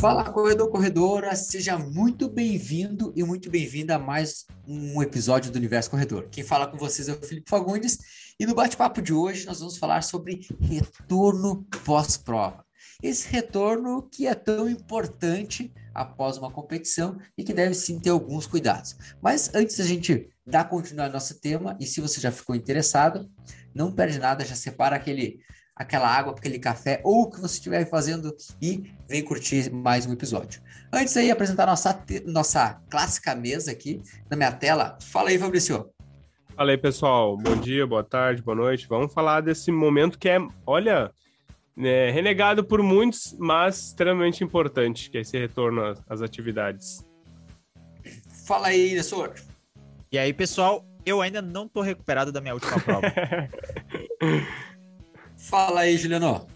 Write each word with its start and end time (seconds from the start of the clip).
Fala, 0.00 0.30
corredor, 0.30 0.70
corredora, 0.70 1.34
seja 1.34 1.76
muito 1.76 2.28
bem-vindo 2.28 3.12
e 3.16 3.24
muito 3.24 3.50
bem-vinda 3.50 3.96
a 3.96 3.98
mais 3.98 4.46
um 4.64 5.02
episódio 5.02 5.50
do 5.50 5.56
Universo 5.56 5.90
Corredor. 5.90 6.28
Quem 6.30 6.44
fala 6.44 6.68
com 6.68 6.78
vocês 6.78 7.08
é 7.08 7.12
o 7.14 7.20
Felipe 7.20 7.50
Fagundes 7.50 7.98
e 8.38 8.46
no 8.46 8.54
bate-papo 8.54 9.02
de 9.02 9.12
hoje 9.12 9.44
nós 9.44 9.58
vamos 9.58 9.76
falar 9.76 10.02
sobre 10.02 10.46
retorno 10.60 11.66
pós-prova. 11.84 12.64
Esse 13.02 13.28
retorno 13.28 14.08
que 14.08 14.28
é 14.28 14.36
tão 14.36 14.70
importante 14.70 15.74
após 15.92 16.38
uma 16.38 16.52
competição 16.52 17.18
e 17.36 17.42
que 17.42 17.52
deve 17.52 17.74
sim 17.74 17.98
ter 17.98 18.10
alguns 18.10 18.46
cuidados. 18.46 18.96
Mas 19.20 19.52
antes 19.52 19.78
da 19.78 19.84
gente 19.84 20.28
dar 20.46 20.68
continuidade 20.68 21.08
ao 21.08 21.14
nosso 21.14 21.40
tema, 21.40 21.76
e 21.80 21.86
se 21.86 22.00
você 22.00 22.20
já 22.20 22.30
ficou 22.30 22.54
interessado, 22.54 23.28
não 23.74 23.90
perde 23.90 24.20
nada, 24.20 24.44
já 24.44 24.54
separa 24.54 24.94
aquele 24.94 25.40
aquela 25.78 26.08
água, 26.08 26.34
aquele 26.36 26.58
café, 26.58 27.00
ou 27.04 27.22
o 27.22 27.30
que 27.30 27.40
você 27.40 27.54
estiver 27.54 27.88
fazendo 27.88 28.34
e 28.60 28.92
vem 29.08 29.22
curtir 29.22 29.72
mais 29.72 30.04
um 30.06 30.12
episódio. 30.12 30.60
Antes 30.92 31.16
aí, 31.16 31.30
apresentar 31.30 31.66
nossa, 31.66 32.04
nossa 32.26 32.82
clássica 32.90 33.34
mesa 33.34 33.70
aqui 33.70 34.02
na 34.28 34.36
minha 34.36 34.50
tela. 34.50 34.98
Fala 35.00 35.28
aí, 35.28 35.38
Fabrício. 35.38 35.88
Fala 36.56 36.72
aí, 36.72 36.76
pessoal. 36.76 37.36
Bom 37.36 37.54
dia, 37.56 37.86
boa 37.86 38.02
tarde, 38.02 38.42
boa 38.42 38.56
noite. 38.56 38.88
Vamos 38.88 39.14
falar 39.14 39.40
desse 39.40 39.70
momento 39.70 40.18
que 40.18 40.28
é, 40.28 40.38
olha, 40.66 41.12
é, 41.78 42.10
renegado 42.10 42.64
por 42.64 42.82
muitos, 42.82 43.36
mas 43.38 43.78
extremamente 43.78 44.42
importante, 44.42 45.08
que 45.08 45.18
é 45.18 45.20
esse 45.20 45.38
retorno 45.38 45.94
às, 46.08 46.20
atividades. 46.20 47.06
Fala 48.46 48.68
aí, 48.68 48.94
Nessor. 48.94 49.34
E 50.10 50.18
aí, 50.18 50.32
pessoal, 50.32 50.84
eu 51.06 51.20
ainda 51.20 51.40
não 51.40 51.66
estou 51.66 51.82
recuperado 51.82 52.32
da 52.32 52.40
minha 52.40 52.54
última 52.54 52.80
prova. 52.80 53.02
Fala 55.48 55.80
aí, 55.80 55.96
Juliano. 55.96 56.46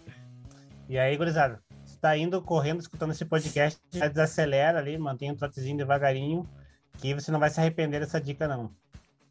E 0.87 0.99
aí, 0.99 1.17
gurizada? 1.17 1.59
Você 1.83 1.97
tá 1.97 2.15
indo 2.15 2.39
correndo, 2.43 2.79
escutando 2.79 3.09
esse 3.09 3.25
podcast, 3.25 3.79
já 3.91 4.07
desacelera 4.07 4.77
ali, 4.77 4.95
mantém 4.99 5.31
um 5.31 5.35
trotezinho 5.35 5.75
devagarinho, 5.75 6.47
que 6.99 7.11
você 7.11 7.31
não 7.31 7.39
vai 7.39 7.49
se 7.49 7.59
arrepender 7.59 8.01
dessa 8.01 8.21
dica, 8.21 8.47
não. 8.47 8.69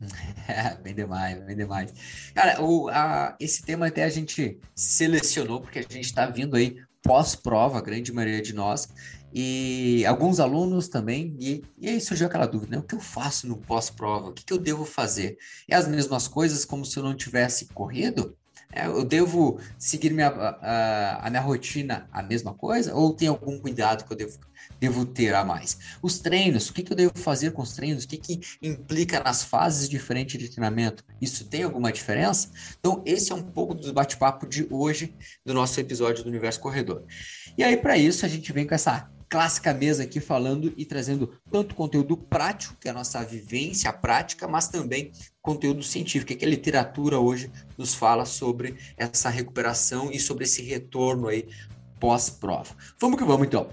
É, 0.49 0.75
bem 0.83 0.93
demais, 0.93 1.41
bem 1.45 1.55
demais. 1.55 1.95
Cara, 2.35 2.61
o, 2.61 2.89
a, 2.89 3.37
esse 3.39 3.63
tema 3.63 3.87
até 3.87 4.03
a 4.03 4.09
gente 4.09 4.59
selecionou, 4.75 5.61
porque 5.61 5.79
a 5.79 5.83
gente 5.83 6.01
está 6.01 6.27
vindo 6.27 6.57
aí 6.57 6.83
pós-prova, 7.01 7.79
a 7.79 7.83
grande 7.83 8.13
maioria 8.13 8.43
de 8.43 8.53
nós, 8.53 8.89
e 9.33 10.05
alguns 10.07 10.41
alunos 10.41 10.89
também, 10.89 11.37
e, 11.39 11.63
e 11.79 11.89
aí 11.89 12.01
surgiu 12.01 12.27
aquela 12.27 12.47
dúvida, 12.47 12.75
né? 12.75 12.83
O 12.83 12.87
que 12.87 12.97
eu 12.97 13.01
faço 13.01 13.47
no 13.47 13.59
pós-prova? 13.59 14.31
O 14.31 14.33
que, 14.33 14.45
que 14.45 14.53
eu 14.53 14.59
devo 14.59 14.85
fazer? 14.85 15.39
É 15.69 15.77
as 15.77 15.87
mesmas 15.87 16.27
coisas 16.27 16.65
como 16.65 16.85
se 16.85 16.97
eu 16.97 17.05
não 17.05 17.15
tivesse 17.15 17.67
corrido? 17.67 18.37
É, 18.73 18.87
eu 18.87 19.05
devo 19.05 19.61
seguir 19.79 20.13
minha, 20.13 20.29
a, 20.29 21.27
a, 21.27 21.31
minha 21.31 21.43
rotina 21.43 22.09
a 22.11 22.23
mesma 22.23 22.55
coisa? 22.55 22.95
Ou 22.95 23.13
tem 23.13 23.29
algum 23.29 23.59
cuidado 23.59 24.05
que 24.05 24.13
eu 24.13 24.17
devo, 24.17 24.39
devo 24.81 25.05
ter 25.05 25.35
a 25.35 25.45
mais? 25.45 25.79
Os 26.01 26.19
treinos, 26.19 26.71
o 26.71 26.73
que, 26.73 26.83
que 26.83 26.93
eu 26.93 26.97
devo 26.97 27.13
fazer 27.15 27.53
com 27.53 27.61
os 27.61 27.75
treinos? 27.75 28.05
O 28.05 28.09
que, 28.09 28.17
que 28.17 28.41
implica 28.63 29.23
nas 29.23 29.45
fases 29.45 29.89
diferentes 29.89 30.41
de 30.41 30.49
treinamento? 30.49 31.05
Isso 31.21 31.45
tem 31.45 31.65
alguma 31.65 31.93
diferença? 31.93 32.51
Então, 32.81 33.03
esse 33.05 33.31
é 33.31 33.35
um 33.35 33.43
pouco 33.43 33.75
do 33.75 33.93
bate-papo 33.93 34.47
de 34.47 34.67
hoje 34.71 35.15
do 35.45 35.53
nosso 35.53 35.79
episódio 35.79 36.25
do 36.25 36.31
Universo 36.31 36.61
Corredor. 36.61 37.05
E 37.59 37.63
aí, 37.63 37.77
para 37.77 37.99
isso, 37.99 38.25
a 38.25 38.29
gente 38.29 38.51
vem 38.53 38.67
com 38.67 38.75
essa 38.75 39.12
clássica 39.33 39.73
mesa 39.73 40.03
aqui 40.03 40.21
falando 40.21 40.75
e 40.77 40.85
trazendo 40.85 41.33
tanto 41.51 41.75
conteúdo 41.75 42.19
prático, 42.19 42.77
que 42.79 42.87
é 42.87 42.91
a 42.91 42.95
nossa 42.95 43.25
vivência 43.25 43.91
prática, 43.91 44.47
mas 44.47 44.69
também 44.69 45.11
conteúdo 45.41 45.83
científico, 45.83 46.39
que 46.39 46.45
a 46.45 46.49
literatura 46.49 47.19
hoje 47.19 47.51
nos 47.79 47.95
fala 47.95 48.27
sobre 48.27 48.77
essa 48.95 49.31
recuperação 49.31 50.13
e 50.13 50.21
sobre 50.21 50.45
esse 50.45 50.61
retorno 50.61 51.29
aí 51.29 51.49
pós-prova. 51.99 52.77
Vamos 53.01 53.19
que 53.19 53.25
vamos 53.25 53.47
então. 53.47 53.71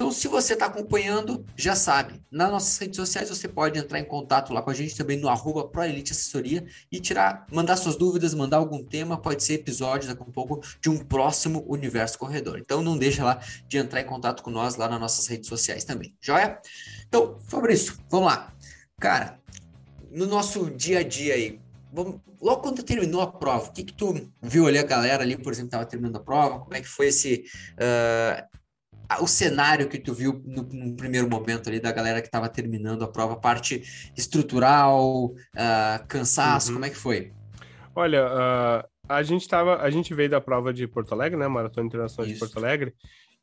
Então, 0.00 0.10
se 0.10 0.28
você 0.28 0.54
está 0.54 0.64
acompanhando, 0.64 1.44
já 1.54 1.76
sabe, 1.76 2.22
nas 2.30 2.50
nossas 2.50 2.78
redes 2.78 2.96
sociais 2.96 3.28
você 3.28 3.46
pode 3.46 3.78
entrar 3.78 4.00
em 4.00 4.04
contato 4.06 4.50
lá 4.50 4.62
com 4.62 4.70
a 4.70 4.74
gente 4.74 4.96
também 4.96 5.18
no 5.18 5.28
arroba 5.28 5.68
ProElite 5.68 6.12
Assessoria 6.12 6.64
e 6.90 6.98
tirar, 6.98 7.46
mandar 7.52 7.76
suas 7.76 7.96
dúvidas, 7.96 8.32
mandar 8.32 8.56
algum 8.56 8.82
tema, 8.82 9.20
pode 9.20 9.44
ser 9.44 9.52
episódio 9.56 10.08
daqui 10.08 10.22
a 10.22 10.24
um 10.24 10.32
pouco 10.32 10.62
de 10.80 10.88
um 10.88 10.96
próximo 10.96 11.66
Universo 11.68 12.18
Corredor. 12.18 12.58
Então 12.58 12.80
não 12.80 12.96
deixa 12.96 13.22
lá 13.22 13.42
de 13.68 13.76
entrar 13.76 14.00
em 14.00 14.06
contato 14.06 14.42
com 14.42 14.50
nós 14.50 14.76
lá 14.76 14.88
nas 14.88 14.98
nossas 14.98 15.26
redes 15.26 15.50
sociais 15.50 15.84
também, 15.84 16.16
joia? 16.18 16.58
Então, 17.06 17.36
Fabrício, 17.46 17.98
vamos 18.08 18.28
lá. 18.28 18.54
Cara, 18.98 19.38
no 20.10 20.24
nosso 20.24 20.70
dia 20.70 21.00
a 21.00 21.02
dia 21.02 21.34
aí, 21.34 21.60
vamos, 21.92 22.22
logo 22.40 22.62
quando 22.62 22.82
terminou 22.82 23.20
a 23.20 23.30
prova, 23.30 23.68
o 23.68 23.72
que 23.72 23.84
que 23.84 23.92
tu 23.92 24.14
viu 24.40 24.66
ali 24.66 24.78
a 24.78 24.82
galera 24.82 25.22
ali, 25.22 25.36
por 25.36 25.52
exemplo, 25.52 25.66
estava 25.66 25.84
terminando 25.84 26.16
a 26.16 26.20
prova, 26.20 26.60
como 26.60 26.74
é 26.74 26.80
que 26.80 26.88
foi 26.88 27.08
esse... 27.08 27.44
Uh, 27.74 28.49
o 29.18 29.26
cenário 29.26 29.88
que 29.88 29.98
tu 29.98 30.14
viu 30.14 30.40
no, 30.44 30.62
no, 30.62 30.96
primeiro 30.96 31.28
momento 31.28 31.68
ali 31.68 31.80
da 31.80 31.90
galera 31.90 32.20
que 32.20 32.28
estava 32.28 32.48
terminando 32.48 33.02
a 33.02 33.08
prova, 33.08 33.36
parte 33.36 33.82
estrutural, 34.16 35.26
uh, 35.26 36.06
cansaço, 36.06 36.68
uhum. 36.68 36.74
como 36.74 36.84
é 36.84 36.90
que 36.90 36.96
foi? 36.96 37.32
Olha, 37.94 38.26
uh, 38.26 38.88
a 39.08 39.22
gente 39.22 39.48
tava, 39.48 39.82
a 39.82 39.90
gente 39.90 40.14
veio 40.14 40.30
da 40.30 40.40
prova 40.40 40.72
de 40.72 40.86
Porto 40.86 41.12
Alegre, 41.12 41.38
né, 41.38 41.48
Maratona 41.48 41.86
Internacional 41.86 42.26
Isso. 42.26 42.34
de 42.34 42.38
Porto 42.38 42.56
Alegre, 42.58 42.94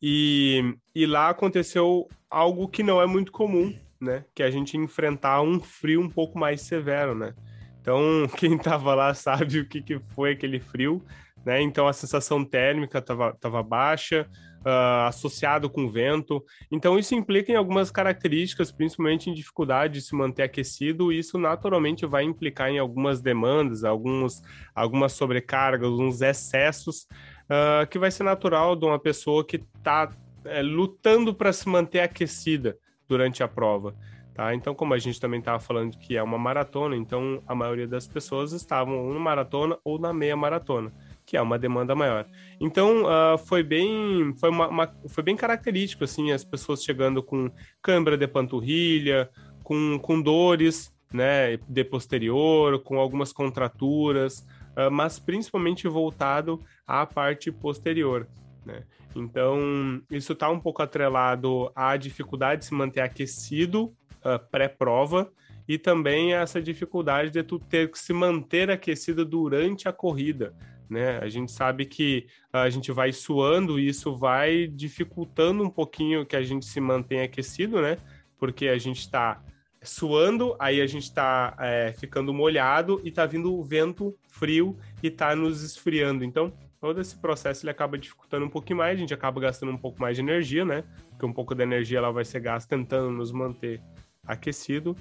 e, 0.02 0.76
e 0.96 1.06
lá 1.06 1.30
aconteceu 1.30 2.08
algo 2.30 2.70
que 2.70 2.82
não 2.84 3.02
é 3.02 3.06
muito 3.06 3.32
comum, 3.32 3.78
né, 4.00 4.24
que 4.34 4.42
é 4.42 4.46
a 4.46 4.52
gente 4.52 4.78
enfrentar 4.78 5.42
um 5.42 5.60
frio 5.60 6.00
um 6.00 6.10
pouco 6.10 6.40
mais 6.40 6.62
severo, 6.62 7.14
né. 7.14 7.34
Então, 7.82 8.00
quem 8.38 8.56
estava 8.56 8.96
lá 8.96 9.14
sabe 9.14 9.60
o 9.60 9.68
que, 9.68 9.82
que 9.82 10.00
foi 10.16 10.32
aquele 10.32 10.62
frio, 10.62 11.04
né, 11.46 11.62
então 11.62 11.88
a 11.88 11.94
sensação 11.94 12.46
térmica 12.46 13.00
estava 13.00 13.34
tava 13.34 13.62
baixa, 13.62 14.26
uh, 14.66 15.08
associado 15.08 15.70
com 15.70 15.90
vento. 15.90 16.44
Então, 16.72 16.98
isso 16.98 17.16
implica 17.16 17.52
em 17.52 17.56
algumas 17.56 17.92
características, 17.92 18.72
principalmente 18.72 19.30
em 19.30 19.34
dificuldade 19.34 19.96
de 19.96 20.02
se 20.02 20.16
manter 20.16 20.44
aquecido, 20.44 21.12
e 21.12 21.20
isso 21.20 21.38
naturalmente 21.38 22.06
vai 22.06 22.24
implicar 22.24 22.70
em 22.70 22.80
algumas 22.80 23.22
demandas, 23.22 23.84
alguns, 23.84 24.42
algumas 24.76 25.14
sobrecargas, 25.14 25.90
uns 25.90 26.22
excessos, 26.22 27.08
uh, 27.46 27.88
que 27.90 28.00
vai 28.00 28.12
ser 28.12 28.24
natural 28.24 28.76
de 28.76 28.86
uma 28.86 29.00
pessoa 29.00 29.46
que 29.46 29.64
está 29.78 30.10
é, 30.46 30.62
lutando 30.62 31.34
para 31.34 31.52
se 31.52 31.68
manter 31.68 32.00
aquecida 32.00 32.78
durante 33.08 33.44
a 33.44 33.48
prova. 33.48 33.96
Tá? 34.34 34.54
Então, 34.54 34.76
como 34.76 34.94
a 34.94 35.00
gente 35.00 35.20
também 35.20 35.40
estava 35.40 35.60
falando 35.60 35.98
que 35.98 36.16
é 36.16 36.22
uma 36.22 36.38
maratona, 36.38 36.96
então 36.96 37.42
a 37.48 37.56
maioria 37.56 37.88
das 37.88 38.08
pessoas 38.08 38.52
estavam 38.52 39.08
ou 39.08 39.14
na 39.14 39.20
maratona 39.20 39.78
ou 39.84 39.98
na 39.98 40.14
meia 40.14 40.36
maratona 40.36 40.94
que 41.28 41.36
é 41.36 41.42
uma 41.42 41.60
demanda 41.60 41.94
maior. 41.94 42.26
Então, 42.58 43.04
uh, 43.04 43.38
foi 43.38 43.62
bem 43.62 44.34
foi, 44.40 44.50
uma, 44.50 44.70
uma, 44.70 44.96
foi 45.10 45.22
bem 45.22 45.36
característico, 45.36 46.06
assim, 46.06 46.32
as 46.32 46.46
pessoas 46.46 46.82
chegando 46.82 47.22
com 47.22 47.52
câimbra 47.82 48.18
de 48.18 48.26
panturrilha, 48.26 49.30
com, 49.62 50.00
com 50.00 50.22
dores, 50.22 50.90
né, 51.14 51.58
de 51.68 51.84
posterior, 51.84 52.82
com 52.82 52.98
algumas 52.98 53.34
contraturas, 53.34 54.40
uh, 54.78 54.90
mas 54.90 55.20
principalmente 55.20 55.86
voltado 55.86 56.64
à 56.88 57.06
parte 57.06 57.52
posterior, 57.52 58.26
né? 58.66 58.84
Então, 59.14 60.02
isso 60.10 60.32
está 60.32 60.50
um 60.50 60.60
pouco 60.60 60.82
atrelado 60.82 61.72
à 61.76 61.98
dificuldade 61.98 62.62
de 62.62 62.68
se 62.68 62.74
manter 62.74 63.02
aquecido 63.02 63.86
uh, 64.24 64.40
pré-prova, 64.50 65.30
e 65.68 65.78
também 65.78 66.34
essa 66.34 66.62
dificuldade 66.62 67.30
de 67.30 67.44
tu 67.44 67.60
ter 67.60 67.92
que 67.92 68.00
se 68.00 68.14
manter 68.14 68.72
aquecido 68.72 69.26
durante 69.26 69.90
a 69.90 69.92
corrida 69.92 70.56
né? 70.90 71.20
A 71.20 71.30
gente 71.30 71.52
sabe 71.52 71.86
que 71.86 72.28
a 72.52 72.70
gente 72.70 72.92
vai 72.92 73.12
suando 73.12 73.80
e 73.80 73.88
isso 73.88 74.16
vai 74.16 74.68
dificultando 74.68 75.64
um 75.64 75.70
pouquinho 75.70 76.26
que 76.26 76.36
a 76.36 76.44
gente 76.44 76.66
se 76.66 76.80
mantenha 76.80 77.24
aquecido, 77.24 77.82
né? 77.82 77.98
Porque 78.38 78.68
a 78.68 78.78
gente 78.78 79.00
está 79.00 79.42
suando, 79.82 80.56
aí 80.60 80.82
a 80.82 80.88
gente 80.88 81.04
está 81.04 81.56
é, 81.60 81.94
ficando 81.98 82.34
molhado 82.34 83.00
e 83.04 83.10
está 83.10 83.26
vindo 83.26 83.54
o 83.54 83.64
vento 83.64 84.16
frio 84.28 84.78
e 85.02 85.08
está 85.08 85.36
nos 85.36 85.64
esfriando. 85.64 86.24
Então, 86.24 86.52
todo 86.80 87.02
esse 87.02 87.16
processo 87.16 87.64
ele 87.64 87.72
acaba 87.72 87.98
dificultando 87.98 88.46
um 88.46 88.50
pouquinho 88.50 88.78
mais, 88.78 88.98
a 88.98 89.00
gente 89.00 89.14
acaba 89.14 89.40
gastando 89.40 89.72
um 89.72 89.78
pouco 89.78 90.02
mais 90.02 90.16
de 90.16 90.22
energia, 90.22 90.66
né? 90.66 90.84
Porque 91.12 91.26
um 91.26 91.34
pouco 91.34 91.56
da 91.56 91.64
energia 91.64 91.98
ela 91.98 92.12
vai 92.12 92.26
ser 92.26 92.40
gasta 92.40 92.76
tentando 92.76 93.12
nos 93.12 93.32
manter 93.32 93.82
aquecido. 94.26 94.96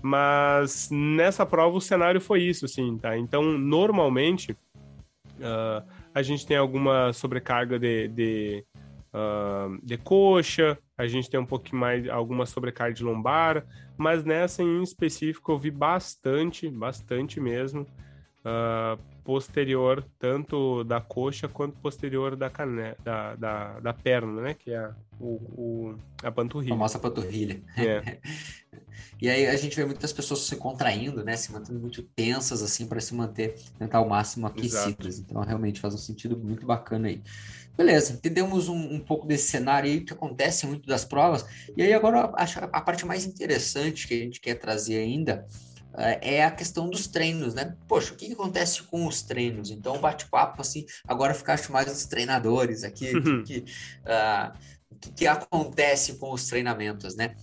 Mas 0.00 0.88
nessa 0.92 1.44
prova 1.44 1.76
o 1.76 1.80
cenário 1.80 2.20
foi 2.20 2.42
isso, 2.42 2.64
assim, 2.64 2.96
tá? 2.98 3.18
Então, 3.18 3.42
normalmente, 3.42 4.56
Uh, 5.38 5.86
a 6.14 6.22
gente 6.22 6.46
tem 6.46 6.56
alguma 6.56 7.12
sobrecarga 7.12 7.78
de, 7.78 8.08
de, 8.08 8.64
uh, 9.12 9.78
de 9.82 9.96
coxa, 9.96 10.78
a 10.96 11.06
gente 11.06 11.30
tem 11.30 11.38
um 11.38 11.46
pouquinho 11.46 11.80
mais, 11.80 12.08
alguma 12.08 12.44
sobrecarga 12.44 12.94
de 12.94 13.04
lombar, 13.04 13.64
mas 13.96 14.24
nessa 14.24 14.62
em 14.62 14.82
específico 14.82 15.52
eu 15.52 15.58
vi 15.58 15.70
bastante, 15.70 16.68
bastante 16.68 17.40
mesmo, 17.40 17.82
uh, 18.44 19.00
posterior, 19.28 20.02
tanto 20.18 20.82
da 20.84 21.02
coxa 21.02 21.46
quanto 21.46 21.78
posterior 21.80 22.34
da, 22.34 22.48
cane... 22.48 22.94
da, 23.04 23.36
da, 23.36 23.78
da 23.78 23.92
perna, 23.92 24.40
né? 24.40 24.54
Que 24.54 24.72
é 24.72 24.90
o, 25.20 25.26
o, 25.26 25.94
a 26.22 26.32
panturrilha. 26.32 26.72
A 26.72 26.76
famosa 26.78 26.98
panturrilha. 26.98 27.60
É. 27.76 28.16
e 29.20 29.28
aí 29.28 29.46
a 29.46 29.54
gente 29.54 29.76
vê 29.76 29.84
muitas 29.84 30.14
pessoas 30.14 30.40
se 30.40 30.56
contraindo, 30.56 31.22
né? 31.22 31.36
Se 31.36 31.52
mantendo 31.52 31.78
muito 31.78 32.02
tensas, 32.02 32.62
assim, 32.62 32.86
para 32.86 33.00
se 33.00 33.14
manter, 33.14 33.54
tentar 33.78 33.98
ao 33.98 34.08
máximo 34.08 34.46
aquecidas. 34.46 35.18
Então, 35.18 35.42
realmente 35.42 35.78
faz 35.78 35.92
um 35.92 35.98
sentido 35.98 36.34
muito 36.34 36.64
bacana 36.64 37.08
aí. 37.08 37.20
Beleza, 37.76 38.14
entendemos 38.14 38.66
um, 38.68 38.94
um, 38.94 38.98
pouco 38.98 39.26
desse 39.26 39.48
cenário 39.48 39.90
aí 39.90 40.00
que 40.00 40.14
acontece 40.14 40.66
muito 40.66 40.88
das 40.88 41.04
provas. 41.04 41.44
E 41.76 41.82
aí 41.82 41.92
agora 41.92 42.32
acho 42.34 42.58
a 42.60 42.80
parte 42.80 43.04
mais 43.04 43.26
interessante 43.26 44.08
que 44.08 44.14
a 44.14 44.18
gente 44.18 44.40
quer 44.40 44.54
trazer 44.54 44.96
ainda 44.96 45.46
é, 45.98 46.36
é 46.36 46.44
a 46.44 46.50
questão 46.50 46.88
dos 46.88 47.06
treinos, 47.06 47.54
né? 47.54 47.76
Poxa, 47.86 48.14
o 48.14 48.16
que, 48.16 48.26
que 48.26 48.32
acontece 48.32 48.82
com 48.84 49.06
os 49.06 49.22
treinos? 49.22 49.70
Então, 49.70 49.98
bate-papo, 49.98 50.60
assim, 50.60 50.86
agora 51.06 51.34
ficaste 51.34 51.70
mais 51.72 51.90
os 51.90 52.06
treinadores 52.06 52.84
aqui, 52.84 53.16
o 53.16 53.22
que, 53.22 53.42
que, 53.42 53.72
uh, 54.02 54.58
que, 55.00 55.12
que, 55.12 55.26
acontece 55.26 56.14
com 56.14 56.32
os 56.32 56.46
treinamentos, 56.46 57.16
né? 57.16 57.34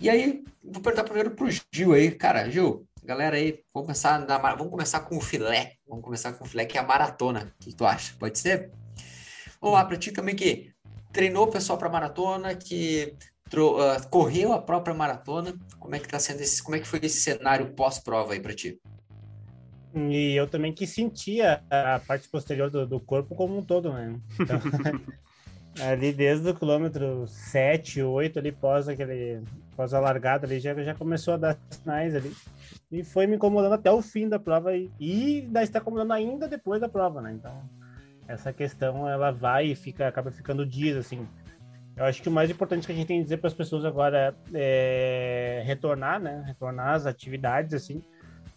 E 0.00 0.08
aí, 0.08 0.44
vou 0.62 0.80
perguntar 0.80 1.04
primeiro 1.04 1.32
pro 1.32 1.48
Gil 1.72 1.92
aí, 1.92 2.10
cara, 2.12 2.48
Gil, 2.48 2.86
galera 3.04 3.36
aí, 3.36 3.60
vamos 3.74 3.86
começar, 3.86 4.20
na, 4.20 4.38
vamos 4.38 4.70
começar 4.70 5.00
com 5.00 5.16
o 5.16 5.20
filé, 5.20 5.74
vamos 5.86 6.04
começar 6.04 6.32
com 6.32 6.44
o 6.44 6.48
filé, 6.48 6.64
que 6.64 6.78
é 6.78 6.80
a 6.80 6.86
maratona, 6.86 7.52
o 7.60 7.64
que 7.64 7.74
tu 7.74 7.84
acha? 7.84 8.14
Pode 8.18 8.38
ser? 8.38 8.70
Vamos 9.60 9.76
lá, 9.76 9.84
para 9.84 9.96
ti 9.96 10.12
também 10.12 10.36
que 10.36 10.72
treinou 11.12 11.44
o 11.44 11.50
pessoal 11.50 11.76
para 11.76 11.88
maratona, 11.88 12.54
que 12.54 13.14
uh, 13.58 14.08
correu 14.08 14.52
a 14.52 14.60
própria 14.60 14.94
maratona. 14.94 15.54
Como 15.78 15.94
é 15.94 15.98
que 15.98 16.08
tá 16.08 16.18
sendo 16.18 16.40
esse, 16.40 16.62
como 16.62 16.76
é 16.76 16.80
que 16.80 16.86
foi 16.86 17.00
esse 17.02 17.20
cenário 17.20 17.72
pós-prova 17.72 18.32
aí 18.32 18.40
para 18.40 18.54
ti? 18.54 18.80
E 19.94 20.36
eu 20.36 20.46
também 20.46 20.72
que 20.72 20.86
sentia 20.86 21.62
a 21.68 22.00
parte 22.06 22.28
posterior 22.28 22.70
do, 22.70 22.86
do 22.86 23.00
corpo 23.00 23.34
como 23.34 23.58
um 23.58 23.62
todo, 23.62 23.92
né? 23.92 24.14
Então, 24.38 24.60
ali 25.84 26.12
desde 26.12 26.48
o 26.48 26.54
quilômetro 26.54 27.26
7, 27.26 28.02
8 28.02 28.38
ali 28.38 28.52
pós 28.52 28.88
aquele 28.88 29.42
pós 29.76 29.92
a 29.92 30.00
largada 30.00 30.46
ali 30.46 30.60
já 30.60 30.74
já 30.82 30.94
começou 30.94 31.34
a 31.34 31.36
dar 31.36 31.58
sinais 31.70 32.14
ali. 32.14 32.32
E 32.90 33.02
foi 33.02 33.26
me 33.26 33.36
incomodando 33.36 33.72
até 33.72 33.90
o 33.90 34.02
fim 34.02 34.28
da 34.28 34.38
prova 34.38 34.76
e, 34.76 34.90
ainda 35.00 35.62
está 35.62 35.80
incomodando 35.80 36.12
ainda 36.12 36.46
depois 36.46 36.80
da 36.80 36.88
prova, 36.88 37.20
né? 37.20 37.32
Então, 37.32 37.52
essa 38.28 38.52
questão 38.52 39.08
ela 39.08 39.32
vai 39.32 39.66
e 39.66 39.74
fica 39.74 40.06
acaba 40.06 40.30
ficando 40.30 40.64
dias 40.64 40.96
assim. 40.96 41.26
Eu 42.00 42.06
acho 42.06 42.22
que 42.22 42.30
o 42.30 42.32
mais 42.32 42.48
importante 42.48 42.86
que 42.86 42.92
a 42.92 42.94
gente 42.94 43.06
tem 43.06 43.18
que 43.18 43.24
dizer 43.24 43.36
para 43.36 43.48
as 43.48 43.54
pessoas 43.54 43.84
agora 43.84 44.34
é 44.54 45.62
retornar, 45.66 46.18
né? 46.18 46.42
Retornar 46.46 46.94
às 46.94 47.04
atividades, 47.04 47.74
assim. 47.74 47.98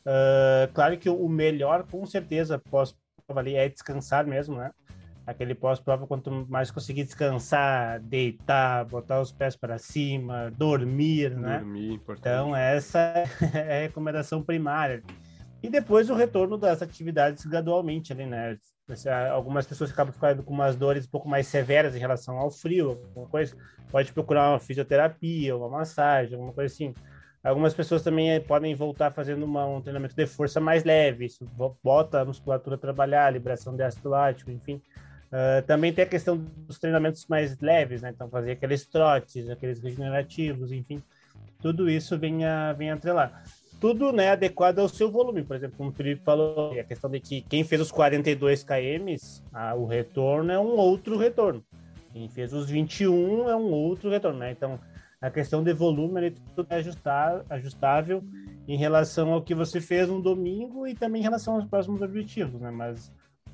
Uh, 0.06 0.72
claro 0.74 0.98
que 0.98 1.10
o 1.10 1.28
melhor, 1.28 1.84
com 1.84 2.06
certeza, 2.06 2.58
pós-prova 2.58 3.42
ali 3.42 3.56
é 3.56 3.68
descansar 3.68 4.26
mesmo, 4.26 4.56
né? 4.56 4.72
Aquele 5.28 5.54
pós-prova, 5.54 6.08
quanto 6.08 6.32
mais 6.50 6.72
conseguir 6.72 7.04
descansar, 7.04 8.00
deitar, 8.00 8.86
botar 8.86 9.20
os 9.20 9.34
pés 9.34 9.58
para 9.58 9.78
cima, 9.78 10.50
dormir, 10.58 11.36
né? 11.36 11.60
Dormir, 11.60 11.96
importante. 11.96 12.34
Então, 12.34 12.56
essa 12.56 12.98
é 13.54 13.80
a 13.80 13.82
recomendação 13.82 14.42
primária. 14.42 15.04
E 15.62 15.70
depois 15.70 16.10
o 16.10 16.16
retorno 16.16 16.58
das 16.58 16.82
atividades 16.82 17.46
gradualmente 17.46 18.14
ali, 18.14 18.26
né? 18.26 18.58
Algumas 19.32 19.66
pessoas 19.66 19.92
acabam 19.92 20.14
ficando 20.14 20.44
com 20.44 20.54
umas 20.54 20.76
dores 20.76 21.06
um 21.06 21.10
pouco 21.10 21.30
mais 21.30 21.48
severas 21.48 21.96
em 21.96 22.00
relação 22.00 22.38
ao 22.38 22.52
frio, 22.52 22.90
alguma 22.90 23.28
coisa. 23.28 23.56
Pode 23.90 24.12
procurar 24.12 24.50
uma 24.50 24.60
fisioterapia, 24.60 25.56
uma 25.56 25.70
massagem, 25.70 26.34
alguma 26.34 26.52
coisa 26.52 26.74
assim. 26.74 26.94
Algumas 27.42 27.74
pessoas 27.74 28.02
também 28.02 28.32
eh, 28.32 28.40
podem 28.40 28.74
voltar 28.76 29.12
fazendo 29.12 29.44
uma, 29.44 29.66
um 29.66 29.82
treinamento 29.82 30.16
de 30.16 30.26
força 30.26 30.60
mais 30.60 30.84
leve, 30.84 31.26
isso 31.26 31.46
bota 31.84 32.22
a 32.22 32.26
musculatura 32.26 32.76
a 32.76 32.80
trabalhar, 32.80 33.28
a 33.28 33.32
liberação 33.32 33.76
de 33.76 33.84
ácido 33.84 34.10
lático, 34.10 34.50
enfim. 34.50 34.82
Uh, 35.28 35.62
também 35.66 35.92
tem 35.92 36.06
a 36.06 36.08
questão 36.08 36.38
dos 36.38 36.80
treinamentos 36.80 37.26
mais 37.28 37.58
leves, 37.60 38.02
né? 38.02 38.12
Então, 38.14 38.30
fazer 38.30 38.52
aqueles 38.52 38.86
trotes, 38.86 39.50
aqueles 39.50 39.82
regenerativos, 39.82 40.72
enfim. 40.72 41.04
Tudo 41.62 41.90
isso 41.90 42.18
vem 42.18 42.46
a, 42.46 42.72
vem 42.74 42.92
a 42.92 42.94
atrelar 42.94 43.44
tudo 43.84 44.14
né, 44.14 44.30
adequado 44.30 44.80
ao 44.80 44.88
seu 44.88 45.12
volume. 45.12 45.44
Por 45.44 45.58
exemplo, 45.58 45.76
como 45.78 45.90
o 45.90 45.92
Felipe 45.92 46.24
falou, 46.24 46.72
a 46.80 46.84
questão 46.86 47.10
de 47.10 47.20
que 47.20 47.42
quem 47.42 47.66
fez 47.66 47.82
os 47.82 47.92
42 47.92 48.64
km, 48.64 49.14
ah, 49.52 49.76
o 49.76 49.86
retorno 49.86 50.54
é 50.54 50.58
um 50.58 50.78
outro 50.78 51.18
retorno. 51.18 51.62
Quem 52.14 52.30
fez 52.30 52.54
os 52.54 52.70
21 52.70 53.50
é 53.50 53.56
um 53.58 53.74
outro 53.74 54.10
retorno, 54.10 54.40
né? 54.40 54.52
Então, 54.52 54.80
a 55.20 55.30
questão 55.30 55.62
de 55.62 55.74
volume 55.74 56.22
ele 56.22 56.36
tudo 56.56 56.66
é 56.70 56.78
ajustável 57.50 58.24
em 58.66 58.78
relação 58.78 59.34
ao 59.34 59.42
que 59.42 59.54
você 59.54 59.82
fez 59.82 60.08
no 60.08 60.22
domingo 60.22 60.88
e 60.88 60.96
também 60.96 61.20
em 61.20 61.24
relação 61.26 61.56
aos 61.56 61.66
próximos 61.66 62.02
objetivos, 62.02 62.62
né? 62.62 62.72
Mas 62.72 63.12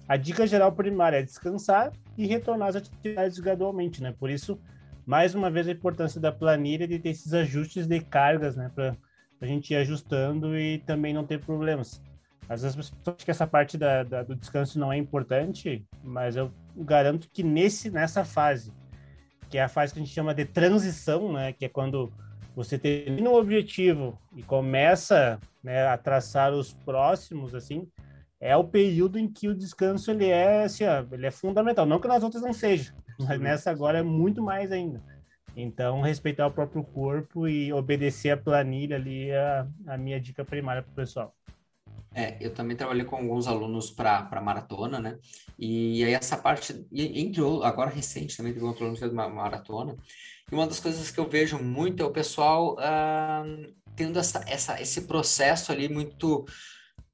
a 0.07 0.15
dica 0.15 0.45
geral 0.45 0.71
primária 0.71 1.17
é 1.17 1.23
descansar 1.23 1.91
e 2.15 2.27
retornar 2.27 2.67
às 2.67 2.75
atividades 2.75 3.39
gradualmente, 3.39 3.99
né? 4.03 4.13
Por 4.19 4.29
isso, 4.29 4.59
mais 5.07 5.33
uma 5.33 5.49
vez, 5.49 5.67
a 5.67 5.71
importância 5.71 6.21
da 6.21 6.31
planilha 6.31 6.87
de 6.87 6.99
ter 6.99 7.09
esses 7.09 7.33
ajustes 7.33 7.87
de 7.87 7.99
cargas, 7.99 8.55
né? 8.55 8.69
Para 8.75 8.95
a 9.41 9.45
gente 9.45 9.73
ir 9.73 9.77
ajustando 9.77 10.57
e 10.57 10.79
também 10.79 11.13
não 11.13 11.25
ter 11.25 11.39
problemas. 11.39 12.01
Às 12.49 12.63
vezes 12.63 12.77
as 12.77 12.89
pessoas 12.89 13.01
acham 13.05 13.25
que 13.25 13.31
essa 13.31 13.47
parte 13.47 13.77
da, 13.77 14.03
da, 14.03 14.23
do 14.23 14.35
descanso 14.35 14.79
não 14.79 14.91
é 14.91 14.97
importante, 14.97 15.85
mas 16.03 16.35
eu 16.35 16.51
garanto 16.75 17.29
que 17.31 17.43
nesse, 17.43 17.91
nessa 17.91 18.25
fase, 18.25 18.73
que 19.49 19.57
é 19.57 19.63
a 19.63 19.69
fase 19.69 19.93
que 19.93 19.99
a 19.99 20.03
gente 20.03 20.13
chama 20.13 20.33
de 20.33 20.45
transição, 20.45 21.31
né, 21.31 21.53
que 21.53 21.65
é 21.65 21.69
quando 21.69 22.11
você 22.55 22.77
termina 22.77 23.29
um 23.29 23.35
objetivo 23.35 24.19
e 24.35 24.41
começa 24.41 25.39
né, 25.63 25.87
a 25.87 25.97
traçar 25.97 26.51
os 26.51 26.73
próximos, 26.73 27.53
assim, 27.53 27.87
é 28.41 28.55
o 28.55 28.63
período 28.63 29.19
em 29.19 29.27
que 29.27 29.47
o 29.47 29.55
descanso 29.55 30.09
ele 30.11 30.27
é, 30.27 30.63
assim, 30.63 30.85
ó, 30.85 31.05
ele 31.11 31.27
é 31.27 31.31
fundamental. 31.31 31.85
Não 31.85 31.99
que 31.99 32.07
nas 32.07 32.23
outras 32.23 32.41
não 32.41 32.53
seja, 32.53 32.93
mas 33.19 33.39
nessa 33.39 33.69
agora 33.69 33.99
é 33.99 34.03
muito 34.03 34.41
mais 34.41 34.71
ainda. 34.71 35.01
Então, 35.61 36.01
respeitar 36.01 36.47
o 36.47 36.51
próprio 36.51 36.83
corpo 36.83 37.47
e 37.47 37.73
obedecer 37.73 38.31
a 38.31 38.37
planilha 38.37 38.95
ali 38.95 39.29
é 39.29 39.65
a, 39.87 39.97
minha 39.97 40.19
dica 40.19 40.45
primária 40.45 40.81
para 40.81 40.91
o 40.91 40.95
pessoal. 40.95 41.35
É, 42.13 42.37
eu 42.39 42.53
também 42.53 42.75
trabalhei 42.75 43.03
com 43.03 43.17
alguns 43.17 43.45
alunos 43.45 43.91
para 43.91 44.41
maratona, 44.41 44.99
né? 44.99 45.19
E 45.57 46.03
aí 46.03 46.13
essa 46.13 46.37
parte, 46.37 46.87
entre 46.91 47.41
agora 47.63 47.89
recente 47.89 48.37
também 48.37 48.53
teve 48.53 48.65
um 48.65 48.69
aluno 48.69 48.93
que 48.93 48.99
fez 48.99 49.11
uma 49.11 49.29
maratona. 49.29 49.95
E 50.51 50.55
uma 50.55 50.65
das 50.65 50.79
coisas 50.79 51.11
que 51.11 51.19
eu 51.19 51.29
vejo 51.29 51.59
muito 51.59 52.01
é 52.01 52.05
o 52.05 52.11
pessoal 52.11 52.75
uh, 52.75 53.73
tendo 53.95 54.17
essa, 54.17 54.43
essa, 54.47 54.81
esse 54.81 55.01
processo 55.01 55.71
ali 55.71 55.87
muito. 55.87 56.45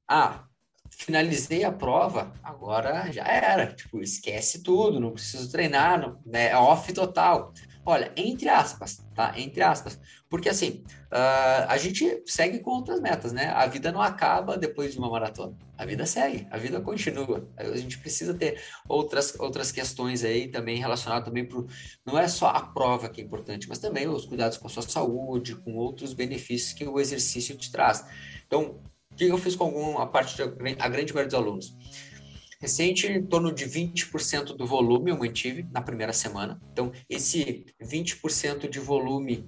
Ah, 0.08 0.44
finalizei 0.90 1.64
a 1.64 1.72
prova, 1.72 2.32
agora 2.42 3.10
já 3.12 3.26
era. 3.26 3.74
Tipo, 3.74 4.00
esquece 4.00 4.62
tudo, 4.62 5.00
não 5.00 5.12
preciso 5.12 5.50
treinar, 5.50 6.00
não, 6.00 6.20
né? 6.24 6.50
É 6.50 6.56
off 6.56 6.92
total. 6.92 7.52
Olha, 7.88 8.12
entre 8.16 8.48
aspas, 8.48 9.00
tá? 9.14 9.32
Entre 9.38 9.62
aspas. 9.62 9.96
Porque 10.28 10.48
assim, 10.48 10.82
uh, 11.12 11.68
a 11.68 11.76
gente 11.76 12.20
segue 12.26 12.58
com 12.58 12.72
outras 12.72 13.00
metas, 13.00 13.32
né? 13.32 13.46
A 13.50 13.64
vida 13.66 13.92
não 13.92 14.02
acaba 14.02 14.58
depois 14.58 14.92
de 14.92 14.98
uma 14.98 15.08
maratona. 15.08 15.56
A 15.78 15.86
vida 15.86 16.04
segue, 16.04 16.48
a 16.50 16.58
vida 16.58 16.80
continua. 16.80 17.48
A 17.56 17.76
gente 17.76 17.96
precisa 17.98 18.34
ter 18.34 18.60
outras, 18.88 19.38
outras 19.38 19.70
questões 19.70 20.24
aí 20.24 20.48
também 20.48 20.78
relacionadas 20.78 21.28
também 21.28 21.44
para 21.44 21.62
Não 22.04 22.18
é 22.18 22.26
só 22.26 22.48
a 22.48 22.60
prova 22.60 23.08
que 23.08 23.20
é 23.20 23.24
importante, 23.24 23.68
mas 23.68 23.78
também 23.78 24.08
os 24.08 24.26
cuidados 24.26 24.58
com 24.58 24.66
a 24.66 24.70
sua 24.70 24.82
saúde, 24.82 25.54
com 25.54 25.76
outros 25.76 26.12
benefícios 26.12 26.72
que 26.72 26.84
o 26.84 26.98
exercício 26.98 27.56
te 27.56 27.70
traz. 27.70 28.04
Então, 28.48 28.80
o 29.12 29.14
que 29.14 29.26
eu 29.26 29.38
fiz 29.38 29.54
com 29.54 29.62
algum, 29.62 29.98
a 29.98 30.06
parte 30.06 30.36
da 30.36 30.44
a 30.44 30.88
grande 30.88 31.14
maioria 31.14 31.30
dos 31.30 31.34
alunos? 31.34 31.76
Recente, 32.60 33.06
em 33.06 33.22
torno 33.22 33.52
de 33.52 33.66
20% 33.66 34.56
do 34.56 34.66
volume 34.66 35.10
eu 35.10 35.18
mantive 35.18 35.66
na 35.70 35.82
primeira 35.82 36.12
semana. 36.12 36.60
Então, 36.72 36.90
esse 37.08 37.66
20% 37.82 38.68
de 38.68 38.80
volume, 38.80 39.44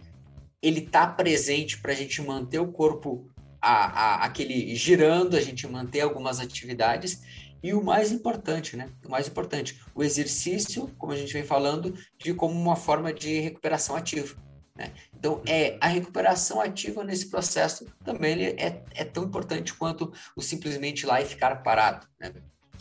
ele 0.63 0.81
está 0.81 1.07
presente 1.07 1.79
para 1.79 1.93
a 1.93 1.95
gente 1.95 2.21
manter 2.21 2.59
o 2.59 2.71
corpo 2.71 3.31
a, 3.61 3.71
a, 3.71 4.25
aquele 4.25 4.75
girando, 4.75 5.37
a 5.37 5.41
gente 5.41 5.67
manter 5.67 6.01
algumas 6.01 6.39
atividades. 6.39 7.23
E 7.63 7.73
o 7.73 7.83
mais 7.83 8.13
importante, 8.13 8.77
né? 8.77 8.89
O 9.05 9.11
mais 9.11 9.27
importante, 9.27 9.81
o 9.95 10.05
exercício, 10.05 10.89
como 10.97 11.13
a 11.13 11.17
gente 11.17 11.33
vem 11.33 11.43
falando, 11.43 11.93
de 12.17 12.33
como 12.33 12.55
uma 12.55 12.77
forma 12.77 13.13
de 13.13 13.41
recuperação 13.41 13.97
ativa. 13.97 14.37
Né? 14.77 14.93
Então, 15.13 15.43
é, 15.45 15.77
a 15.81 15.89
recuperação 15.89 16.61
ativa 16.61 17.03
nesse 17.03 17.29
processo 17.29 17.85
também 18.05 18.47
é, 18.47 18.85
é 18.95 19.05
tão 19.05 19.25
importante 19.25 19.75
quanto 19.75 20.13
o 20.37 20.41
simplesmente 20.41 21.03
ir 21.03 21.07
lá 21.07 21.21
e 21.21 21.27
ficar 21.27 21.57
parado. 21.57 22.07
Né? 22.21 22.33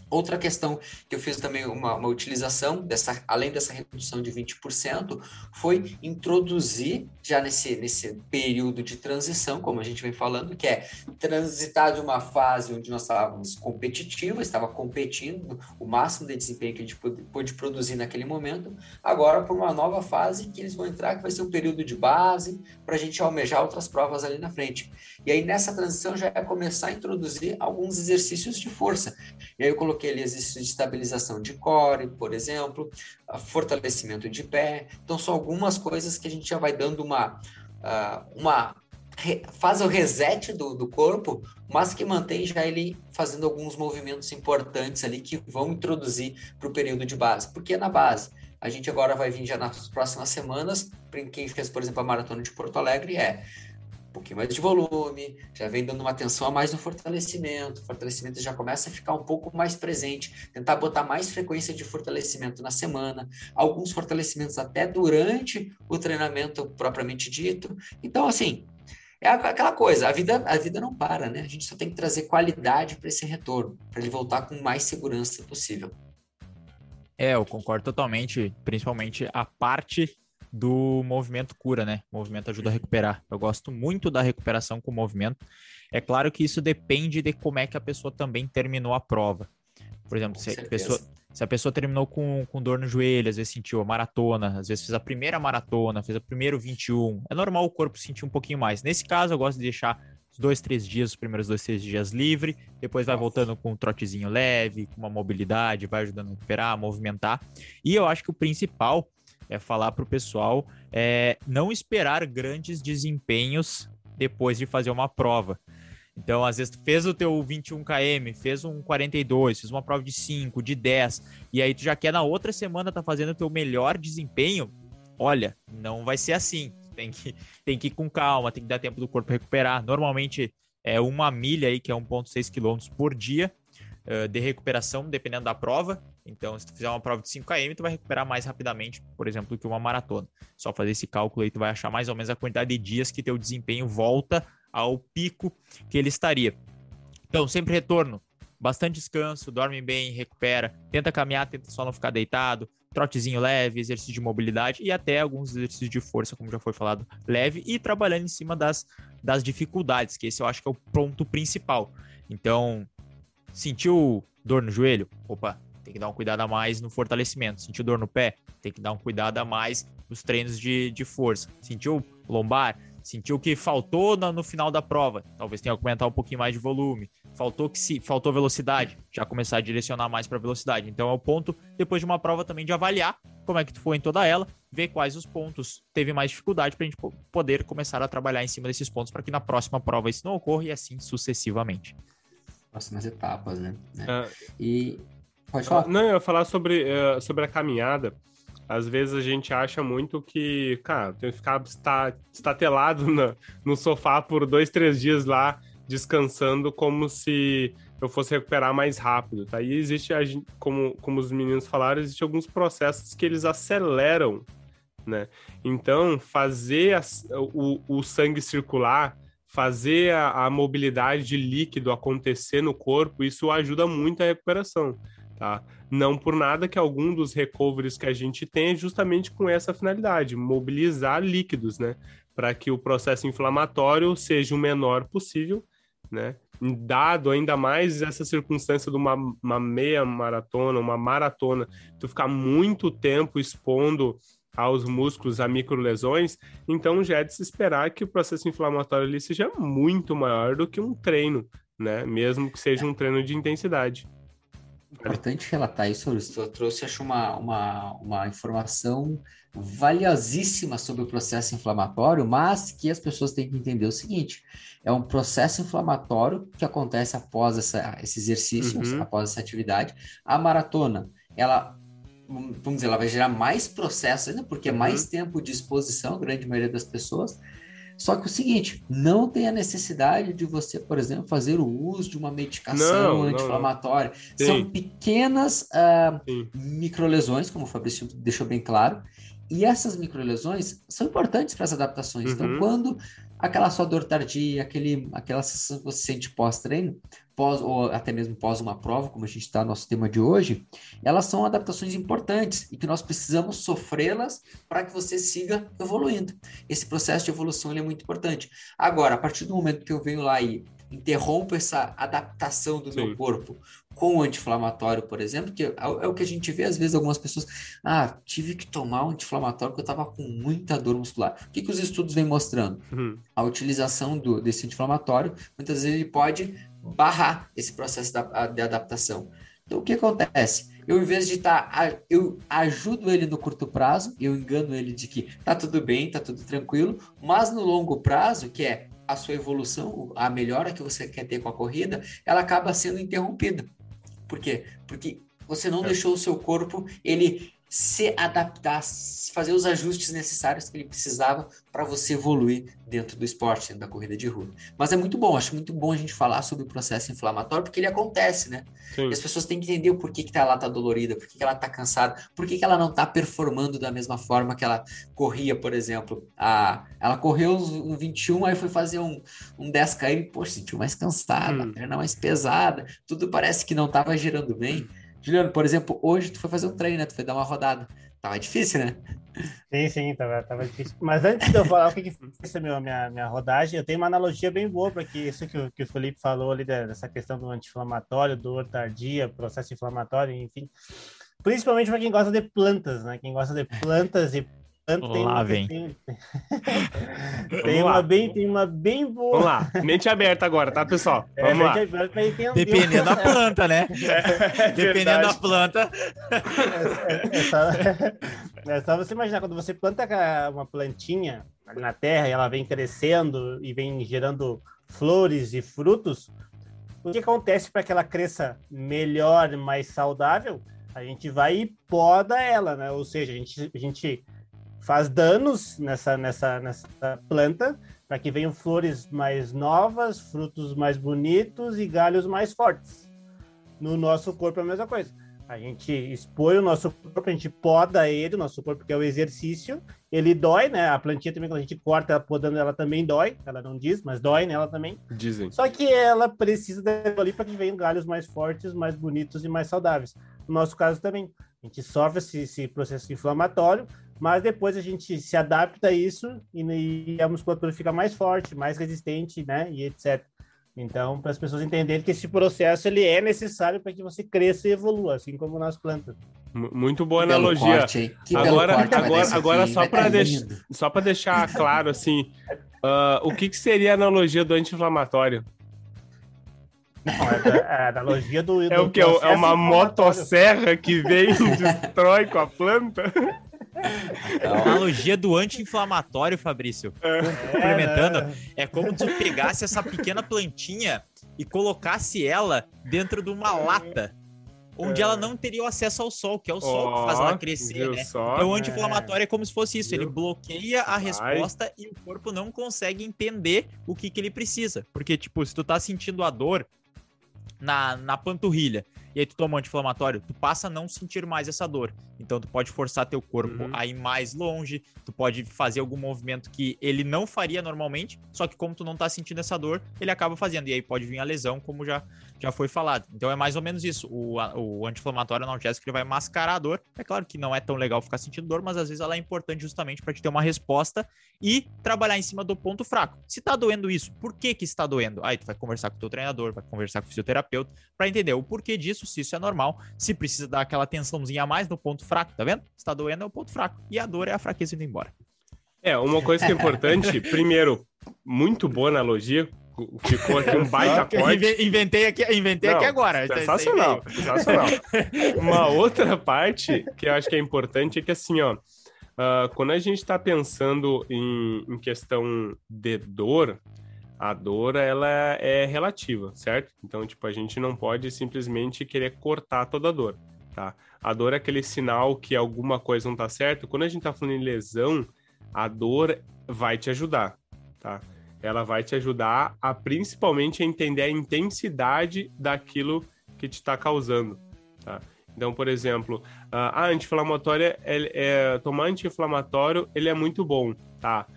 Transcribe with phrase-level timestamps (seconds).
[0.10, 5.22] Outra questão que eu fiz também uma, uma utilização, dessa, além dessa redução de 20%,
[5.54, 10.88] foi introduzir, já nesse, nesse período de transição, como a gente vem falando, que é
[11.20, 16.82] transitar de uma fase onde nós estávamos competitivos, estava competindo o máximo de desempenho que
[16.82, 20.86] a gente pôde, pôde produzir naquele momento, agora por uma nova fase que eles vão
[20.86, 24.38] entrar, que vai ser um período de base, para a gente almejar outras provas ali
[24.38, 24.90] na frente.
[25.26, 29.16] E aí nessa transição já é começar a introduzir alguns exercícios de força.
[29.60, 32.92] E aí eu coloquei ali exercícios de estabilização de core, por exemplo,
[33.46, 34.88] fortalecimento de pé.
[35.04, 37.42] Então são algumas coisas que a gente já vai dando uma,
[38.36, 38.76] uma
[39.54, 45.04] faz o reset do, do corpo, mas que mantém já ele fazendo alguns movimentos importantes
[45.04, 47.52] ali que vão introduzir para o período de base.
[47.52, 48.30] Porque na base,
[48.62, 52.04] a gente agora vai vir já nas próximas semanas, para quem fez, por exemplo, a
[52.04, 53.44] maratona de Porto Alegre, é
[54.12, 58.42] pouquinho mais de volume, já vem dando uma atenção a mais no fortalecimento, o fortalecimento
[58.42, 62.72] já começa a ficar um pouco mais presente, tentar botar mais frequência de fortalecimento na
[62.72, 67.76] semana, alguns fortalecimentos até durante o treinamento propriamente dito.
[68.02, 68.66] Então, assim,
[69.20, 71.42] é aquela coisa, a vida, a vida não para, né?
[71.42, 74.84] A gente só tem que trazer qualidade para esse retorno, para ele voltar com mais
[74.84, 75.92] segurança possível.
[77.18, 80.16] É, eu concordo totalmente, principalmente a parte
[80.52, 82.02] do movimento cura, né?
[82.12, 83.24] O movimento ajuda a recuperar.
[83.30, 85.46] Eu gosto muito da recuperação com o movimento.
[85.92, 89.50] É claro que isso depende de como é que a pessoa também terminou a prova.
[90.08, 91.00] Por exemplo, se a, pessoa,
[91.34, 94.68] se a pessoa terminou com, com dor no joelho, às vezes sentiu a maratona, às
[94.68, 98.30] vezes fez a primeira maratona, fez o primeiro 21, é normal o corpo sentir um
[98.30, 98.82] pouquinho mais.
[98.84, 100.02] Nesse caso, eu gosto de deixar
[100.32, 103.76] os dois, três dias, os primeiros dois, três dias livre, depois vai voltando com um
[103.76, 107.42] trotezinho leve, com uma mobilidade, vai ajudando a recuperar, a movimentar.
[107.84, 109.08] E eu acho que o principal
[109.50, 115.60] é falar para o pessoal é, não esperar grandes desempenhos depois de fazer uma prova.
[116.18, 120.04] Então, às vezes, tu fez o teu 21 km, fez um 42, fez uma prova
[120.04, 121.22] de 5, de 10,
[121.54, 124.74] e aí tu já quer na outra semana tá fazendo o teu melhor desempenho.
[125.20, 126.74] Olha, não vai ser assim.
[126.96, 129.86] Tem que, tem que ir com calma, tem que dar tempo do corpo recuperar.
[129.86, 130.52] Normalmente
[130.84, 133.52] é uma milha aí, que é 1,6 km por dia,
[134.08, 136.02] uh, de recuperação, dependendo da prova.
[136.26, 139.56] Então, se tu fizer uma prova de 5km, tu vai recuperar mais rapidamente, por exemplo,
[139.56, 140.28] do que uma maratona.
[140.56, 143.12] Só fazer esse cálculo aí, tu vai achar mais ou menos a quantidade de dias
[143.12, 145.52] que teu desempenho volta ao pico
[145.90, 146.56] que ele estaria.
[147.30, 148.22] Então, sempre retorno,
[148.60, 154.14] bastante descanso, dorme bem, recupera, tenta caminhar, tenta só não ficar deitado, trotezinho leve, exercício
[154.14, 158.24] de mobilidade e até alguns exercícios de força, como já foi falado, leve e trabalhando
[158.24, 158.86] em cima das,
[159.24, 161.94] das dificuldades, que esse eu acho que é o ponto principal.
[162.30, 162.88] Então,
[163.58, 165.10] sentiu dor no joelho?
[165.28, 167.62] Opa, tem que dar um cuidado a mais no fortalecimento.
[167.62, 168.36] Sentiu dor no pé?
[168.62, 171.50] Tem que dar um cuidado a mais nos treinos de, de força.
[171.60, 172.78] Sentiu lombar?
[173.02, 175.24] Sentiu que faltou no, no final da prova?
[175.38, 177.10] Talvez tenha que aumentar um pouquinho mais de volume.
[177.34, 180.90] Faltou que se faltou velocidade, já começar a direcionar mais para velocidade.
[180.90, 183.80] Então é o ponto depois de uma prova também de avaliar como é que tu
[183.80, 186.98] foi em toda ela, ver quais os pontos teve mais dificuldade para a gente
[187.32, 190.36] poder começar a trabalhar em cima desses pontos para que na próxima prova isso não
[190.36, 191.96] ocorra e assim sucessivamente.
[192.78, 193.76] Próximas etapas, né?
[194.00, 194.28] É.
[194.60, 195.00] E
[195.52, 195.88] Pode falar.
[195.88, 198.14] Não, eu ia falar sobre, uh, sobre a caminhada.
[198.68, 201.64] Às vezes a gente acha muito que, cara, tem que ficar
[202.34, 208.74] estatelado no, no sofá por dois, três dias lá, descansando, como se eu fosse recuperar
[208.74, 209.62] mais rápido, tá?
[209.62, 210.14] E existe,
[210.60, 214.46] como, como os meninos falaram, existe alguns processos que eles aceleram,
[215.06, 215.30] né?
[215.64, 217.02] Então, fazer a,
[217.40, 219.18] o, o sangue circular,
[219.58, 224.96] fazer a, a mobilidade de líquido acontecer no corpo, isso ajuda muito a recuperação
[225.38, 225.64] tá?
[225.90, 229.74] Não por nada que algum dos recoveries que a gente tem é justamente com essa
[229.74, 231.96] finalidade, mobilizar líquidos, né?
[232.36, 235.64] Para que o processo inflamatório seja o menor possível,
[236.12, 236.36] né?
[236.60, 241.68] Dado ainda mais essa circunstância de uma, uma meia maratona, uma maratona,
[242.00, 244.18] tu ficar muito tempo expondo
[244.58, 246.38] aos músculos a microlesões,
[246.68, 250.68] então já é de se esperar que o processo inflamatório ali seja muito maior do
[250.68, 251.48] que um treino,
[251.80, 252.04] né?
[252.06, 254.08] Mesmo que seja um treino de intensidade.
[254.92, 256.18] Importante relatar isso.
[256.38, 259.22] Eu trouxe, acho, uma, uma, uma informação
[259.54, 264.44] valiosíssima sobre o processo inflamatório, mas que as pessoas têm que entender o seguinte:
[264.84, 269.02] é um processo inflamatório que acontece após essa, esse exercício, uhum.
[269.02, 269.94] após essa atividade.
[270.26, 271.78] A maratona, ela
[272.28, 274.78] vamos dizer, ela vai gerar mais processo ainda, porque é uhum.
[274.78, 277.40] mais tempo de exposição, a grande maioria das pessoas,
[277.98, 282.12] só que o seguinte, não tem a necessidade de você, por exemplo, fazer o uso
[282.12, 284.12] de uma medicação anti-inflamatória.
[284.38, 286.22] São pequenas uh,
[286.54, 289.02] microlesões, como o Fabrício deixou bem claro,
[289.50, 292.32] e essas microlesões são importantes para as adaptações.
[292.32, 292.56] Então, uhum.
[292.58, 292.98] Então, quando
[293.40, 297.00] aquela sua dor tardia, aquele, aquela sensação que você sente pós-treino,
[297.36, 300.20] pós, ou até mesmo pós uma prova, como a gente está no nosso tema de
[300.20, 300.66] hoje,
[301.04, 306.34] elas são adaptações importantes e que nós precisamos sofrê-las para que você siga evoluindo.
[306.68, 308.50] Esse processo de evolução é muito importante.
[308.78, 313.06] Agora, a partir do momento que eu venho lá e interrompo essa adaptação do Sim.
[313.08, 313.58] meu corpo
[313.98, 316.94] com o anti-inflamatório, por exemplo, que é, é, o que a gente vê às vezes
[316.94, 317.48] algumas pessoas,
[317.84, 321.36] ah, tive que tomar um anti-inflamatório porque eu estava com muita dor muscular.
[321.48, 322.80] O que, que os estudos vêm mostrando?
[322.92, 323.18] Uhum.
[323.36, 329.30] A utilização do, desse anti-inflamatório, muitas vezes ele pode barrar esse processo da, de adaptação.
[329.66, 330.70] Então, o que acontece?
[330.88, 334.94] Eu, em vez de estar, tá, eu ajudo ele no curto prazo, eu engano ele
[334.94, 339.16] de que tá tudo bem, tá tudo tranquilo, mas no longo prazo, que é a
[339.16, 343.66] sua evolução, a melhora que você quer ter com a corrida, ela acaba sendo interrompida.
[344.28, 344.66] Por quê?
[344.86, 345.88] Porque você não é.
[345.88, 348.82] deixou o seu corpo ele se adaptar,
[349.34, 353.88] fazer os ajustes necessários que ele precisava para você evoluir dentro do esporte, dentro da
[353.88, 354.50] corrida de rua.
[354.78, 357.80] Mas é muito bom, acho muito bom a gente falar sobre o processo inflamatório, porque
[357.80, 358.64] ele acontece, né?
[358.96, 359.10] Sim.
[359.10, 361.52] E as pessoas têm que entender o porquê que ela está dolorida, por que ela
[361.52, 364.84] está cansada, por que ela não está performando da mesma forma que ela
[365.14, 366.26] corria, por exemplo.
[366.38, 369.22] A, ela correu um 21, aí foi fazer um,
[369.60, 371.70] um 10 km, poxa, sentiu mais cansada, hum.
[371.70, 374.88] a perna mais pesada, tudo parece que não estava girando bem.
[375.28, 377.06] Juliano, por exemplo, hoje tu foi fazer um treino, né?
[377.06, 377.86] Tu foi dar uma rodada.
[378.22, 378.96] Tava difícil, né?
[379.70, 380.96] Sim, sim, tava, tava difícil.
[381.02, 383.84] Mas antes de eu falar o que, que foi essa minha, minha, minha rodagem, eu
[383.84, 386.64] tenho uma analogia bem boa para que isso que o, que o Felipe falou ali
[386.64, 390.70] dessa questão do anti-inflamatório, dor tardia, processo inflamatório, enfim.
[391.44, 393.18] Principalmente para quem gosta de plantas, né?
[393.18, 394.48] Quem gosta de plantas e
[394.88, 395.68] tem lá, vem.
[397.50, 399.32] Tem, tem uma bem, tem uma bem boa.
[399.32, 401.28] Vamos lá, mente aberta agora, tá, pessoal?
[401.36, 401.72] É, Vamos é, lá.
[401.72, 403.88] Aberta, Dependendo da planta, né?
[403.90, 405.92] É, Dependendo da planta.
[406.32, 407.58] É, é, só,
[408.72, 410.08] é só você imaginar, quando você planta
[410.50, 416.30] uma plantinha na terra e ela vem crescendo e vem gerando flores e frutos,
[417.04, 420.62] o que acontece para que ela cresça melhor, mais saudável?
[420.96, 422.92] A gente vai e poda ela, né?
[422.92, 424.26] Ou seja, a gente, a gente
[424.88, 426.88] faz danos nessa, nessa, nessa
[427.28, 427.78] planta
[428.08, 433.06] para que venham flores mais novas, frutos mais bonitos e galhos mais fortes.
[433.82, 435.14] No nosso corpo é a mesma coisa.
[435.46, 438.96] A gente expõe o nosso corpo, a gente poda ele, o nosso corpo, que é
[438.96, 439.82] o exercício.
[440.10, 440.88] Ele dói, né?
[440.88, 443.38] A plantinha também, quando a gente corta ela podando, ela também dói.
[443.46, 444.98] Ela não diz, mas dói nela também.
[445.12, 445.52] Dizem.
[445.52, 449.50] Só que ela precisa daquilo ali para que venham galhos mais fortes, mais bonitos e
[449.50, 450.16] mais saudáveis.
[450.48, 451.30] No nosso caso também.
[451.64, 453.88] A gente sofre esse, esse processo inflamatório,
[454.20, 458.56] mas depois a gente se adapta a isso e, e a musculatura fica mais forte,
[458.56, 459.68] mais resistente, né?
[459.72, 460.24] E etc.
[460.76, 464.68] Então, para as pessoas entenderem que esse processo ele é necessário para que você cresça
[464.68, 466.16] e evolua, assim como nas plantas.
[466.54, 467.80] Muito boa analogia.
[467.80, 470.46] Corte, agora, corte, agora, agora só para deix...
[470.80, 472.32] para deixar claro assim,
[472.84, 475.44] uh, o que, que seria a analogia do anti-inflamatório?
[477.06, 481.56] É, é a analogia do, do é o que é uma motosserra que vem e
[481.56, 483.12] destrói com a planta.
[484.44, 487.22] A analogia do anti-inflamatório, Fabrício, é.
[487.52, 488.20] complementando,
[488.56, 491.04] é, é como se pegasse essa pequena plantinha
[491.38, 494.16] e colocasse ela dentro de uma lata
[494.78, 495.04] onde é.
[495.04, 497.38] ela não teria o acesso ao sol, que é o sol oh, que faz ela
[497.38, 498.04] crescer, né?
[498.04, 499.24] Só, então, o anti-inflamatório é.
[499.24, 503.68] é como se fosse isso, ele bloqueia a resposta e o corpo não consegue entender
[503.88, 504.86] o que, que ele precisa.
[504.94, 506.68] Porque, tipo, se tu tá sentindo a dor
[507.60, 508.86] na, na panturrilha
[509.18, 511.92] e aí tu toma um anti-inflamatório, tu passa a não sentir mais essa dor.
[512.20, 513.70] Então tu pode forçar teu corpo uhum.
[513.74, 518.46] a ir mais longe, tu pode fazer algum movimento que ele não faria normalmente, só
[518.46, 520.68] que como tu não tá sentindo essa dor, ele acaba fazendo.
[520.68, 522.04] E aí pode vir a lesão, como já,
[522.40, 523.08] já foi falado.
[523.12, 524.08] Então é mais ou menos isso.
[524.08, 526.80] O, o anti-inflamatório analgésico ele vai mascarar a dor.
[526.96, 529.18] É claro que não é tão legal ficar sentindo dor, mas às vezes ela é
[529.18, 531.08] importante justamente para te ter uma resposta
[531.42, 533.18] e trabalhar em cima do ponto fraco.
[533.28, 535.22] Se tá doendo isso, por que que está doendo?
[535.24, 538.34] Aí tu vai conversar com o teu treinador, vai conversar com o fisioterapeuta para entender
[538.34, 541.78] o porquê disso, se isso é normal, se precisa dar aquela tensãozinha a mais no
[541.78, 542.62] ponto fraco, tá vendo?
[542.76, 545.14] Se tá doendo é o ponto fraco e a dor é a fraqueza indo embora.
[545.82, 547.86] É, uma coisa que é importante, primeiro,
[548.26, 549.48] muito boa analogia,
[550.06, 551.64] ficou aqui um baita corte.
[551.64, 553.28] Inventei aqui, inventei Não, aqui agora.
[553.28, 554.66] Sensacional, sensacional.
[555.38, 559.72] Uma outra parte que eu acho que é importante é que assim, ó, uh, quando
[559.72, 563.60] a gente está pensando em, em questão de dor,
[564.20, 566.74] a dor ela é relativa, certo?
[566.84, 570.18] Então, tipo, a gente não pode simplesmente querer cortar toda a dor,
[570.56, 570.74] tá?
[571.02, 573.68] A dor é aquele sinal que alguma coisa não tá certo.
[573.68, 575.08] Quando a gente tá falando em lesão,
[575.54, 577.38] a dor vai te ajudar,
[577.80, 578.02] tá?
[578.42, 583.06] Ela vai te ajudar a principalmente a entender a intensidade daquilo
[583.38, 584.40] que te está causando,
[584.84, 585.00] tá?
[585.36, 588.12] Então, por exemplo, a anti-inflamatória, é,
[588.56, 591.28] é, tomar anti-inflamatório, ele é muito bom, tá?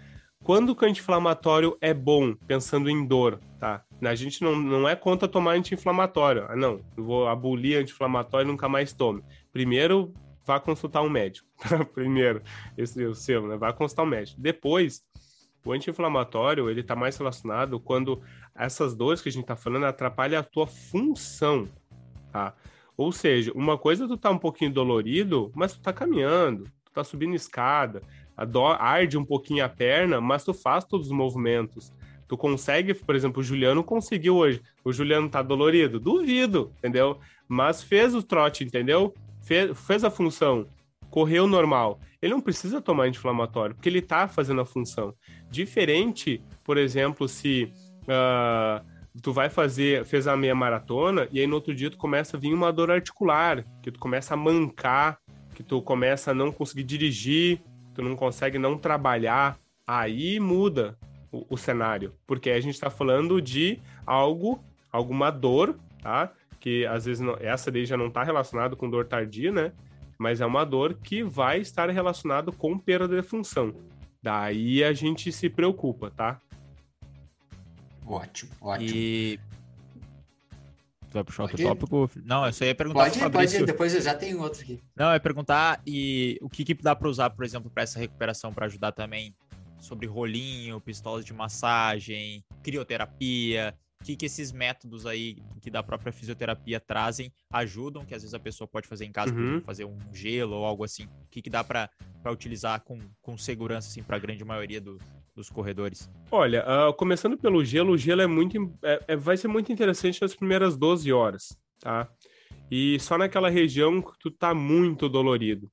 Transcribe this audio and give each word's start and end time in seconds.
Quando 0.43 0.71
o 0.71 0.85
anti-inflamatório 0.85 1.77
é 1.81 1.93
bom, 1.93 2.35
pensando 2.35 2.89
em 2.89 3.07
dor, 3.07 3.39
tá? 3.59 3.85
A 4.03 4.15
gente 4.15 4.43
não, 4.43 4.57
não 4.57 4.89
é 4.89 4.97
contra 4.97 5.29
tomar 5.29 5.53
anti-inflamatório. 5.53 6.47
Ah, 6.49 6.57
não, 6.57 6.81
vou 6.97 7.29
abolir 7.29 7.77
anti-inflamatório 7.77 8.47
e 8.47 8.51
nunca 8.51 8.69
mais 8.69 8.93
tome. 8.93 9.23
Primeiro, 9.53 10.15
vá 10.47 10.59
consultar 10.59 11.03
um 11.03 11.11
médico. 11.11 11.47
Primeiro, 11.95 12.43
esse 12.77 13.05
é 13.05 13.07
o 13.07 13.15
seu, 13.15 13.47
né? 13.47 13.57
Vá 13.57 13.73
consultar 13.73 14.05
um 14.05 14.07
médico. 14.07 14.41
Depois, 14.41 15.03
o 15.65 15.73
anti-inflamatório, 15.73 16.71
ele 16.71 16.83
tá 16.83 16.97
mais 16.97 17.17
relacionado 17.19 17.79
quando 17.79 18.23
essas 18.55 18.97
dores 18.97 19.21
que 19.21 19.29
a 19.29 19.33
gente 19.33 19.45
tá 19.45 19.57
falando 19.57 19.85
atrapalham 19.85 20.41
a 20.41 20.43
tua 20.43 20.67
função, 20.67 21.69
tá? 22.33 22.55
Ou 22.97 23.13
seja, 23.13 23.53
uma 23.55 23.77
coisa 23.77 24.05
é 24.05 24.09
tu 24.09 24.17
tá 24.17 24.31
um 24.31 24.39
pouquinho 24.39 24.73
dolorido, 24.73 25.53
mas 25.55 25.75
tu 25.75 25.81
tá 25.81 25.93
caminhando, 25.93 26.65
tu 26.85 26.93
tá 26.93 27.05
subindo 27.05 27.35
escada, 27.35 28.03
dor, 28.45 28.77
arde 28.81 29.19
um 29.19 29.25
pouquinho 29.25 29.65
a 29.65 29.69
perna, 29.69 30.21
mas 30.21 30.45
tu 30.45 30.55
faz 30.55 30.85
todos 30.85 31.09
os 31.09 31.13
movimentos. 31.13 31.93
Tu 32.27 32.37
consegue, 32.37 32.95
por 32.95 33.15
exemplo, 33.15 33.41
o 33.41 33.45
Juliano 33.45 33.83
conseguiu 33.83 34.37
hoje. 34.37 34.63
O 34.85 34.93
Juliano 34.93 35.29
tá 35.29 35.43
dolorido? 35.43 35.99
Duvido, 35.99 36.73
entendeu? 36.79 37.19
Mas 37.49 37.83
fez 37.83 38.15
o 38.15 38.23
trote, 38.23 38.63
entendeu? 38.63 39.13
Fez, 39.41 39.77
fez 39.81 40.05
a 40.05 40.11
função, 40.11 40.67
correu 41.11 41.47
normal. 41.47 41.99
Ele 42.23 42.33
não 42.33 42.41
precisa 42.41 42.81
tomar 42.81 43.05
anti-inflamatório, 43.05 43.75
porque 43.75 43.89
ele 43.89 44.01
tá 44.01 44.29
fazendo 44.29 44.61
a 44.61 44.67
função. 44.67 45.15
Diferente, 45.51 46.41
por 46.63 46.79
exemplo, 46.79 47.27
se 47.27 47.73
uh, 48.03 48.85
tu 49.21 49.33
vai 49.33 49.51
fazer, 49.51 50.05
fez 50.05 50.27
a 50.29 50.37
meia 50.37 50.55
maratona, 50.55 51.27
e 51.33 51.41
aí 51.41 51.47
no 51.47 51.57
outro 51.57 51.75
dia 51.75 51.91
tu 51.91 51.97
começa 51.97 52.37
a 52.37 52.41
vir 52.41 52.55
uma 52.55 52.73
dor 52.73 52.91
articular, 52.91 53.65
que 53.83 53.91
tu 53.91 53.99
começa 53.99 54.35
a 54.35 54.37
mancar, 54.37 55.19
que 55.55 55.63
tu 55.63 55.83
começa 55.83 56.31
a 56.31 56.35
não 56.35 56.53
conseguir 56.53 56.85
dirigir, 56.85 57.61
tu 57.95 58.03
não 58.03 58.17
consegue 58.17 58.59
não 58.59 58.77
trabalhar, 58.79 59.59
aí 59.87 60.39
muda 60.39 60.97
o, 61.33 61.47
o 61.51 61.57
cenário, 61.57 62.15
porque 62.27 62.51
a 62.51 62.61
gente 62.61 62.75
está 62.75 62.91
falando 62.91 63.41
de 63.41 63.79
algo, 64.07 64.63
alguma 64.91 65.31
dor, 65.31 65.79
tá? 66.03 66.33
Que 66.59 66.87
às 66.87 67.07
vezes 67.07 67.21
não, 67.21 67.37
essa 67.41 67.71
daí 67.71 67.87
já 67.87 67.97
não 67.97 68.09
está 68.09 68.23
relacionada 68.23 68.77
com 68.77 68.91
dor 68.91 69.07
tardia, 69.07 69.51
né? 69.51 69.73
Mas 70.19 70.41
é 70.41 70.47
uma 70.47 70.65
dor 70.65 70.95
que 70.95 71.23
vai 71.23 71.61
estar 71.61 71.89
relacionado 71.89 72.53
com 72.53 72.79
perda 72.79 73.09
de 73.09 73.23
função. 73.23 73.75
Daí 74.23 74.85
a 74.85 74.93
gente 74.93 75.33
se 75.33 75.49
preocupa, 75.49 76.11
tá? 76.11 76.39
Ótimo, 78.07 78.51
ótimo. 78.61 78.91
E 78.93 79.41
Tu 81.11 81.15
vai 81.15 81.25
puxar 81.25 81.43
pode 81.49 81.53
outro 81.53 81.63
ir? 81.63 81.69
tópico? 81.69 82.11
Não, 82.25 82.47
eu 82.47 82.53
só 82.53 82.65
ia 82.65 82.75
perguntar 82.75 83.01
pode, 83.01 83.19
ir, 83.19 83.31
pode 83.31 83.57
ir, 83.57 83.67
depois 83.67 83.95
eu 83.95 84.01
já 84.01 84.15
tenho 84.15 84.41
outro 84.41 84.63
aqui. 84.63 84.81
Não, 84.95 85.11
é 85.11 85.19
perguntar 85.19 85.83
e 85.85 86.39
o 86.41 86.49
que, 86.49 86.65
que 86.65 86.75
dá 86.75 86.95
para 86.95 87.09
usar, 87.09 87.31
por 87.31 87.45
exemplo, 87.45 87.69
para 87.69 87.83
essa 87.83 87.99
recuperação, 87.99 88.53
para 88.53 88.67
ajudar 88.67 88.93
também 88.93 89.35
sobre 89.81 90.07
rolinho, 90.07 90.81
pistolas 90.81 91.25
de 91.25 91.33
massagem, 91.33 92.45
crioterapia, 92.63 93.75
o 94.01 94.05
que, 94.05 94.15
que 94.15 94.27
esses 94.27 94.53
métodos 94.53 95.05
aí 95.05 95.37
que 95.61 95.71
da 95.71 95.83
própria 95.83 96.13
fisioterapia 96.13 96.79
trazem 96.81 97.33
ajudam, 97.53 98.05
que 98.05 98.15
às 98.15 98.23
vezes 98.23 98.33
a 98.33 98.39
pessoa 98.39 98.67
pode 98.69 98.87
fazer 98.87 99.05
em 99.05 99.13
casa, 99.13 99.35
uhum. 99.35 99.61
fazer 99.61 99.85
um 99.85 99.99
gelo 100.13 100.57
ou 100.57 100.65
algo 100.65 100.85
assim. 100.85 101.05
O 101.05 101.29
que, 101.31 101.43
que 101.43 101.51
dá 101.51 101.65
para 101.65 101.91
utilizar 102.29 102.81
com, 102.83 102.99
com 103.21 103.37
segurança 103.37 103.89
assim, 103.89 104.03
para 104.03 104.17
a 104.17 104.21
grande 104.21 104.45
maioria 104.45 104.81
do, 104.81 104.99
dos 105.41 105.51
corredores? 105.51 106.11
Olha, 106.31 106.65
uh, 106.65 106.93
começando 106.93 107.37
pelo 107.37 107.65
gelo, 107.65 107.93
o 107.93 107.99
gelo 107.99 108.21
é 108.21 108.27
muito, 108.27 108.73
é, 108.83 109.03
é, 109.09 109.17
vai 109.17 109.37
ser 109.37 109.49
muito 109.49 109.73
interessante 109.73 110.21
nas 110.21 110.35
primeiras 110.35 110.77
12 110.77 111.13
horas, 111.13 111.59
tá? 111.81 112.09
E 112.71 113.01
só 113.01 113.19
naquela 113.19 113.51
região 113.51 114.01
que 114.01 114.13
tu 114.21 114.31
tá 114.31 114.55
muito 114.55 115.09
dolorido. 115.09 115.71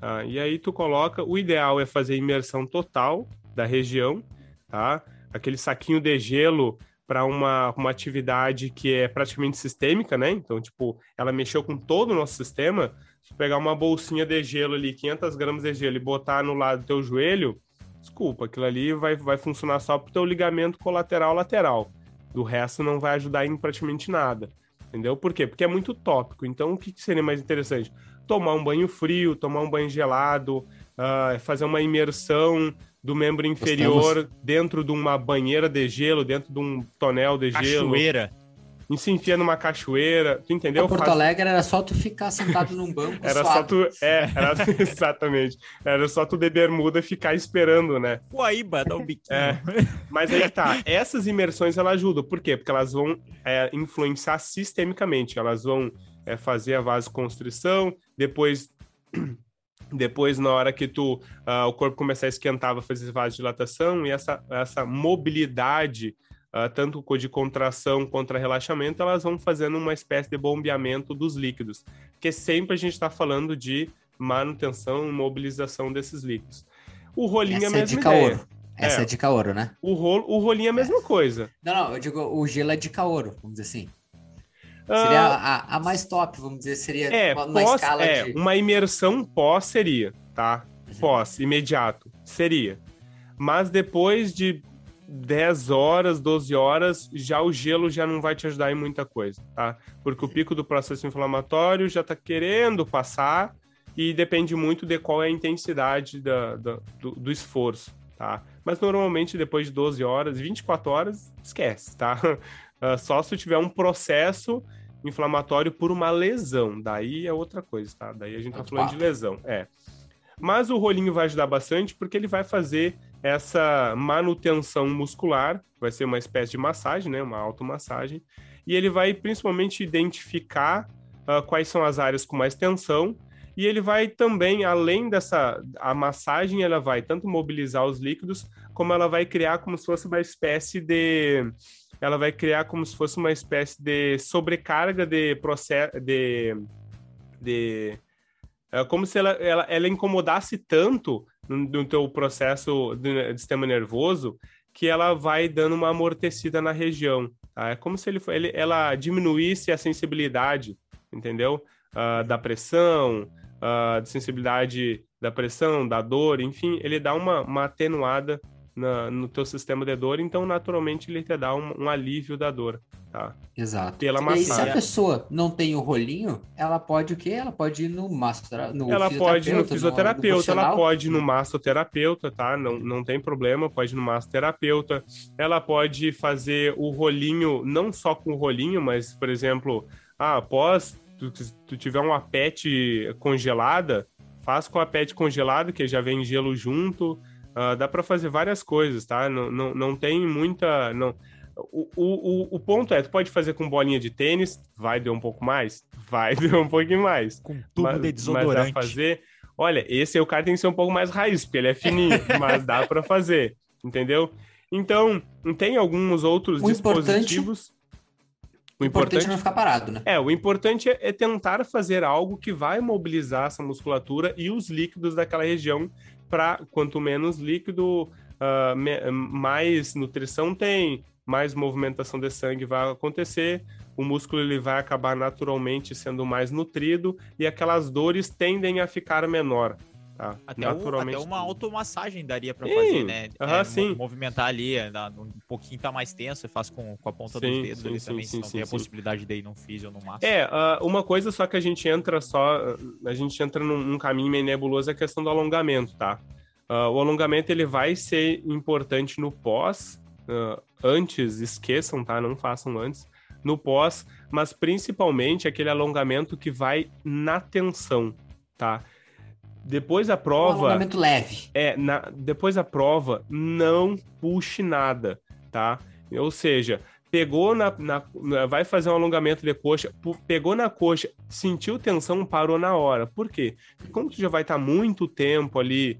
Tá? 0.00 0.24
E 0.24 0.38
aí 0.38 0.58
tu 0.58 0.72
coloca, 0.72 1.22
o 1.22 1.38
ideal 1.38 1.78
é 1.80 1.86
fazer 1.86 2.16
imersão 2.16 2.66
total 2.66 3.28
da 3.54 3.64
região, 3.64 4.22
tá? 4.66 5.02
Aquele 5.32 5.56
saquinho 5.56 6.00
de 6.00 6.18
gelo 6.18 6.78
para 7.06 7.24
uma, 7.24 7.74
uma 7.76 7.90
atividade 7.90 8.70
que 8.70 8.94
é 8.94 9.06
praticamente 9.06 9.58
sistêmica, 9.58 10.16
né? 10.16 10.30
Então, 10.30 10.60
tipo, 10.60 10.98
ela 11.16 11.30
mexeu 11.30 11.62
com 11.62 11.76
todo 11.76 12.12
o 12.12 12.14
nosso 12.14 12.34
sistema. 12.34 12.94
Se 13.22 13.34
pegar 13.34 13.58
uma 13.58 13.74
bolsinha 13.76 14.24
de 14.24 14.42
gelo 14.42 14.74
ali, 14.74 14.92
500 14.92 15.36
gramas 15.36 15.62
de 15.62 15.74
gelo 15.74 15.96
e 15.96 16.00
botar 16.00 16.42
no 16.42 16.54
lado 16.54 16.80
do 16.80 16.86
teu 16.86 17.02
joelho, 17.02 17.60
desculpa, 18.00 18.46
aquilo 18.46 18.66
ali 18.66 18.92
vai, 18.92 19.16
vai 19.16 19.36
funcionar 19.36 19.80
só 19.80 19.98
pro 19.98 20.12
teu 20.12 20.24
ligamento 20.24 20.78
colateral 20.78 21.34
lateral. 21.34 21.90
Do 22.32 22.42
resto 22.42 22.82
não 22.82 23.00
vai 23.00 23.16
ajudar 23.16 23.46
em 23.46 23.56
praticamente 23.56 24.10
nada. 24.10 24.50
Entendeu? 24.88 25.16
Por 25.16 25.32
quê? 25.32 25.46
Porque 25.46 25.64
é 25.64 25.68
muito 25.68 25.94
tópico. 25.94 26.44
Então, 26.44 26.72
o 26.72 26.78
que, 26.78 26.92
que 26.92 27.00
seria 27.00 27.22
mais 27.22 27.40
interessante? 27.40 27.92
Tomar 28.26 28.54
um 28.54 28.64
banho 28.64 28.88
frio, 28.88 29.36
tomar 29.36 29.60
um 29.60 29.70
banho 29.70 29.88
gelado, 29.88 30.58
uh, 30.58 31.38
fazer 31.38 31.64
uma 31.64 31.80
imersão 31.80 32.74
do 33.02 33.14
membro 33.14 33.46
inferior 33.46 34.14
Gostamos. 34.14 34.30
dentro 34.42 34.84
de 34.84 34.92
uma 34.92 35.16
banheira 35.16 35.68
de 35.68 35.88
gelo, 35.88 36.24
dentro 36.24 36.52
de 36.52 36.58
um 36.58 36.82
tonel 36.98 37.38
de 37.38 37.50
gelo. 37.50 37.90
Cachoeira. 37.90 38.32
E 38.90 38.98
se 38.98 39.10
enfia 39.10 39.36
numa 39.36 39.56
cachoeira, 39.56 40.42
tu 40.44 40.52
entendeu? 40.52 40.84
Em 40.84 40.88
Porto 40.88 41.00
Faz... 41.00 41.12
Alegre 41.12 41.48
era 41.48 41.62
só 41.62 41.80
tu 41.80 41.94
ficar 41.94 42.30
sentado 42.30 42.74
num 42.74 42.92
banco 42.92 43.18
Era 43.22 43.42
suado. 43.44 43.52
só 43.52 43.62
tu, 43.62 43.88
é, 44.02 44.30
era, 44.34 44.54
exatamente. 44.82 45.56
Era 45.84 46.08
só 46.08 46.26
tu 46.26 46.36
de 46.36 46.50
bermuda 46.50 46.98
e 46.98 47.02
ficar 47.02 47.34
esperando, 47.34 48.00
né? 48.00 48.20
Guaíba, 48.32 48.84
dá 48.84 48.96
um 48.96 49.06
biquinho. 49.06 49.38
É, 49.38 49.62
mas 50.10 50.32
aí 50.32 50.48
tá, 50.50 50.82
essas 50.84 51.28
imersões 51.28 51.78
elas 51.78 51.94
ajudam, 51.94 52.24
por 52.24 52.40
quê? 52.40 52.56
Porque 52.56 52.70
elas 52.70 52.92
vão 52.92 53.16
é, 53.44 53.70
influenciar 53.72 54.38
sistemicamente, 54.40 55.38
elas 55.38 55.62
vão 55.62 55.92
é, 56.26 56.36
fazer 56.36 56.74
a 56.74 56.80
vasoconstrição, 56.80 57.94
depois 58.18 58.68
depois, 59.92 60.38
na 60.38 60.50
hora 60.50 60.72
que 60.72 60.86
tu, 60.86 61.14
uh, 61.14 61.66
o 61.66 61.72
corpo 61.72 61.96
começar 61.96 62.26
a 62.26 62.28
esquentar, 62.28 62.74
vai 62.74 62.82
fazer 62.82 63.10
vasodilatação 63.12 64.06
e 64.06 64.10
essa, 64.10 64.42
essa 64.50 64.86
mobilidade, 64.86 66.14
uh, 66.54 66.68
tanto 66.72 67.04
de 67.16 67.28
contração 67.28 68.06
contra 68.06 68.38
relaxamento, 68.38 69.02
elas 69.02 69.22
vão 69.22 69.38
fazendo 69.38 69.78
uma 69.78 69.92
espécie 69.92 70.28
de 70.28 70.36
bombeamento 70.36 71.14
dos 71.14 71.36
líquidos. 71.36 71.84
Porque 72.12 72.32
sempre 72.32 72.74
a 72.74 72.78
gente 72.78 72.92
está 72.92 73.10
falando 73.10 73.56
de 73.56 73.88
manutenção 74.18 75.08
e 75.08 75.12
mobilização 75.12 75.92
desses 75.92 76.22
líquidos. 76.22 76.66
O 77.16 77.26
rolinho 77.26 77.64
essa 77.64 77.66
é 77.66 77.68
a 77.68 77.70
mesma 77.70 77.82
é 77.82 77.86
de 77.86 77.94
ideia. 77.98 78.28
Caoro. 78.30 78.48
Essa 78.76 79.00
é, 79.00 79.02
é 79.02 79.04
de 79.04 79.16
caoro, 79.16 79.52
né? 79.52 79.72
O, 79.82 79.92
rolo, 79.92 80.24
o 80.26 80.38
rolinho 80.38 80.68
é 80.68 80.70
a 80.70 80.74
mesma 80.74 80.98
é. 80.98 81.02
coisa. 81.02 81.50
Não, 81.62 81.74
não, 81.74 81.94
eu 81.94 82.00
digo 82.00 82.20
o 82.20 82.46
gelo 82.46 82.70
é 82.70 82.76
de 82.76 82.88
caoro, 82.88 83.36
vamos 83.42 83.58
dizer 83.58 83.62
assim. 83.62 83.90
Seria 84.86 85.28
uh, 85.28 85.32
a, 85.32 85.76
a, 85.76 85.80
mais 85.80 86.04
top, 86.04 86.40
vamos 86.40 86.58
dizer, 86.58 86.74
seria 86.74 87.14
é, 87.14 87.32
uma, 87.32 87.44
uma 87.44 87.62
pós, 87.62 87.74
escala 87.80 88.02
é, 88.02 88.24
de... 88.24 88.32
Uma 88.32 88.56
imersão 88.56 89.24
pós 89.24 89.66
seria, 89.66 90.12
tá? 90.34 90.64
Uhum. 90.88 90.94
Pós, 90.98 91.38
imediato, 91.38 92.10
seria. 92.24 92.80
Mas 93.38 93.70
depois 93.70 94.34
de 94.34 94.62
10 95.12 95.70
horas, 95.70 96.20
12 96.20 96.54
horas, 96.54 97.10
já 97.12 97.42
o 97.42 97.52
gelo 97.52 97.90
já 97.90 98.06
não 98.06 98.20
vai 98.20 98.36
te 98.36 98.46
ajudar 98.46 98.70
em 98.70 98.76
muita 98.76 99.04
coisa, 99.04 99.42
tá? 99.56 99.76
Porque 100.04 100.24
o 100.24 100.28
pico 100.28 100.54
do 100.54 100.64
processo 100.64 101.04
inflamatório 101.04 101.88
já 101.88 102.04
tá 102.04 102.14
querendo 102.14 102.86
passar 102.86 103.56
e 103.96 104.12
depende 104.12 104.54
muito 104.54 104.86
de 104.86 105.00
qual 105.00 105.20
é 105.20 105.26
a 105.26 105.30
intensidade 105.30 106.20
da, 106.20 106.54
da 106.54 106.78
do, 107.00 107.10
do 107.10 107.32
esforço, 107.32 107.92
tá? 108.16 108.44
Mas 108.64 108.78
normalmente 108.78 109.36
depois 109.36 109.66
de 109.66 109.72
12 109.72 110.04
horas, 110.04 110.38
24 110.38 110.90
horas, 110.92 111.34
esquece, 111.42 111.96
tá? 111.96 112.20
Uh, 112.80 112.96
só 112.98 113.20
se 113.20 113.36
tiver 113.36 113.58
um 113.58 113.68
processo 113.68 114.62
inflamatório 115.04 115.72
por 115.72 115.90
uma 115.90 116.10
lesão. 116.12 116.80
Daí 116.80 117.26
é 117.26 117.32
outra 117.32 117.60
coisa, 117.62 117.92
tá? 117.98 118.12
Daí 118.12 118.36
a 118.36 118.40
gente 118.40 118.56
tá 118.56 118.64
falando 118.64 118.90
de 118.90 118.96
lesão. 118.96 119.40
É. 119.42 119.66
Mas 120.40 120.70
o 120.70 120.78
rolinho 120.78 121.12
vai 121.12 121.24
ajudar 121.24 121.48
bastante 121.48 121.96
porque 121.96 122.16
ele 122.16 122.28
vai 122.28 122.44
fazer 122.44 122.96
essa 123.22 123.94
manutenção 123.96 124.88
muscular, 124.88 125.62
vai 125.80 125.90
ser 125.90 126.04
uma 126.04 126.18
espécie 126.18 126.52
de 126.52 126.58
massagem, 126.58 127.10
né? 127.10 127.22
Uma 127.22 127.38
automassagem. 127.38 128.22
E 128.66 128.74
ele 128.74 128.88
vai 128.88 129.12
principalmente 129.14 129.82
identificar 129.82 130.88
uh, 131.22 131.42
quais 131.46 131.68
são 131.68 131.84
as 131.84 131.98
áreas 131.98 132.24
com 132.24 132.36
mais 132.36 132.54
tensão. 132.54 133.16
E 133.56 133.66
ele 133.66 133.80
vai 133.80 134.08
também, 134.08 134.64
além 134.64 135.10
dessa 135.10 135.62
a 135.78 135.94
massagem, 135.94 136.62
ela 136.62 136.78
vai 136.78 137.02
tanto 137.02 137.26
mobilizar 137.26 137.84
os 137.84 137.98
líquidos, 137.98 138.48
como 138.72 138.92
ela 138.92 139.08
vai 139.08 139.26
criar 139.26 139.58
como 139.58 139.76
se 139.76 139.84
fosse 139.84 140.06
uma 140.06 140.20
espécie 140.20 140.80
de 140.80 141.52
ela 142.00 142.16
vai 142.16 142.32
criar 142.32 142.64
como 142.64 142.84
se 142.86 142.96
fosse 142.96 143.18
uma 143.18 143.30
espécie 143.30 143.82
de 143.82 144.18
sobrecarga 144.18 145.04
de 145.04 145.36
processo 145.36 146.00
de, 146.00 146.56
de 147.40 147.98
é 148.72 148.84
como 148.84 149.04
se 149.06 149.18
ela, 149.18 149.30
ela, 149.30 149.66
ela 149.68 149.88
incomodasse 149.88 150.58
tanto 150.58 151.26
no, 151.48 151.56
no 151.56 151.84
teu 151.84 152.08
processo 152.08 152.94
de, 152.96 153.32
de, 153.32 153.38
sistema 153.38 153.66
nervoso 153.66 154.38
que 154.72 154.86
ela 154.86 155.14
vai 155.14 155.48
dando 155.48 155.74
uma 155.74 155.88
amortecida 155.88 156.62
na 156.62 156.70
região. 156.70 157.28
Tá? 157.54 157.70
É 157.70 157.76
como 157.76 157.98
se 157.98 158.08
ele, 158.08 158.20
ele, 158.28 158.52
ela 158.54 158.94
diminuísse 158.94 159.72
a 159.72 159.76
sensibilidade, 159.76 160.78
entendeu? 161.12 161.64
Uh, 161.92 162.24
da 162.24 162.38
pressão, 162.38 163.28
uh, 163.56 164.00
de 164.00 164.08
sensibilidade 164.08 165.04
da 165.20 165.32
pressão, 165.32 165.86
da 165.86 166.00
dor, 166.00 166.40
enfim, 166.40 166.78
ele 166.82 167.00
dá 167.00 167.12
uma, 167.14 167.40
uma 167.42 167.64
atenuada 167.64 168.40
na, 168.80 169.10
no 169.10 169.28
teu 169.28 169.44
sistema 169.44 169.84
de 169.84 169.94
dor, 169.94 170.18
então 170.18 170.46
naturalmente 170.46 171.10
ele 171.10 171.22
te 171.22 171.36
dá 171.36 171.54
um, 171.54 171.82
um 171.82 171.88
alívio 171.88 172.36
da 172.36 172.50
dor, 172.50 172.80
tá? 173.12 173.34
Exato. 173.56 173.98
Pela 173.98 174.20
E 174.20 174.28
aí, 174.28 174.44
se 174.44 174.50
a 174.50 174.54
massagem. 174.54 174.72
pessoa 174.72 175.26
não 175.30 175.50
tem 175.50 175.74
o 175.74 175.80
rolinho, 175.80 176.40
ela 176.56 176.78
pode 176.78 177.12
o 177.12 177.16
quê? 177.16 177.30
Ela 177.30 177.52
pode 177.52 177.84
ir 177.84 177.88
no 177.88 178.08
mastro, 178.08 178.74
no 178.74 178.90
Ela 178.90 179.10
pode 179.10 179.50
ir 179.50 179.54
no 179.54 179.64
fisioterapeuta, 179.64 179.74
fisioterapeuta, 179.74 180.52
ela 180.52 180.74
pode 180.74 181.06
ir 181.08 181.10
no 181.10 181.20
massoterapeuta, 181.20 182.30
tá? 182.30 182.56
Não, 182.56 182.78
não 182.78 183.04
tem 183.04 183.20
problema, 183.20 183.68
pode 183.68 183.92
ir 183.92 183.96
no 183.96 184.02
massoterapeuta. 184.02 185.04
Ela 185.36 185.60
pode 185.60 186.10
fazer 186.12 186.74
o 186.76 186.90
rolinho, 186.90 187.62
não 187.64 187.92
só 187.92 188.14
com 188.14 188.32
o 188.32 188.36
rolinho, 188.36 188.80
mas, 188.80 189.14
por 189.14 189.28
exemplo, 189.28 189.86
ah, 190.18 190.38
após 190.38 190.98
tu, 191.18 191.30
tu 191.66 191.76
tiver 191.76 192.00
uma 192.00 192.20
PET 192.20 193.14
congelada, 193.18 194.06
faz 194.40 194.66
com 194.66 194.78
a 194.78 194.86
PET 194.86 195.14
congelada, 195.14 195.70
que 195.70 195.86
já 195.86 196.00
vem 196.00 196.24
gelo 196.24 196.56
junto. 196.56 197.20
Ah, 197.62 197.74
dá 197.74 197.86
para 197.86 198.02
fazer 198.02 198.30
várias 198.30 198.62
coisas, 198.62 199.04
tá? 199.04 199.28
Não, 199.28 199.50
não, 199.50 199.74
não 199.74 199.94
tem 199.96 200.26
muita. 200.26 200.94
Não... 200.94 201.14
O, 201.56 201.88
o, 201.94 202.56
o- 202.56 202.60
ponto 202.60 202.94
é, 202.94 203.02
tu 203.02 203.10
pode 203.10 203.30
fazer 203.30 203.52
com 203.52 203.68
bolinha 203.68 204.00
de 204.00 204.08
tênis, 204.08 204.58
vai 204.74 204.98
doer 204.98 205.14
um 205.14 205.20
pouco 205.20 205.44
mais? 205.44 205.84
Vai 206.08 206.34
doer 206.36 206.54
um 206.54 206.68
pouquinho 206.68 207.02
mais. 207.02 207.38
Com 207.40 207.54
tubo 207.74 207.82
Mas- 207.88 207.96
de 207.96 208.02
Mas 208.06 208.14
desodorante. 208.14 208.72
dá 208.72 208.80
fazer. 208.80 209.20
Olha, 209.58 209.84
esse 209.86 210.16
aí 210.16 210.22
o 210.22 210.26
cara 210.26 210.42
tem 210.42 210.54
que 210.54 210.60
ser 210.60 210.68
um 210.68 210.72
pouco 210.72 210.90
mais 210.90 211.10
raiz, 211.10 211.44
porque 211.44 211.58
ele 211.58 211.68
é 211.68 211.74
fininho, 211.74 212.18
mas 212.40 212.64
dá 212.64 212.86
para 212.86 213.02
fazer, 213.02 213.56
entendeu? 213.84 214.32
Então, 214.72 215.20
tem 215.58 215.76
alguns 215.76 216.24
outros 216.24 216.62
O 216.62 216.70
importante- 216.70 217.26
dispositivos. 217.26 217.72
O 218.78 218.84
importante 218.86 219.26
é 219.26 219.28
não 219.28 219.36
ficar 219.36 219.52
parado, 219.52 219.92
né? 219.92 220.00
É, 220.06 220.18
o 220.18 220.30
importante 220.30 220.88
é, 220.88 220.98
é 221.02 221.12
tentar 221.12 221.62
fazer 221.66 222.02
algo 222.02 222.38
que 222.38 222.50
vai 222.54 222.80
mobilizar 222.80 223.48
essa 223.48 223.62
musculatura 223.62 224.32
e 224.38 224.50
os 224.50 224.70
líquidos 224.70 225.14
daquela 225.14 225.42
região 225.44 225.90
para 226.30 226.64
quanto 226.70 227.00
menos 227.00 227.38
líquido, 227.38 228.08
ah, 228.38 228.74
me- 228.76 229.10
mais 229.10 229.94
nutrição 229.94 230.54
tem, 230.54 231.04
mais 231.26 231.54
movimentação 231.54 232.18
de 232.18 232.30
sangue 232.30 232.64
vai 232.64 232.90
acontecer, 232.90 233.62
o 233.96 234.02
músculo 234.02 234.40
ele 234.40 234.58
vai 234.58 234.78
acabar 234.78 235.14
naturalmente 235.14 235.94
sendo 235.94 236.24
mais 236.24 236.50
nutrido 236.50 237.18
e 237.38 237.46
aquelas 237.46 237.90
dores 237.90 238.30
tendem 238.30 238.80
a 238.80 238.86
ficar 238.86 239.28
menor. 239.28 239.76
Tá? 240.20 240.36
Até, 240.46 240.70
o- 240.70 241.00
até 241.00 241.16
uma 241.16 241.38
automassagem 241.38 242.26
daria 242.26 242.52
Sim, 242.52 242.74
fazer, 242.74 243.04
né? 243.06 243.28
aham, 243.40 243.58
mo- 243.60 243.64
sim. 243.64 243.94
Movimentar 243.94 244.48
ali, 244.48 244.76
é, 244.76 244.90
um 245.16 245.30
pouquinho 245.48 245.80
tá 245.80 245.90
mais 245.90 246.12
tenso, 246.12 246.42
você 246.42 246.48
faz 246.48 246.68
com, 246.68 246.94
com 246.98 247.08
a 247.08 247.12
ponta 247.12 247.38
Sim, 247.40 247.50
dos 247.50 247.62
dedos 247.62 247.78
sim, 247.82 247.88
ali 247.88 248.00
sim, 248.00 248.06
também, 248.06 248.24
sim, 248.26 248.30
se 248.36 248.40
não 248.42 248.50
tem 248.50 248.60
a 248.62 248.66
possibilidade 248.66 249.24
de 249.24 249.34
ir 249.34 249.42
num 249.42 249.54
físio 249.54 249.88
ou 249.88 249.94
num 249.98 250.04
massa. 250.04 250.26
É, 250.26 250.42
ah, 250.50 250.78
uma 250.82 251.02
coisa 251.02 251.32
só 251.32 251.46
que 251.46 251.56
a 251.56 251.60
gente 251.60 251.88
entra 251.88 252.20
só, 252.20 252.76
a 253.06 253.14
gente 253.14 253.42
entra 253.42 253.64
num, 253.64 253.78
num 253.78 253.96
caminho 253.96 254.30
meio 254.30 254.44
nebuloso 254.44 254.90
é 254.90 254.92
a 254.92 254.96
questão 254.96 255.24
do 255.24 255.30
alongamento, 255.30 255.96
tá? 255.96 256.20
Ah, 256.68 256.90
o 256.90 257.00
alongamento 257.00 257.50
ele 257.50 257.64
vai 257.64 257.96
ser 257.96 258.42
importante 258.46 259.18
no 259.22 259.32
pós, 259.32 259.98
ah, 260.28 260.60
antes, 260.84 261.40
esqueçam, 261.40 262.04
tá? 262.04 262.20
Não 262.20 262.36
façam 262.36 262.76
antes. 262.78 263.08
No 263.42 263.56
pós, 263.56 264.06
mas 264.30 264.52
principalmente 264.52 265.48
aquele 265.48 265.70
alongamento 265.70 266.36
que 266.36 266.50
vai 266.50 266.90
na 267.02 267.40
tensão, 267.40 268.14
tá? 268.58 268.84
Depois 269.64 270.06
da 270.08 270.14
Um 270.14 270.18
prova, 270.18 270.58
alongamento 270.66 270.98
leve. 270.98 271.48
é, 271.54 271.76
na- 271.76 272.08
depois 272.14 272.54
da 272.54 272.64
prova, 272.64 273.24
não 273.28 273.96
puxe 274.20 274.62
nada, 274.62 275.20
tá? 275.50 275.78
Ou 276.12 276.30
seja, 276.30 276.80
pegou 277.10 277.54
na, 277.54 277.72
na- 277.78 278.46
vai 278.46 278.64
fazer 278.64 278.90
um 278.90 278.94
alongamento 278.94 279.44
de 279.44 279.52
coxa, 279.54 279.92
pegou 280.26 280.54
na 280.56 280.68
coxa, 280.70 281.10
sentiu 281.28 281.78
tensão, 281.78 282.24
parou 282.24 282.58
na 282.58 282.74
hora. 282.76 283.06
Por 283.06 283.28
quê? 283.28 283.54
Porque 283.76 283.92
como 283.92 284.10
tu 284.10 284.16
já 284.20 284.28
vai 284.28 284.42
estar 284.42 284.58
muito 284.58 285.06
tempo 285.06 285.58
ali, 285.58 285.98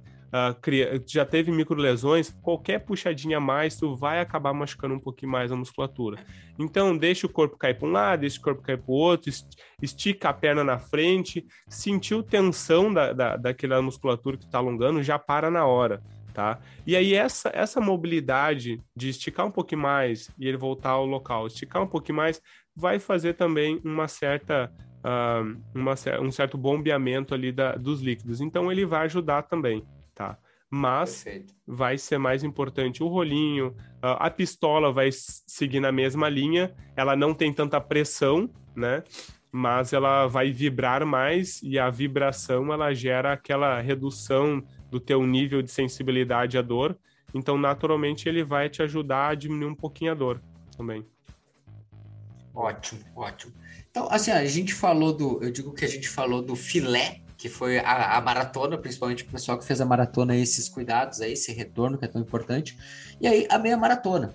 cria- 0.61 1.03
já 1.07 1.25
teve 1.25 1.51
microlesões, 1.51 2.31
qualquer 2.43 2.79
puxadinha 2.81 3.39
a 3.39 3.41
mais, 3.41 3.77
tu 3.77 3.97
vai 3.97 4.21
acabar 4.21 4.53
machucando 4.53 4.95
um 4.95 5.01
pouquinho 5.01 5.33
mais 5.33 5.51
a 5.51 5.57
musculatura. 5.57 6.19
Então, 6.59 6.97
deixa 6.97 7.27
o 7.27 7.31
corpo 7.31 7.57
cair 7.57 7.75
para 7.79 7.89
um 7.89 7.93
lado, 7.93 8.21
deixa 8.21 8.39
o 8.39 8.43
corpo 8.43 8.63
cair 8.63 8.79
para 8.79 8.91
o 8.91 8.95
outro, 8.95 9.29
est- 9.29 9.57
estica 9.83 10.29
a 10.29 10.33
perna 10.33 10.63
na 10.63 10.79
frente, 10.79 11.45
sentiu 11.69 12.23
tensão 12.23 12.93
da, 12.93 13.13
da, 13.13 13.37
daquela 13.37 13.83
musculatura 13.83 14.37
que 14.37 14.45
está 14.45 14.59
alongando, 14.59 15.03
já 15.03 15.19
para 15.19 15.51
na 15.51 15.67
hora, 15.67 16.01
tá? 16.33 16.59
E 16.87 16.95
aí 16.95 17.13
essa, 17.15 17.51
essa 17.53 17.81
mobilidade 17.81 18.81
de 18.95 19.09
esticar 19.09 19.47
um 19.47 19.51
pouquinho 19.51 19.81
mais 19.83 20.31
e 20.39 20.47
ele 20.47 20.57
voltar 20.57 20.91
ao 20.91 21.07
local, 21.07 21.47
esticar 21.47 21.83
um 21.83 21.87
pouquinho 21.89 22.17
mais, 22.17 22.41
vai 22.77 22.99
fazer 23.01 23.35
também 23.35 23.81
uma 23.85 24.07
certa, 24.07 24.73
ah, 25.03 25.43
uma, 25.75 25.95
um 26.21 26.31
certo 26.31 26.57
bombeamento 26.57 27.35
ali 27.35 27.51
da, 27.51 27.75
dos 27.75 28.01
líquidos. 28.01 28.41
Então 28.41 28.71
ele 28.71 28.87
vai 28.87 29.07
ajudar 29.07 29.43
também, 29.43 29.83
tá? 30.15 30.39
Mas 30.69 31.25
Perfeito. 31.25 31.55
vai 31.67 31.99
ser 31.99 32.19
mais 32.19 32.45
importante 32.45 33.03
o 33.03 33.09
rolinho, 33.09 33.75
a 34.01 34.31
pistola 34.31 34.93
vai 34.93 35.11
seguir 35.13 35.81
na 35.81 35.91
mesma 35.91 36.29
linha, 36.29 36.73
ela 36.95 37.17
não 37.17 37.35
tem 37.35 37.53
tanta 37.53 37.81
pressão, 37.81 38.49
né? 38.75 39.03
Mas 39.51 39.93
ela 39.93 40.29
vai 40.29 40.53
vibrar 40.53 41.05
mais 41.05 41.61
e 41.61 41.77
a 41.77 41.91
vibração 41.91 42.73
ela 42.73 42.95
gera 42.95 43.33
aquela 43.33 43.81
redução 43.81 44.63
do 44.89 45.01
teu 45.01 45.27
nível 45.27 45.61
de 45.61 45.73
sensibilidade 45.73 46.57
à 46.57 46.63
dor. 46.63 46.97
Então, 47.35 47.59
naturalmente, 47.59 48.29
ele 48.29 48.45
vai 48.45 48.69
te 48.69 48.81
ajudar 48.83 49.31
a 49.31 49.35
diminuir 49.35 49.71
um 49.71 49.75
pouquinho 49.75 50.13
a 50.13 50.15
dor 50.15 50.41
também. 50.77 51.05
Ótimo, 52.55 53.01
ótimo. 53.15 53.53
Então, 53.91 54.09
assim, 54.11 54.31
a 54.31 54.45
gente 54.45 54.73
falou 54.73 55.13
do. 55.13 55.43
Eu 55.43 55.51
digo 55.51 55.73
que 55.73 55.85
a 55.85 55.89
gente 55.89 56.09
falou 56.09 56.43
do 56.43 56.55
filé, 56.55 57.21
que 57.41 57.49
foi 57.49 57.79
a, 57.79 58.19
a 58.19 58.21
maratona, 58.21 58.77
principalmente 58.77 59.25
o 59.25 59.27
pessoal 59.27 59.59
que 59.59 59.65
fez 59.65 59.81
a 59.81 59.85
maratona, 59.87 60.37
esses 60.37 60.69
cuidados 60.69 61.23
aí, 61.23 61.33
esse 61.33 61.51
retorno 61.53 61.97
que 61.97 62.05
é 62.05 62.09
tão 62.09 62.21
importante. 62.21 62.77
E 63.19 63.27
aí, 63.27 63.47
a 63.51 63.59
meia 63.59 63.79
maratona. 63.79 64.35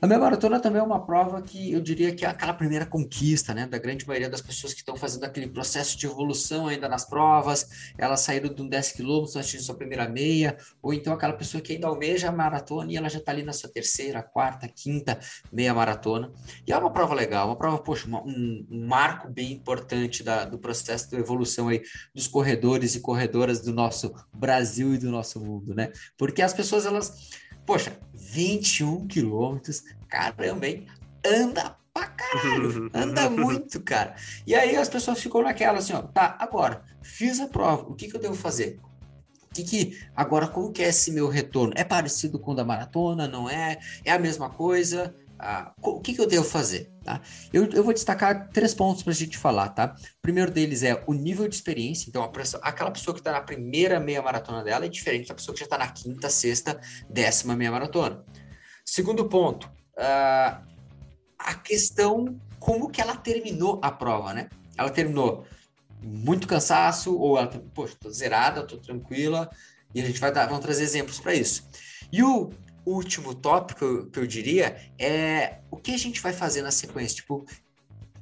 A 0.00 0.06
meia 0.06 0.20
maratona 0.20 0.60
também 0.60 0.80
é 0.80 0.84
uma 0.84 1.04
prova 1.06 1.40
que 1.40 1.72
eu 1.72 1.80
diria 1.80 2.14
que 2.14 2.24
é 2.24 2.28
aquela 2.28 2.52
primeira 2.52 2.84
conquista, 2.84 3.54
né, 3.54 3.66
da 3.66 3.78
grande 3.78 4.06
maioria 4.06 4.28
das 4.28 4.42
pessoas 4.42 4.74
que 4.74 4.80
estão 4.80 4.94
fazendo 4.94 5.24
aquele 5.24 5.48
processo 5.48 5.96
de 5.98 6.04
evolução 6.06 6.66
ainda 6.66 6.86
nas 6.88 7.04
provas, 7.08 7.92
elas 7.96 8.20
saíram 8.20 8.52
de 8.52 8.60
um 8.60 8.68
10 8.68 8.92
quilômetros, 8.92 9.36
atingindo 9.36 9.62
sua 9.62 9.74
primeira 9.74 10.06
meia, 10.08 10.56
ou 10.82 10.92
então 10.92 11.14
aquela 11.14 11.32
pessoa 11.32 11.62
que 11.62 11.72
ainda 11.72 11.86
almeja 11.88 12.28
a 12.28 12.32
maratona 12.32 12.92
e 12.92 12.96
ela 12.96 13.08
já 13.08 13.18
está 13.18 13.32
ali 13.32 13.42
na 13.42 13.52
sua 13.54 13.70
terceira, 13.70 14.22
quarta, 14.22 14.68
quinta 14.68 15.18
meia 15.50 15.72
maratona. 15.72 16.30
E 16.66 16.72
é 16.72 16.76
uma 16.76 16.92
prova 16.92 17.14
legal, 17.14 17.46
uma 17.48 17.56
prova, 17.56 17.78
poxa, 17.78 18.06
uma- 18.06 18.22
um, 18.22 18.66
um 18.70 18.86
marco 18.86 19.28
bem 19.30 19.52
importante 19.52 20.22
da- 20.22 20.44
do 20.44 20.58
processo 20.58 21.08
de 21.08 21.16
evolução 21.16 21.68
aí 21.68 21.82
dos 22.14 22.26
corredores 22.26 22.94
e 22.94 23.00
corredoras 23.00 23.60
do 23.62 23.72
nosso 23.72 24.12
Brasil 24.32 24.94
e 24.94 24.98
do 24.98 25.10
nosso 25.10 25.40
mundo, 25.40 25.74
né? 25.74 25.90
Porque 26.18 26.42
as 26.42 26.52
pessoas, 26.52 26.84
elas, 26.84 27.30
poxa, 27.66 27.98
21 28.14 29.06
quilômetros, 29.06 29.82
caramba, 30.08 30.66
hein? 30.66 30.86
Anda 31.26 31.76
pra 31.92 32.06
caralho, 32.06 32.90
anda 32.94 33.28
muito, 33.28 33.80
cara. 33.82 34.14
E 34.46 34.54
aí 34.54 34.76
as 34.76 34.88
pessoas 34.88 35.20
ficam 35.20 35.42
naquela 35.42 35.78
assim, 35.78 35.92
ó, 35.92 36.02
tá, 36.02 36.36
agora, 36.38 36.82
fiz 37.02 37.40
a 37.40 37.48
prova, 37.48 37.82
o 37.88 37.94
que 37.94 38.08
que 38.08 38.16
eu 38.16 38.20
devo 38.20 38.34
fazer? 38.34 38.78
O 39.50 39.54
que 39.54 39.64
que, 39.64 39.98
agora, 40.14 40.46
como 40.46 40.70
que 40.70 40.82
é 40.82 40.88
esse 40.88 41.10
meu 41.10 41.28
retorno? 41.28 41.72
É 41.76 41.82
parecido 41.82 42.38
com 42.38 42.52
o 42.52 42.54
da 42.54 42.64
maratona, 42.64 43.26
não 43.26 43.48
é? 43.48 43.78
É 44.04 44.12
a 44.12 44.18
mesma 44.18 44.50
coisa? 44.50 45.14
Ah, 45.38 45.72
o 45.82 46.00
que, 46.00 46.14
que 46.14 46.20
eu 46.20 46.26
devo 46.26 46.44
fazer? 46.44 46.90
Tá? 47.04 47.20
Eu, 47.52 47.66
eu 47.72 47.84
vou 47.84 47.92
destacar 47.92 48.48
três 48.50 48.72
pontos 48.74 49.02
para 49.02 49.12
a 49.12 49.16
gente 49.16 49.36
falar, 49.36 49.68
tá? 49.68 49.94
O 49.94 50.22
primeiro 50.22 50.50
deles 50.50 50.82
é 50.82 51.02
o 51.06 51.12
nível 51.12 51.46
de 51.46 51.54
experiência. 51.54 52.08
Então, 52.08 52.26
pessoa- 52.32 52.62
aquela 52.64 52.90
pessoa 52.90 53.14
que 53.14 53.20
está 53.20 53.32
na 53.32 53.40
primeira 53.40 54.00
meia 54.00 54.22
maratona 54.22 54.64
dela 54.64 54.86
é 54.86 54.88
diferente 54.88 55.28
da 55.28 55.34
pessoa 55.34 55.54
que 55.54 55.60
já 55.60 55.66
está 55.66 55.76
na 55.76 55.88
quinta, 55.88 56.30
sexta, 56.30 56.80
décima 57.08 57.54
meia 57.54 57.70
maratona. 57.70 58.24
Segundo 58.84 59.28
ponto, 59.28 59.70
ah, 59.98 60.62
a 61.38 61.54
questão 61.54 62.40
como 62.58 62.90
que 62.90 63.00
ela 63.00 63.16
terminou 63.16 63.78
a 63.82 63.90
prova, 63.90 64.32
né? 64.32 64.48
Ela 64.76 64.90
terminou 64.90 65.46
muito 66.02 66.48
cansaço 66.48 67.16
ou 67.16 67.38
ela, 67.38 67.48
poxa, 67.74 67.96
tô 68.00 68.10
zerada, 68.10 68.66
tô 68.66 68.76
tranquila 68.78 69.50
e 69.94 70.00
a 70.00 70.04
gente 70.04 70.20
vai 70.20 70.32
dar, 70.32 70.46
vamos 70.46 70.64
trazer 70.64 70.82
exemplos 70.82 71.20
para 71.20 71.34
isso. 71.34 71.68
E 72.12 72.22
o 72.22 72.50
último 72.86 73.34
tópico 73.34 74.06
que 74.06 74.18
eu 74.18 74.26
diria 74.26 74.76
é 74.98 75.58
o 75.70 75.76
que 75.76 75.92
a 75.92 75.98
gente 75.98 76.20
vai 76.20 76.32
fazer 76.32 76.62
na 76.62 76.70
sequência, 76.70 77.16
tipo, 77.16 77.44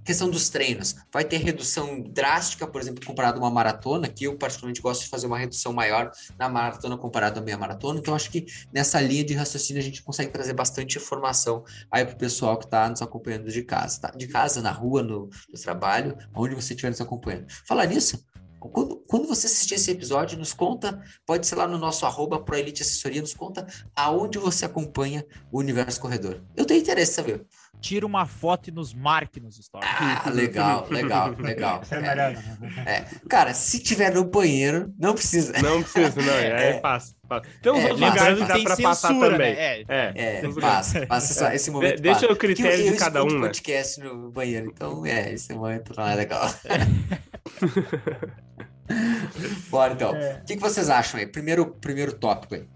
questão 0.05 0.29
dos 0.29 0.49
treinos. 0.49 0.95
Vai 1.13 1.25
ter 1.25 1.39
redução 1.39 2.01
drástica, 2.01 2.67
por 2.67 2.81
exemplo, 2.81 3.05
comparado 3.05 3.39
a 3.39 3.43
uma 3.43 3.51
maratona, 3.51 4.09
que 4.09 4.25
eu 4.25 4.37
particularmente 4.37 4.81
gosto 4.81 5.03
de 5.03 5.09
fazer 5.09 5.27
uma 5.27 5.39
redução 5.39 5.73
maior 5.73 6.13
na 6.39 6.49
maratona 6.49 6.97
comparado 6.97 7.41
à 7.41 7.43
meia 7.43 7.57
maratona. 7.57 7.99
Então, 7.99 8.15
acho 8.15 8.31
que 8.31 8.47
nessa 8.73 9.01
linha 9.01 9.25
de 9.25 9.35
raciocínio 9.35 9.81
a 9.81 9.85
gente 9.85 10.03
consegue 10.03 10.31
trazer 10.31 10.53
bastante 10.53 10.99
informação 10.99 11.65
aí 11.91 12.05
para 12.05 12.15
o 12.15 12.19
pessoal 12.19 12.59
que 12.59 12.67
está 12.67 12.89
nos 12.89 13.01
acompanhando 13.01 13.51
de 13.51 13.63
casa, 13.63 14.01
tá? 14.01 14.11
De 14.11 14.29
casa, 14.29 14.61
na 14.61 14.71
rua, 14.71 15.03
no, 15.03 15.31
no 15.49 15.61
trabalho, 15.61 16.17
onde 16.35 16.55
você 16.55 16.75
estiver 16.75 16.91
nos 16.91 17.01
acompanhando. 17.01 17.47
Falar 17.67 17.87
nisso, 17.87 18.25
Quando, 18.69 18.97
quando 19.09 19.29
você 19.29 19.47
assistir 19.47 19.75
esse 19.75 19.91
episódio, 19.91 20.39
nos 20.39 20.53
conta, 20.53 21.03
pode 21.27 21.47
ser 21.47 21.57
lá 21.57 21.67
no 21.67 21.79
nosso 21.79 22.07
arroba 22.07 22.41
Proelite 22.41 22.83
Assessoria, 22.83 23.21
nos 23.21 23.35
conta 23.35 23.67
aonde 23.95 24.39
você 24.39 24.65
acompanha 24.65 25.25
o 25.51 25.59
Universo 25.59 26.01
Corredor. 26.01 26.41
Eu 26.57 26.65
tenho 26.65 26.81
interesse 26.81 27.13
em 27.13 27.15
saber. 27.15 27.47
Tira 27.81 28.07
uma 28.07 28.25
foto 28.25 28.71
e 28.71 28.73
nos 28.73 28.95
marque 28.95 29.41
nos 29.41 29.57
stories. 29.57 29.87
Ah, 29.87 30.31
legal, 30.31 30.87
legal, 30.89 31.35
legal. 31.39 31.83
É, 31.91 32.01
né? 32.01 32.59
é. 32.87 33.05
Cara, 33.29 33.53
se 33.53 33.79
tiver 33.79 34.15
no 34.15 34.25
banheiro, 34.25 34.95
não 34.99 35.13
precisa. 35.13 35.61
Não 35.61 35.83
precisa, 35.83 36.23
não. 36.23 36.33
É, 36.33 36.71
é 36.71 36.81
fácil. 36.81 37.15
Tem 37.61 37.73
uns 37.73 37.81
é, 37.81 37.83
outros 37.83 38.01
lugares 38.01 38.39
que 38.39 38.47
dá 38.47 38.59
pra 38.61 38.77
passar 38.77 39.09
também. 39.09 39.55
Né? 39.55 39.57
É, 39.61 39.85
é, 39.89 40.45
é 40.45 40.61
passa, 40.61 41.07
passa 41.07 41.55
esse 41.55 41.71
momento. 41.71 42.01
deixa 42.01 42.21
passa. 42.21 42.33
o 42.33 42.37
critério 42.37 42.87
eu, 42.87 42.93
de 42.93 42.99
cada 42.99 43.23
um, 43.23 43.27
né? 43.27 43.41
podcast 43.41 44.01
no 44.01 44.31
banheiro, 44.31 44.71
então 44.73 45.05
é, 45.05 45.33
esse 45.33 45.53
momento 45.53 45.93
não 45.95 46.07
é 46.07 46.15
legal. 46.15 46.45
Bora 49.69 49.93
então. 49.93 50.15
É. 50.15 50.41
O 50.43 50.45
que, 50.45 50.57
que 50.57 50.63
vocês 50.63 50.89
acham 50.89 51.21
aí? 51.21 51.27
Primeiro, 51.27 51.67
primeiro 51.67 52.13
tópico 52.13 52.55
aí. 52.55 52.67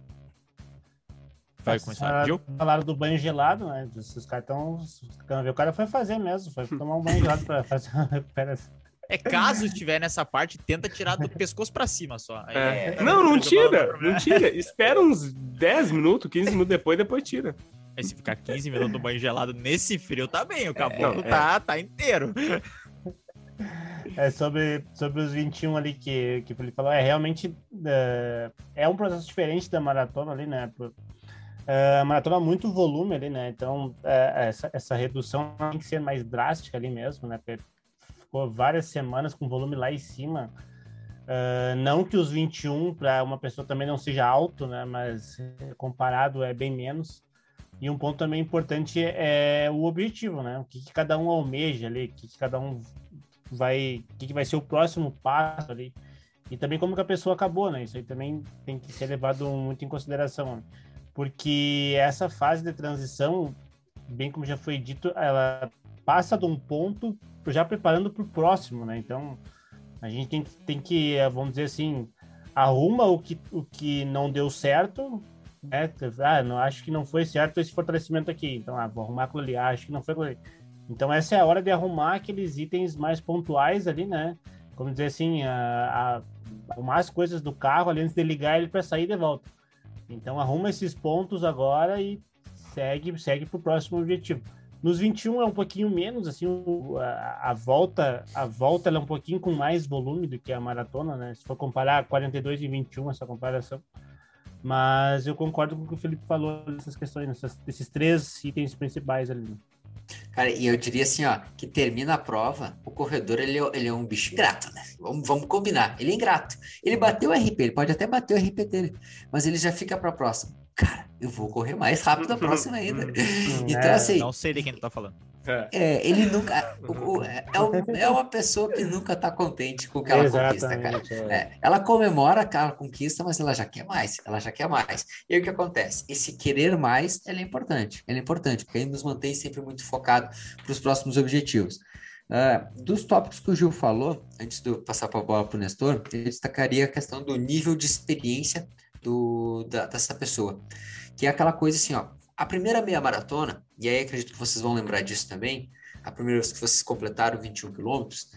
Vai 1.65 1.79
começar, 1.79 2.25
viu? 2.25 2.41
Falaram 2.57 2.83
do 2.83 2.97
banho 2.97 3.19
gelado, 3.19 3.67
né? 3.69 3.89
Os 3.95 4.25
caras 4.25 4.45
estão. 4.45 5.51
O 5.51 5.55
cara 5.55 5.73
foi 5.73 5.87
fazer 5.87 6.19
mesmo, 6.19 6.53
foi 6.53 6.67
tomar 6.67 6.97
um 6.97 7.03
banho 7.03 7.21
gelado 7.21 7.45
para 7.45 7.63
fazer 7.63 7.91
uma 7.93 8.05
recuperação. 8.11 8.73
É 9.11 9.17
caso 9.17 9.65
estiver 9.65 9.99
nessa 9.99 10.23
parte, 10.25 10.59
tenta 10.59 10.87
tirar 10.87 11.17
do 11.17 11.29
pescoço 11.31 11.73
para 11.73 11.87
cima 11.87 12.19
só. 12.19 12.45
É. 12.49 12.97
É, 12.97 13.03
não, 13.03 13.25
não 13.25 13.41
tira, 13.41 13.97
não 14.01 14.15
tira. 14.17 14.49
Espera 14.55 15.01
uns 15.01 15.33
10 15.33 15.93
minutos, 15.93 16.31
15 16.31 16.51
minutos 16.51 16.69
depois, 16.69 16.99
depois 16.99 17.23
tira. 17.23 17.57
Aí 17.97 18.05
se 18.05 18.15
ficar 18.15 18.37
15 18.37 18.71
minutos 18.71 18.93
no 18.93 18.99
banho 18.99 19.19
gelado 19.19 19.55
nesse 19.55 19.99
frio, 19.99 20.29
tá 20.29 20.45
bem. 20.45 20.69
O 20.69 20.75
caboclo 20.75 21.21
é, 21.21 21.29
tá, 21.29 21.59
tá 21.59 21.81
inteiro. 21.81 22.35
É 24.17 24.31
sobre, 24.31 24.85
sobre 24.95 25.23
os 25.23 25.33
21 25.33 25.77
ali 25.77 25.95
que, 25.95 26.43
que 26.43 26.55
ele 26.59 26.73
falou. 26.73 26.93
É 26.93 27.01
realmente 27.01 27.57
é, 27.85 28.51
é 28.75 28.89
um 28.89 28.97
processo 28.97 29.27
diferente 29.27 29.71
da 29.71 29.81
maratona 29.81 30.33
ali, 30.33 30.47
né? 30.47 30.73
É, 31.67 31.99
a 32.01 32.05
maratona 32.05 32.37
é 32.37 32.41
muito 32.41 32.73
volume 32.73 33.15
ali, 33.15 33.29
né? 33.29 33.49
Então, 33.49 33.95
é, 34.03 34.49
essa, 34.49 34.71
essa 34.73 34.95
redução 34.95 35.55
tem 35.71 35.79
que 35.79 35.87
ser 35.87 36.01
mais 36.01 36.25
drástica 36.25 36.79
ali 36.79 36.89
mesmo, 36.89 37.29
né? 37.29 37.39
Ficou 38.21 38.51
várias 38.51 38.87
semanas 38.87 39.35
com 39.35 39.49
volume 39.49 39.77
lá 39.77 39.93
em 39.93 39.99
cima. 39.99 40.51
Uh, 41.29 41.77
não 41.77 42.05
que 42.05 42.17
os 42.17 42.31
21 42.31 42.95
para 42.95 43.23
uma 43.23 43.37
pessoa 43.37 43.67
também 43.67 43.87
não 43.87 43.99
seja 43.99 44.25
alto, 44.27 44.67
né? 44.67 44.87
Mas 44.87 45.37
comparado 45.77 46.43
é 46.43 46.55
bem 46.55 46.75
menos. 46.75 47.23
E 47.81 47.89
um 47.89 47.99
ponto 47.99 48.17
também 48.17 48.41
importante 48.41 49.01
é 49.01 49.71
o 49.71 49.85
objetivo, 49.85 50.43
né? 50.43 50.59
O 50.59 50.65
que, 50.65 50.81
que 50.81 50.93
cada 50.93 51.17
um 51.17 51.29
almeja 51.29 51.87
ali, 51.87 52.07
o 52.07 52.13
que, 52.13 52.29
que 52.29 52.39
cada 52.39 52.59
um 52.59 52.81
vai, 53.51 54.05
o 54.11 54.17
que, 54.17 54.27
que 54.27 54.35
vai 54.35 54.45
ser 54.45 54.57
o 54.57 54.63
próximo 54.63 55.13
passo 55.23 55.71
ali. 55.73 55.93
E 56.51 56.57
também 56.57 56.79
como 56.79 56.95
que 56.95 57.01
a 57.01 57.05
pessoa 57.05 57.35
acabou, 57.35 57.71
né? 57.71 57.83
Isso 57.83 57.97
aí 57.97 58.03
também 58.03 58.43
tem 58.65 58.79
que 58.79 58.93
ser 58.93 59.07
levado 59.07 59.47
muito 59.49 59.85
em 59.85 59.89
consideração. 59.89 60.57
Né? 60.57 60.63
Porque 61.13 61.95
essa 61.99 62.29
fase 62.29 62.63
de 62.63 62.73
transição, 62.73 63.55
bem 64.09 64.31
como 64.31 64.47
já 64.47 64.57
foi 64.57 64.79
dito, 64.79 65.13
ela 65.15 65.71
passa 66.05 66.39
de 66.39 66.47
um 66.47 66.59
ponto 66.59 67.19
já 67.47 67.65
preparando 67.65 68.11
para 68.11 68.23
o 68.23 68.29
próximo, 68.29 68.85
né? 68.85 68.99
Então, 68.99 69.39
a 70.01 70.09
gente 70.09 70.29
tem, 70.29 70.43
tem 70.65 70.81
que, 70.81 71.17
vamos 71.33 71.51
dizer 71.51 71.65
assim, 71.65 72.09
arruma 72.55 73.05
o 73.05 73.19
que, 73.19 73.39
o 73.51 73.63
que 73.63 74.05
não 74.05 74.31
deu 74.31 74.49
certo, 74.51 75.23
né? 75.63 75.91
Ah, 76.21 76.43
não, 76.43 76.59
acho 76.59 76.85
que 76.85 76.91
não 76.91 77.05
foi 77.05 77.25
certo 77.25 77.59
esse 77.59 77.73
fortalecimento 77.73 78.31
aqui, 78.31 78.57
então, 78.57 78.77
ah, 78.77 78.87
vou 78.87 79.05
arrumar 79.05 79.25
aquilo 79.25 79.43
ali, 79.43 79.57
ah, 79.57 79.69
acho 79.69 79.87
que 79.87 79.93
não 79.93 80.03
foi 80.03 80.13
aquilo 80.13 80.27
ali. 80.27 80.39
Então, 80.89 81.13
essa 81.13 81.37
é 81.37 81.41
a 81.41 81.45
hora 81.45 81.63
de 81.63 81.71
arrumar 81.71 82.15
aqueles 82.15 82.57
itens 82.57 82.97
mais 82.97 83.21
pontuais 83.21 83.87
ali, 83.87 84.07
né? 84.07 84.37
Como 84.75 84.91
dizer 84.91 85.07
assim, 85.07 85.43
a, 85.43 86.23
a, 86.69 86.73
arrumar 86.73 86.97
as 86.97 87.11
coisas 87.11 87.43
do 87.43 87.53
carro 87.53 87.91
ali 87.91 88.01
antes 88.01 88.15
de 88.15 88.23
ligar 88.23 88.59
ele 88.59 88.69
para 88.69 88.83
sair 88.83 89.07
de 89.07 89.17
volta. 89.17 89.51
Então, 90.09 90.41
arruma 90.41 90.71
esses 90.71 90.95
pontos 90.95 91.45
agora 91.45 92.01
e 92.01 92.21
segue, 92.55 93.19
segue 93.19 93.45
para 93.45 93.59
o 93.59 93.63
próximo 93.63 93.99
objetivo. 93.99 94.41
Nos 94.83 95.01
21 95.01 95.43
é 95.43 95.45
um 95.45 95.51
pouquinho 95.51 95.91
menos, 95.91 96.29
assim, 96.29 96.47
a, 97.01 97.51
a 97.51 97.53
volta, 97.53 98.25
a 98.33 98.47
volta 98.47 98.89
é 98.89 98.99
um 98.99 99.05
pouquinho 99.05 99.41
com 99.41 99.53
mais 99.53 99.87
volume 99.87 100.27
do 100.27 100.39
que 100.39 100.53
a 100.53 100.61
maratona, 100.61 101.17
né? 101.17 101.35
Se 101.35 101.43
for 101.43 101.57
comparar 101.57 102.07
42 102.07 102.63
e 102.63 102.69
21, 102.69 103.11
essa 103.11 103.27
comparação. 103.27 103.83
Mas 104.63 105.27
eu 105.27 105.35
concordo 105.35 105.77
com 105.77 105.83
o 105.83 105.87
que 105.87 105.95
o 105.95 105.97
Felipe 105.97 106.25
falou 106.27 106.63
nessas 106.67 106.97
questões, 106.97 107.29
nessas, 107.29 107.61
nesses 107.67 107.89
três 107.89 108.43
itens 108.45 108.75
principais 108.75 109.31
ali. 109.31 109.57
Cara, 110.33 110.51
e 110.51 110.67
eu 110.67 110.77
diria 110.77 111.03
assim, 111.03 111.25
ó, 111.25 111.41
que 111.57 111.67
termina 111.67 112.15
a 112.15 112.19
prova, 112.19 112.79
o 112.85 112.91
corredor, 112.91 113.41
ele, 113.41 113.59
é 113.59 113.71
ele 113.75 113.89
é 113.89 113.93
um 113.93 114.07
bicho 114.07 114.33
ingrato, 114.33 114.73
né? 114.73 114.83
Vamos, 114.99 115.27
vamos 115.27 115.47
combinar, 115.47 115.97
ele 115.99 116.13
é 116.13 116.15
ingrato. 116.15 116.57
Ele 116.83 116.97
bateu 116.97 117.31
o 117.31 117.33
RP, 117.33 117.61
ele 117.61 117.73
pode 117.73 117.93
até 117.93 118.07
bater 118.07 118.35
o 118.35 118.41
RP 118.41 118.65
dele, 118.65 118.95
mas 119.33 119.47
ele 119.47 119.57
já 119.57 119.73
fica 119.73 119.97
para 119.97 120.11
a 120.11 120.13
próxima. 120.13 120.57
Cara, 120.75 121.07
eu 121.21 121.29
vou 121.29 121.49
correr 121.49 121.75
mais 121.75 122.03
rápido 122.03 122.33
a 122.33 122.37
próxima 122.37 122.77
ainda. 122.77 123.03
então, 123.67 123.91
é, 123.91 123.95
assim. 123.95 124.19
Não 124.19 124.33
sei 124.33 124.53
de 124.53 124.63
quem 124.63 124.73
tu 124.73 124.81
tá 124.81 124.89
falando. 124.89 125.28
É, 125.49 125.69
é 125.73 126.07
ele 126.07 126.27
nunca. 126.27 126.79
O, 126.87 127.23
é, 127.23 127.45
é, 127.53 128.01
é, 128.03 128.09
uma 128.09 128.25
pessoa 128.25 128.71
que 128.71 128.85
nunca 128.85 129.17
tá 129.17 129.31
contente 129.31 129.89
com 129.89 130.01
o 130.01 130.05
que 130.05 130.13
ela 130.13 130.25
Exatamente, 130.25 130.61
conquista, 130.93 131.19
cara. 131.19 131.35
É. 131.35 131.37
é. 131.37 131.59
ela 131.63 131.81
comemora 131.81 132.43
aquela 132.43 132.73
conquista, 132.73 133.25
mas 133.25 133.41
ela 133.41 133.55
já 133.55 133.65
quer 133.65 133.85
mais. 133.85 134.17
Ela 134.25 134.39
já 134.39 134.53
quer 134.53 134.69
mais. 134.69 135.07
E 135.29 135.35
aí 135.35 135.41
o 135.41 135.43
que 135.43 135.51
acontece? 135.51 136.05
Esse 136.09 136.33
querer 136.33 136.77
mais 136.77 137.21
é 137.27 137.33
importante. 137.41 138.05
É 138.07 138.13
importante, 138.17 138.65
porque 138.65 138.79
ele 138.79 138.91
nos 138.91 139.03
mantém 139.03 139.35
sempre 139.35 139.61
muito 139.61 139.85
focado 139.85 140.29
para 140.63 140.73
os 140.73 140.79
próximos 140.79 141.17
objetivos. 141.17 141.81
Uh, 142.29 142.83
dos 142.83 143.05
tópicos 143.05 143.41
que 143.41 143.51
o 143.51 143.57
Gil 143.57 143.73
falou, 143.73 144.23
antes 144.39 144.61
de 144.61 144.69
eu 144.69 144.83
passar 144.83 145.07
a 145.07 145.23
bola 145.23 145.47
para 145.47 145.57
o 145.57 145.61
Nestor, 145.61 146.03
ele 146.13 146.25
destacaria 146.25 146.85
a 146.85 146.89
questão 146.89 147.23
do 147.23 147.35
nível 147.37 147.75
de 147.75 147.87
experiência 147.87 148.69
do, 149.03 149.65
da, 149.65 149.87
dessa 149.87 150.15
pessoa. 150.15 150.61
Que 151.17 151.27
é 151.27 151.31
aquela 151.31 151.53
coisa 151.53 151.79
assim, 151.79 151.95
ó. 151.95 152.07
A 152.37 152.45
primeira 152.45 152.83
meia 152.83 153.01
maratona, 153.01 153.65
e 153.79 153.89
aí 153.89 154.01
acredito 154.01 154.33
que 154.33 154.39
vocês 154.39 154.63
vão 154.63 154.75
lembrar 154.75 155.01
disso 155.03 155.29
também, 155.29 155.71
a 156.03 156.11
primeira 156.11 156.41
vez 156.41 156.53
que 156.53 156.59
vocês 156.59 156.83
completaram 156.83 157.41
21 157.41 157.73
quilômetros, 157.73 158.31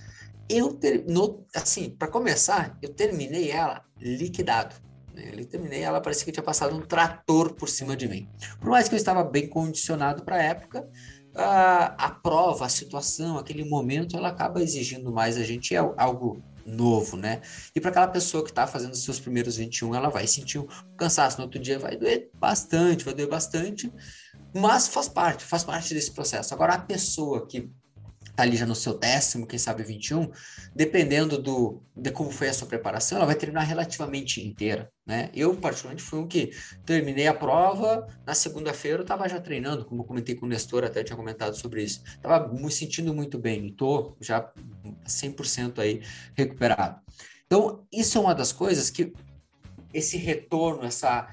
eu, 0.50 0.74
ter, 0.74 1.06
no, 1.08 1.46
assim, 1.56 1.90
para 1.90 2.08
começar, 2.08 2.78
eu 2.82 2.90
terminei 2.90 3.52
ela 3.52 3.84
liquidado. 4.00 4.76
Né? 5.14 5.32
Eu 5.38 5.46
terminei 5.46 5.82
ela, 5.82 6.02
parecia 6.02 6.26
que 6.26 6.32
tinha 6.32 6.44
passado 6.44 6.76
um 6.76 6.82
trator 6.82 7.54
por 7.54 7.70
cima 7.70 7.96
de 7.96 8.08
mim. 8.08 8.30
Por 8.60 8.70
mais 8.70 8.90
que 8.90 8.96
eu 8.96 8.98
estava 8.98 9.24
bem 9.24 9.48
condicionado 9.48 10.24
para 10.24 10.36
a 10.36 10.44
época, 10.44 10.90
a, 11.34 12.10
prova, 12.22 12.66
a 12.66 12.70
situação, 12.70 13.38
aquele 13.38 13.64
momento, 13.64 14.18
ela 14.18 14.30
acaba 14.30 14.62
exigindo 14.62 15.12
mais 15.12 15.38
a 15.38 15.44
gente, 15.44 15.74
é 15.74 15.78
algo 15.78 16.44
novo, 16.66 17.18
né? 17.18 17.42
E 17.76 17.80
para 17.80 17.90
aquela 17.90 18.08
pessoa 18.08 18.44
que 18.44 18.50
está 18.50 18.68
fazendo 18.68 18.94
os 18.94 19.04
seus 19.04 19.20
primeiros 19.20 19.58
21, 19.58 19.96
ela 19.96 20.10
vai 20.10 20.28
sentir 20.28 20.60
um 20.60 20.68
cansaço 20.98 21.38
no 21.38 21.46
outro 21.46 21.60
dia, 21.60 21.80
vai 21.80 21.96
doer 21.96 22.30
bastante, 22.34 23.04
vai 23.04 23.14
doer 23.14 23.28
bastante, 23.28 23.92
mas 24.54 24.88
faz 24.88 25.08
parte, 25.08 25.44
faz 25.44 25.64
parte 25.64 25.94
desse 25.94 26.12
processo. 26.12 26.54
Agora, 26.54 26.74
a 26.74 26.80
pessoa 26.80 27.48
que 27.48 27.72
tá 28.36 28.44
ali 28.44 28.56
já 28.56 28.66
no 28.66 28.76
seu 28.76 28.98
décimo, 28.98 29.46
quem 29.46 29.60
sabe 29.60 29.84
21, 29.84 30.32
dependendo 30.74 31.38
do, 31.38 31.82
de 31.96 32.12
como 32.12 32.32
foi 32.32 32.50
a 32.50 32.54
sua 32.54 32.68
preparação, 32.68 33.18
ela 33.18 33.26
vai 33.26 33.36
terminar 33.36 33.64
relativamente 33.64 34.46
inteira, 34.46 34.92
né? 35.06 35.30
Eu, 35.34 35.56
particularmente, 35.56 36.04
fui 36.04 36.20
um 36.20 36.28
que 36.28 36.52
terminei 36.86 37.28
a 37.28 37.34
prova, 37.34 38.08
na 38.26 38.34
segunda-feira 38.34 39.00
eu 39.00 39.04
estava 39.04 39.28
já 39.28 39.40
treinando, 39.40 39.86
como 39.86 40.02
eu 40.02 40.06
comentei 40.06 40.36
com 40.36 40.46
o 40.46 40.50
Nestor, 40.50 40.84
até 40.84 41.04
tinha 41.04 41.16
comentado 41.16 41.56
sobre 41.56 41.84
isso. 41.84 42.02
Tava 42.22 42.48
me 42.48 42.72
sentindo 42.72 43.14
muito 43.14 43.38
bem, 43.38 43.68
e 43.68 43.72
tô 43.72 44.16
já 44.20 44.52
100% 45.06 45.80
aí 45.80 46.02
recuperado. 46.34 47.02
Então, 47.46 47.86
isso 47.92 48.18
é 48.18 48.22
uma 48.22 48.34
das 48.34 48.54
coisas 48.54 48.90
que 48.90 49.12
esse 49.94 50.16
retorno, 50.18 50.86
essa 50.86 51.28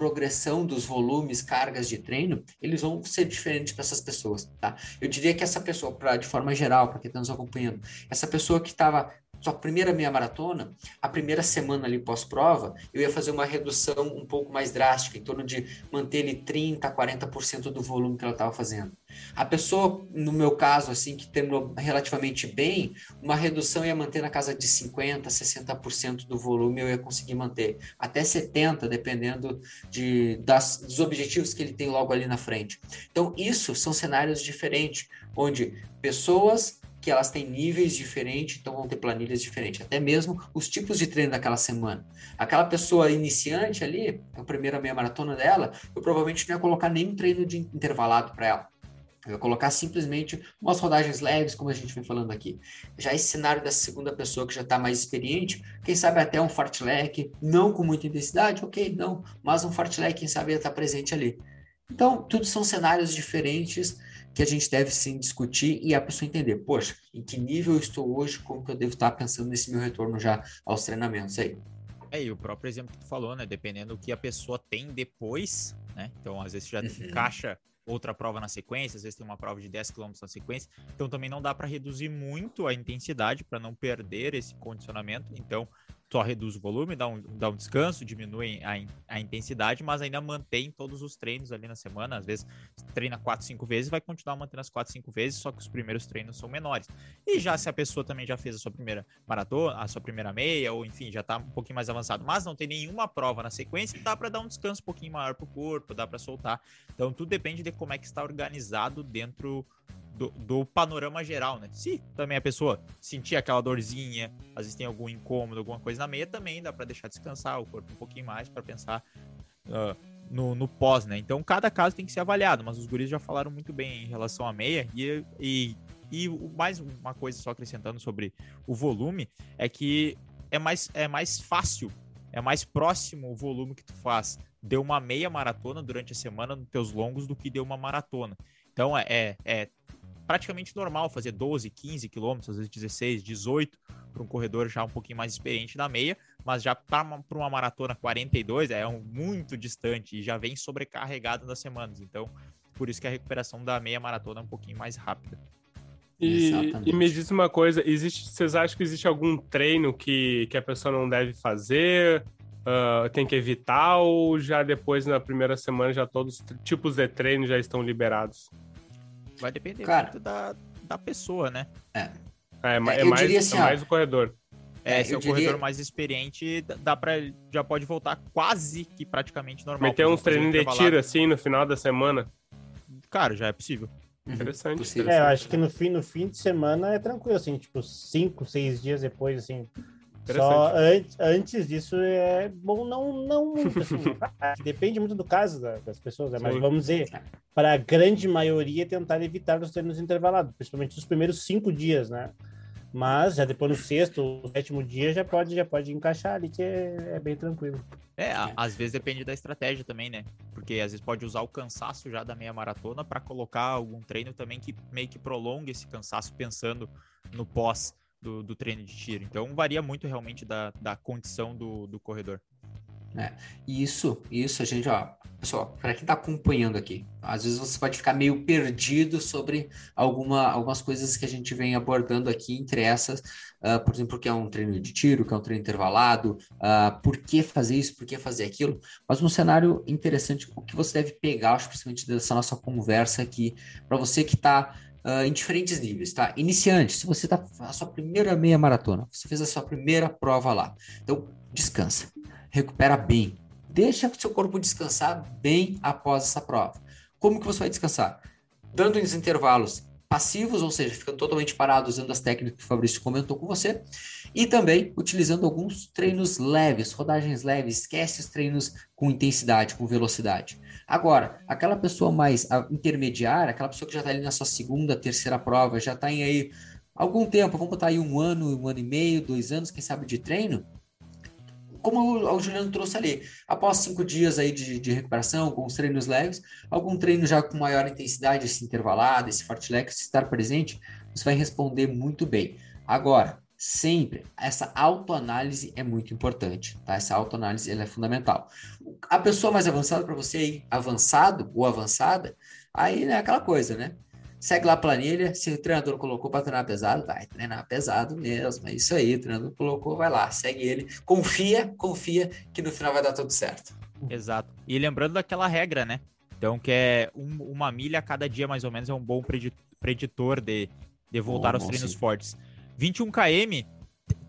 progressão 0.00 0.64
dos 0.64 0.86
volumes, 0.86 1.42
cargas 1.42 1.86
de 1.86 1.98
treino, 1.98 2.42
eles 2.58 2.80
vão 2.80 3.04
ser 3.04 3.26
diferentes 3.26 3.74
para 3.74 3.82
essas 3.82 4.00
pessoas, 4.00 4.50
tá? 4.58 4.74
Eu 4.98 5.10
diria 5.10 5.34
que 5.34 5.44
essa 5.44 5.60
pessoa, 5.60 5.92
pra, 5.92 6.16
de 6.16 6.26
forma 6.26 6.54
geral, 6.54 6.88
para 6.88 6.98
quem 6.98 7.10
está 7.10 7.18
nos 7.18 7.28
acompanhando, 7.28 7.82
essa 8.08 8.26
pessoa 8.26 8.62
que 8.62 8.70
estava 8.70 9.12
sua 9.40 9.52
primeira 9.52 9.92
meia 9.92 10.10
maratona, 10.10 10.74
a 11.00 11.08
primeira 11.08 11.42
semana 11.42 11.86
ali 11.86 11.98
pós-prova, 11.98 12.74
eu 12.92 13.00
ia 13.00 13.10
fazer 13.10 13.30
uma 13.30 13.44
redução 13.44 14.06
um 14.16 14.26
pouco 14.26 14.52
mais 14.52 14.70
drástica, 14.70 15.18
em 15.18 15.22
torno 15.22 15.44
de 15.44 15.66
manter 15.90 16.18
ele 16.18 16.34
30, 16.34 16.90
40% 16.90 17.62
do 17.70 17.80
volume 17.80 18.16
que 18.16 18.24
ela 18.24 18.32
estava 18.32 18.52
fazendo. 18.52 18.92
A 19.34 19.44
pessoa, 19.44 20.06
no 20.12 20.32
meu 20.32 20.52
caso, 20.52 20.90
assim, 20.90 21.16
que 21.16 21.26
terminou 21.26 21.72
relativamente 21.76 22.46
bem, 22.46 22.94
uma 23.22 23.34
redução 23.34 23.84
ia 23.84 23.94
manter 23.94 24.22
na 24.22 24.30
casa 24.30 24.54
de 24.54 24.68
50, 24.68 25.28
60% 25.28 26.26
do 26.26 26.38
volume 26.38 26.80
eu 26.80 26.88
ia 26.88 26.98
conseguir 26.98 27.34
manter, 27.34 27.78
até 27.98 28.22
70, 28.22 28.88
dependendo 28.88 29.60
de, 29.88 30.36
das, 30.38 30.78
dos 30.78 31.00
objetivos 31.00 31.54
que 31.54 31.62
ele 31.62 31.72
tem 31.72 31.88
logo 31.88 32.12
ali 32.12 32.26
na 32.26 32.36
frente. 32.36 32.80
Então, 33.10 33.34
isso 33.36 33.74
são 33.74 33.92
cenários 33.92 34.42
diferentes, 34.42 35.08
onde 35.34 35.74
pessoas 36.00 36.79
que 37.00 37.10
elas 37.10 37.30
têm 37.30 37.48
níveis 37.48 37.96
diferentes, 37.96 38.58
então 38.60 38.74
vão 38.74 38.86
ter 38.86 38.96
planilhas 38.96 39.40
diferentes, 39.40 39.80
até 39.80 39.98
mesmo 39.98 40.40
os 40.52 40.68
tipos 40.68 40.98
de 40.98 41.06
treino 41.06 41.32
daquela 41.32 41.56
semana. 41.56 42.06
Aquela 42.36 42.64
pessoa 42.64 43.10
iniciante 43.10 43.82
ali, 43.82 44.20
a 44.34 44.44
primeira 44.44 44.80
meia 44.80 44.94
maratona 44.94 45.34
dela, 45.34 45.72
eu 45.94 46.02
provavelmente 46.02 46.48
não 46.48 46.56
ia 46.56 46.60
colocar 46.60 46.88
nenhum 46.88 47.14
treino 47.14 47.46
de 47.46 47.58
intervalado 47.58 48.32
para 48.32 48.46
ela. 48.46 48.68
Eu 49.26 49.32
vou 49.32 49.38
colocar 49.38 49.70
simplesmente 49.70 50.40
umas 50.60 50.80
rodagens 50.80 51.20
leves, 51.20 51.54
como 51.54 51.68
a 51.68 51.74
gente 51.74 51.94
vem 51.94 52.02
falando 52.02 52.30
aqui. 52.30 52.58
Já 52.96 53.12
esse 53.12 53.28
cenário 53.28 53.62
da 53.62 53.70
segunda 53.70 54.14
pessoa 54.14 54.46
que 54.46 54.54
já 54.54 54.62
está 54.62 54.78
mais 54.78 54.98
experiente, 54.98 55.62
quem 55.84 55.94
sabe 55.94 56.20
até 56.20 56.40
um 56.40 56.48
fartlek, 56.48 57.30
não 57.40 57.70
com 57.70 57.84
muita 57.84 58.06
intensidade, 58.06 58.64
ok, 58.64 58.94
não, 58.96 59.22
mas 59.42 59.62
um 59.62 59.70
fartlek, 59.70 60.20
quem 60.20 60.28
sabe, 60.28 60.54
está 60.54 60.70
presente 60.70 61.12
ali. 61.12 61.38
Então, 61.92 62.22
tudo 62.22 62.46
são 62.46 62.64
cenários 62.64 63.12
diferentes 63.12 63.98
que 64.34 64.42
a 64.42 64.46
gente 64.46 64.70
deve 64.70 64.90
sim 64.90 65.18
discutir 65.18 65.80
e 65.82 65.94
a 65.94 66.00
pessoa 66.00 66.28
entender, 66.28 66.56
poxa, 66.56 66.96
em 67.12 67.22
que 67.22 67.38
nível 67.38 67.74
eu 67.74 67.80
estou 67.80 68.16
hoje, 68.18 68.38
como 68.38 68.64
que 68.64 68.70
eu 68.70 68.76
devo 68.76 68.92
estar 68.92 69.10
pensando 69.12 69.48
nesse 69.48 69.70
meu 69.70 69.80
retorno 69.80 70.18
já 70.18 70.42
aos 70.64 70.84
treinamentos 70.84 71.38
aí. 71.38 71.58
É, 72.10 72.22
e 72.22 72.30
o 72.30 72.36
próprio 72.36 72.68
exemplo 72.68 72.92
que 72.92 72.98
tu 72.98 73.06
falou, 73.06 73.36
né? 73.36 73.46
Dependendo 73.46 73.94
do 73.94 74.00
que 74.00 74.10
a 74.10 74.16
pessoa 74.16 74.58
tem 74.58 74.88
depois, 74.88 75.76
né? 75.94 76.10
Então, 76.20 76.40
às 76.40 76.52
vezes 76.52 76.68
já 76.68 76.80
uhum. 76.80 76.86
encaixa 76.86 77.58
outra 77.86 78.14
prova 78.14 78.40
na 78.40 78.48
sequência, 78.48 78.96
às 78.96 79.02
vezes 79.02 79.16
tem 79.16 79.24
uma 79.24 79.36
prova 79.36 79.60
de 79.60 79.68
10 79.68 79.90
km 79.90 80.12
na 80.20 80.28
sequência, 80.28 80.70
então 80.94 81.08
também 81.08 81.28
não 81.28 81.42
dá 81.42 81.54
para 81.54 81.66
reduzir 81.66 82.08
muito 82.08 82.66
a 82.66 82.74
intensidade 82.74 83.42
para 83.42 83.58
não 83.58 83.74
perder 83.74 84.34
esse 84.34 84.54
condicionamento. 84.56 85.26
Então, 85.32 85.66
só 86.10 86.22
reduz 86.22 86.56
o 86.56 86.60
volume, 86.60 86.96
dá 86.96 87.06
um, 87.06 87.20
dá 87.20 87.48
um 87.48 87.56
descanso, 87.56 88.04
diminui 88.04 88.60
a, 88.64 89.14
a 89.14 89.20
intensidade, 89.20 89.82
mas 89.82 90.02
ainda 90.02 90.20
mantém 90.20 90.70
todos 90.70 91.02
os 91.02 91.16
treinos 91.16 91.52
ali 91.52 91.68
na 91.68 91.76
semana. 91.76 92.16
Às 92.16 92.26
vezes 92.26 92.46
treina 92.92 93.16
4, 93.16 93.46
5 93.46 93.64
vezes, 93.64 93.90
vai 93.90 94.00
continuar 94.00 94.36
mantendo 94.36 94.60
as 94.60 94.68
4, 94.68 94.92
5 94.92 95.12
vezes, 95.12 95.38
só 95.38 95.52
que 95.52 95.58
os 95.58 95.68
primeiros 95.68 96.06
treinos 96.06 96.36
são 96.36 96.48
menores. 96.48 96.88
E 97.26 97.38
já 97.38 97.56
se 97.56 97.68
a 97.68 97.72
pessoa 97.72 98.02
também 98.02 98.26
já 98.26 98.36
fez 98.36 98.56
a 98.56 98.58
sua 98.58 98.72
primeira 98.72 99.06
maratona, 99.26 99.76
a 99.76 99.86
sua 99.86 100.00
primeira 100.00 100.32
meia, 100.32 100.72
ou 100.72 100.84
enfim, 100.84 101.12
já 101.12 101.22
tá 101.22 101.36
um 101.36 101.50
pouquinho 101.50 101.76
mais 101.76 101.88
avançado, 101.88 102.24
mas 102.24 102.44
não 102.44 102.56
tem 102.56 102.66
nenhuma 102.66 103.06
prova 103.06 103.42
na 103.42 103.50
sequência, 103.50 104.00
dá 104.02 104.16
para 104.16 104.28
dar 104.28 104.40
um 104.40 104.48
descanso 104.48 104.82
um 104.82 104.84
pouquinho 104.84 105.12
maior 105.12 105.34
pro 105.34 105.46
corpo, 105.46 105.94
dá 105.94 106.06
para 106.06 106.18
soltar. 106.18 106.60
Então 106.92 107.12
tudo 107.12 107.28
depende 107.28 107.62
de 107.62 107.70
como 107.70 107.92
é 107.92 107.98
que 107.98 108.06
está 108.06 108.22
organizado 108.22 109.04
dentro 109.04 109.64
do, 110.20 110.28
do, 110.36 110.66
panorama 110.66 111.24
geral, 111.24 111.58
né? 111.58 111.70
Se 111.72 111.98
também 112.14 112.36
a 112.36 112.42
pessoa 112.42 112.78
sentir 113.00 113.36
aquela 113.36 113.62
dorzinha, 113.62 114.30
às 114.54 114.66
vezes 114.66 114.74
tem 114.74 114.84
algum 114.84 115.08
incômodo, 115.08 115.58
alguma 115.58 115.80
coisa 115.80 116.00
na 116.00 116.06
meia, 116.06 116.26
também 116.26 116.62
dá 116.62 116.70
para 116.70 116.84
deixar 116.84 117.08
descansar 117.08 117.58
o 117.58 117.64
corpo 117.64 117.90
um 117.90 117.96
pouquinho 117.96 118.26
mais 118.26 118.46
para 118.46 118.62
pensar 118.62 119.02
uh, 119.66 119.96
no, 120.30 120.54
no, 120.54 120.68
pós, 120.68 121.06
né? 121.06 121.16
Então 121.16 121.42
cada 121.42 121.70
caso 121.70 121.96
tem 121.96 122.04
que 122.04 122.12
ser 122.12 122.20
avaliado, 122.20 122.62
mas 122.62 122.76
os 122.76 122.86
guris 122.86 123.08
já 123.08 123.18
falaram 123.18 123.50
muito 123.50 123.72
bem 123.72 124.04
em 124.04 124.06
relação 124.08 124.46
à 124.46 124.52
meia 124.52 124.86
e, 124.94 125.24
e, 125.40 125.74
e 126.12 126.28
mais 126.54 126.80
uma 126.80 127.14
coisa 127.14 127.40
só 127.40 127.52
acrescentando 127.52 127.98
sobre 127.98 128.34
o 128.66 128.74
volume 128.74 129.26
é 129.56 129.70
que 129.70 130.18
é 130.50 130.58
mais, 130.58 130.90
é 130.92 131.08
mais 131.08 131.40
fácil, 131.40 131.90
é 132.30 132.42
mais 132.42 132.62
próximo 132.62 133.32
o 133.32 133.34
volume 133.34 133.74
que 133.74 133.84
tu 133.84 133.94
faz 133.94 134.38
de 134.62 134.76
uma 134.76 135.00
meia 135.00 135.30
maratona 135.30 135.82
durante 135.82 136.12
a 136.12 136.14
semana 136.14 136.54
nos 136.54 136.68
teus 136.68 136.92
longos 136.92 137.26
do 137.26 137.34
que 137.34 137.48
de 137.48 137.58
uma 137.58 137.78
maratona. 137.78 138.36
Então 138.70 138.96
é, 138.96 139.06
é, 139.08 139.36
é 139.44 139.68
praticamente 140.30 140.76
normal 140.76 141.10
fazer 141.10 141.32
12, 141.32 141.68
15 141.70 142.08
quilômetros, 142.08 142.50
às 142.50 142.56
vezes 142.56 142.70
16, 142.70 143.20
18, 143.20 143.76
para 144.12 144.22
um 144.22 144.26
corredor 144.26 144.68
já 144.68 144.84
um 144.84 144.88
pouquinho 144.88 145.16
mais 145.16 145.32
experiente 145.32 145.76
da 145.76 145.88
meia, 145.88 146.16
mas 146.44 146.62
já 146.62 146.72
para 146.72 147.02
uma, 147.02 147.24
uma, 147.28 147.50
maratona 147.50 147.96
42 147.96 148.70
é 148.70 148.86
um, 148.86 149.00
muito 149.00 149.56
distante 149.56 150.16
e 150.16 150.22
já 150.22 150.38
vem 150.38 150.54
sobrecarregado 150.54 151.44
nas 151.46 151.58
semanas. 151.58 152.00
Então, 152.00 152.30
por 152.74 152.88
isso 152.88 153.00
que 153.00 153.08
a 153.08 153.10
recuperação 153.10 153.64
da 153.64 153.80
meia 153.80 153.98
maratona 153.98 154.38
é 154.38 154.44
um 154.44 154.46
pouquinho 154.46 154.78
mais 154.78 154.94
rápida. 154.94 155.36
E, 156.20 156.52
e, 156.86 156.92
me 156.92 157.10
diz 157.10 157.28
uma 157.32 157.48
coisa, 157.48 157.82
existe, 157.84 158.28
vocês 158.28 158.54
acham 158.54 158.76
que 158.76 158.84
existe 158.84 159.08
algum 159.08 159.36
treino 159.36 159.92
que, 159.92 160.46
que 160.46 160.56
a 160.56 160.62
pessoa 160.62 160.92
não 160.92 161.08
deve 161.08 161.32
fazer? 161.32 162.24
Uh, 162.60 163.08
tem 163.08 163.26
que 163.26 163.34
evitar 163.34 163.96
ou 163.96 164.38
já 164.38 164.62
depois 164.62 165.06
na 165.06 165.18
primeira 165.18 165.56
semana 165.56 165.92
já 165.92 166.06
todos 166.06 166.38
os 166.38 166.44
tipos 166.62 166.94
de 166.94 167.08
treino 167.08 167.48
já 167.48 167.58
estão 167.58 167.82
liberados? 167.82 168.48
Vai 169.40 169.50
depender 169.50 169.84
Cara, 169.84 170.04
muito 170.04 170.20
da, 170.20 170.54
da 170.82 170.98
pessoa, 170.98 171.50
né? 171.50 171.66
É. 171.94 172.10
É, 172.62 172.74
é, 172.74 172.76
é 172.76 173.04
mais, 173.04 173.36
assim, 173.36 173.56
é 173.56 173.60
mais 173.60 173.82
o 173.82 173.86
corredor. 173.86 174.34
É, 174.84 175.00
é 175.00 175.04
se 175.04 175.14
é 175.14 175.16
o 175.16 175.20
diria... 175.20 175.34
corredor 175.34 175.58
mais 175.58 175.78
experiente, 175.78 176.62
dá 176.80 176.96
para 176.96 177.12
já 177.52 177.62
pode 177.62 177.84
voltar 177.84 178.20
quase 178.32 178.84
que 178.84 179.04
praticamente 179.04 179.66
normal. 179.66 179.90
Meter 179.90 180.06
uns 180.06 180.22
treinos 180.22 180.52
de 180.52 180.64
tiro 180.76 180.98
assim 180.98 181.26
no 181.26 181.36
final 181.36 181.66
da 181.66 181.76
semana. 181.76 182.26
Cara, 183.08 183.34
já 183.36 183.46
é 183.46 183.52
possível. 183.52 183.88
Uhum. 184.26 184.34
Interessante. 184.34 184.80
interessante. 184.80 185.10
É, 185.10 185.20
eu 185.20 185.24
acho 185.24 185.48
que 185.48 185.56
no 185.56 185.68
fim, 185.68 185.88
no 185.88 186.02
fim 186.02 186.28
de 186.28 186.36
semana 186.36 186.94
é 186.94 186.98
tranquilo, 186.98 187.36
assim, 187.36 187.56
tipo, 187.58 187.82
cinco, 187.82 188.44
seis 188.44 188.82
dias 188.82 189.00
depois, 189.00 189.44
assim, 189.44 189.66
só 190.34 190.76
an 190.76 191.02
antes 191.18 191.68
disso 191.68 191.96
é 191.96 192.48
bom 192.48 192.84
não, 192.84 193.26
não 193.26 193.54
muito, 193.54 193.78
assim, 193.80 193.96
depende 194.64 194.98
muito 194.98 195.14
do 195.14 195.24
caso 195.24 195.60
da, 195.60 195.78
das 195.78 195.98
pessoas, 195.98 196.32
né? 196.32 196.38
mas 196.40 196.54
Sim. 196.54 196.60
vamos 196.60 196.80
dizer, 196.86 197.08
para 197.54 197.72
a 197.72 197.76
grande 197.76 198.26
maioria 198.28 198.86
tentar 198.86 199.22
evitar 199.22 199.60
os 199.62 199.70
treinos 199.70 199.98
intervalados, 199.98 200.52
principalmente 200.56 200.98
os 200.98 201.04
primeiros 201.04 201.44
cinco 201.44 201.72
dias, 201.72 202.10
né? 202.10 202.30
Mas 202.92 203.36
já 203.36 203.44
depois 203.44 203.70
no 203.70 203.76
sexto, 203.76 204.42
sétimo 204.52 204.82
dia 204.82 205.12
já 205.12 205.24
pode, 205.24 205.54
já 205.54 205.64
pode 205.64 205.92
encaixar 205.92 206.34
ali, 206.34 206.48
que 206.48 206.62
é, 206.62 207.12
é 207.14 207.20
bem 207.20 207.36
tranquilo. 207.36 207.80
É, 208.16 208.32
às 208.56 208.74
vezes 208.74 208.92
depende 208.92 209.24
da 209.24 209.32
estratégia 209.32 209.84
também, 209.84 210.10
né? 210.10 210.24
Porque 210.52 210.74
às 210.74 210.92
vezes 210.92 211.00
pode 211.00 211.24
usar 211.24 211.40
o 211.40 211.48
cansaço 211.48 212.10
já 212.10 212.22
da 212.22 212.34
meia 212.34 212.52
maratona 212.52 213.04
para 213.04 213.20
colocar 213.20 213.62
algum 213.62 214.00
treino 214.00 214.32
também 214.32 214.60
que 214.60 214.74
meio 214.92 215.08
que 215.08 215.18
prolongue 215.18 215.70
esse 215.70 215.86
cansaço 215.86 216.34
pensando 216.34 216.88
no 217.32 217.46
pós 217.46 217.94
do, 218.20 218.42
do 218.42 218.54
treino 218.54 218.84
de 218.84 218.94
tiro. 218.94 219.24
Então 219.24 219.54
varia 219.54 219.82
muito 219.82 220.06
realmente 220.06 220.44
da, 220.44 220.72
da 220.80 220.96
condição 220.96 221.56
do, 221.56 221.86
do 221.86 221.98
corredor. 221.98 222.40
É, 223.16 223.32
isso, 223.66 224.22
isso 224.30 224.62
a 224.62 224.64
gente, 224.64 224.88
ó, 224.88 225.08
pessoal, 225.40 225.76
para 225.80 225.92
quem 225.94 226.02
está 226.02 226.12
acompanhando 226.12 226.76
aqui, 226.76 227.04
às 227.20 227.42
vezes 227.42 227.58
você 227.58 227.76
pode 227.76 227.96
ficar 227.96 228.14
meio 228.14 228.44
perdido 228.44 229.20
sobre 229.20 229.68
alguma, 229.96 230.46
algumas 230.46 230.80
coisas 230.80 231.16
que 231.16 231.24
a 231.24 231.28
gente 231.28 231.52
vem 231.52 231.74
abordando 231.74 232.30
aqui, 232.30 232.56
entre 232.56 232.82
essas, 232.82 233.20
uh, 233.62 233.84
por 233.84 233.92
exemplo, 233.92 234.16
que 234.16 234.28
é 234.28 234.32
um 234.32 234.48
treino 234.48 234.78
de 234.78 234.92
tiro, 234.92 235.24
que 235.24 235.34
é 235.34 235.36
um 235.36 235.40
treino 235.40 235.60
intervalado, 235.60 236.38
uh, 236.52 237.00
por 237.02 237.16
que 237.16 237.42
fazer 237.42 237.74
isso, 237.74 237.96
por 237.96 238.06
que 238.06 238.16
fazer 238.16 238.44
aquilo, 238.44 238.78
mas 239.08 239.20
um 239.20 239.28
cenário 239.28 239.82
interessante, 239.88 240.48
o 240.54 240.62
que 240.62 240.76
você 240.76 241.02
deve 241.02 241.14
pegar, 241.14 241.54
acho, 241.54 241.68
principalmente 241.68 242.06
dessa 242.06 242.34
nossa 242.34 242.54
conversa 242.54 243.22
aqui, 243.22 243.56
para 243.88 243.96
você 243.96 244.22
que 244.22 244.36
está 244.36 244.76
uh, 245.04 245.24
em 245.24 245.32
diferentes 245.32 245.80
níveis, 245.80 246.12
tá? 246.12 246.32
Iniciante, 246.36 246.92
se 246.96 247.06
você 247.06 247.26
está 247.26 247.44
a 247.60 247.72
sua 247.72 247.86
primeira 247.88 248.36
meia 248.36 248.58
maratona, 248.58 249.06
você 249.10 249.28
fez 249.28 249.40
a 249.40 249.46
sua 249.46 249.62
primeira 249.62 250.08
prova 250.08 250.52
lá, 250.52 250.74
então 251.02 251.28
descansa, 251.52 252.08
recupera 252.50 252.96
bem, 252.96 253.38
deixa 253.68 254.08
o 254.08 254.20
seu 254.20 254.30
corpo 254.30 254.58
descansar 254.58 255.24
bem 255.40 255.78
após 255.82 256.24
essa 256.24 256.40
prova. 256.40 256.80
Como 257.18 257.38
que 257.40 257.46
você 257.46 257.60
vai 257.60 257.68
descansar? 257.68 258.20
Dando 258.74 258.98
os 258.98 259.14
intervalos 259.14 259.82
passivos, 260.10 260.60
ou 260.60 260.72
seja, 260.72 260.92
ficando 260.92 261.16
totalmente 261.16 261.54
parado 261.54 261.88
usando 261.88 262.10
as 262.10 262.18
técnicas 262.18 262.58
que 262.58 262.64
o 262.64 262.66
Fabrício 262.66 263.00
comentou 263.00 263.36
com 263.36 263.46
você, 263.46 263.82
e 264.34 264.44
também 264.44 264.92
utilizando 264.96 265.44
alguns 265.46 265.86
treinos 265.86 266.36
leves, 266.36 266.90
rodagens 266.90 267.44
leves, 267.44 267.78
esquece 267.78 268.20
os 268.20 268.26
treinos 268.26 268.74
com 268.96 269.08
intensidade, 269.08 269.76
com 269.76 269.86
velocidade. 269.86 270.60
Agora, 270.90 271.40
aquela 271.46 271.76
pessoa 271.76 272.10
mais 272.10 272.48
intermediária, 272.68 273.52
aquela 273.52 273.68
pessoa 273.68 273.86
que 273.86 273.94
já 273.94 274.00
está 274.00 274.10
ali 274.10 274.20
na 274.20 274.32
sua 274.32 274.44
segunda, 274.44 274.96
terceira 274.96 275.38
prova, 275.38 275.78
já 275.78 275.92
está 275.92 276.10
em 276.10 276.24
aí 276.24 276.50
algum 276.92 277.26
tempo, 277.26 277.56
vamos 277.56 277.70
botar 277.70 277.86
aí 277.86 277.98
um 278.00 278.18
ano, 278.18 278.60
um 278.60 278.66
ano 278.66 278.80
e 278.80 278.82
meio, 278.82 279.24
dois 279.24 279.52
anos, 279.52 279.70
quem 279.70 279.80
sabe, 279.80 280.04
de 280.04 280.18
treino, 280.18 280.66
como 281.80 282.00
o, 282.00 282.34
o 282.34 282.40
Juliano 282.40 282.72
trouxe 282.72 282.96
ali, 282.96 283.22
após 283.46 283.76
cinco 283.76 284.04
dias 284.04 284.36
aí 284.40 284.50
de, 284.50 284.80
de, 284.80 284.90
recuperação, 284.90 285.52
com 285.52 285.64
os 285.64 285.74
treinos 285.74 286.08
leves, 286.08 286.42
algum 286.68 286.96
treino 286.96 287.24
já 287.24 287.40
com 287.40 287.56
maior 287.56 287.86
intensidade, 287.86 288.46
esse 288.46 288.64
intervalado, 288.64 289.28
esse 289.28 289.44
fartlek, 289.44 289.94
se 289.94 290.02
estar 290.02 290.28
presente, 290.28 290.80
você 291.14 291.22
vai 291.22 291.34
responder 291.34 291.86
muito 291.86 292.26
bem. 292.26 292.56
Agora, 292.84 293.38
sempre 293.62 294.24
essa 294.38 294.72
autoanálise 294.74 295.70
é 295.76 295.82
muito 295.82 296.14
importante, 296.14 296.78
tá? 296.86 296.94
Essa 296.94 297.14
autoanálise 297.14 297.70
ela 297.70 297.82
é 297.82 297.86
fundamental. 297.86 298.48
A 299.02 299.18
pessoa 299.18 299.52
mais 299.52 299.68
avançada 299.68 300.02
para 300.02 300.14
você 300.14 300.38
aí, 300.38 300.64
avançado 300.70 301.50
ou 301.54 301.66
avançada, 301.66 302.34
aí 302.72 303.04
é 303.04 303.18
aquela 303.18 303.38
coisa, 303.38 303.76
né? 303.76 303.96
Segue 304.38 304.64
lá 304.64 304.72
a 304.72 304.76
planilha, 304.78 305.34
se 305.34 305.52
o 305.52 305.60
treinador 305.60 305.98
colocou 305.98 306.30
para 306.30 306.40
treinar 306.40 306.64
pesado, 306.64 307.06
vai 307.06 307.26
treinar 307.26 307.68
pesado 307.68 308.16
mesmo, 308.16 308.66
é 308.66 308.72
isso 308.72 308.94
aí, 308.94 309.16
o 309.16 309.20
treinador 309.20 309.50
colocou, 309.50 309.94
vai 309.94 310.08
lá, 310.08 310.30
segue 310.30 310.62
ele, 310.62 310.88
confia, 311.04 311.68
confia 311.76 312.30
que 312.54 312.62
no 312.62 312.72
final 312.72 312.94
vai 312.94 313.02
dar 313.02 313.12
tudo 313.12 313.30
certo. 313.30 313.76
Exato. 314.08 314.48
E 314.66 314.78
lembrando 314.78 315.12
daquela 315.12 315.46
regra, 315.46 315.84
né? 315.84 316.00
Então, 316.38 316.58
que 316.58 316.70
é 316.70 317.10
um, 317.14 317.42
uma 317.42 317.70
milha 317.70 317.98
a 317.98 318.02
cada 318.02 318.26
dia, 318.26 318.48
mais 318.48 318.64
ou 318.64 318.70
menos, 318.70 318.88
é 318.88 318.94
um 318.94 319.04
bom 319.04 319.22
preditor 319.78 320.40
de, 320.40 320.70
de 321.10 321.20
voltar 321.20 321.50
bom, 321.50 321.56
aos 321.56 321.64
bom, 321.64 321.68
treinos 321.68 321.90
sim. 321.90 321.98
fortes. 321.98 322.34
21 322.80 323.10
km, 323.10 323.68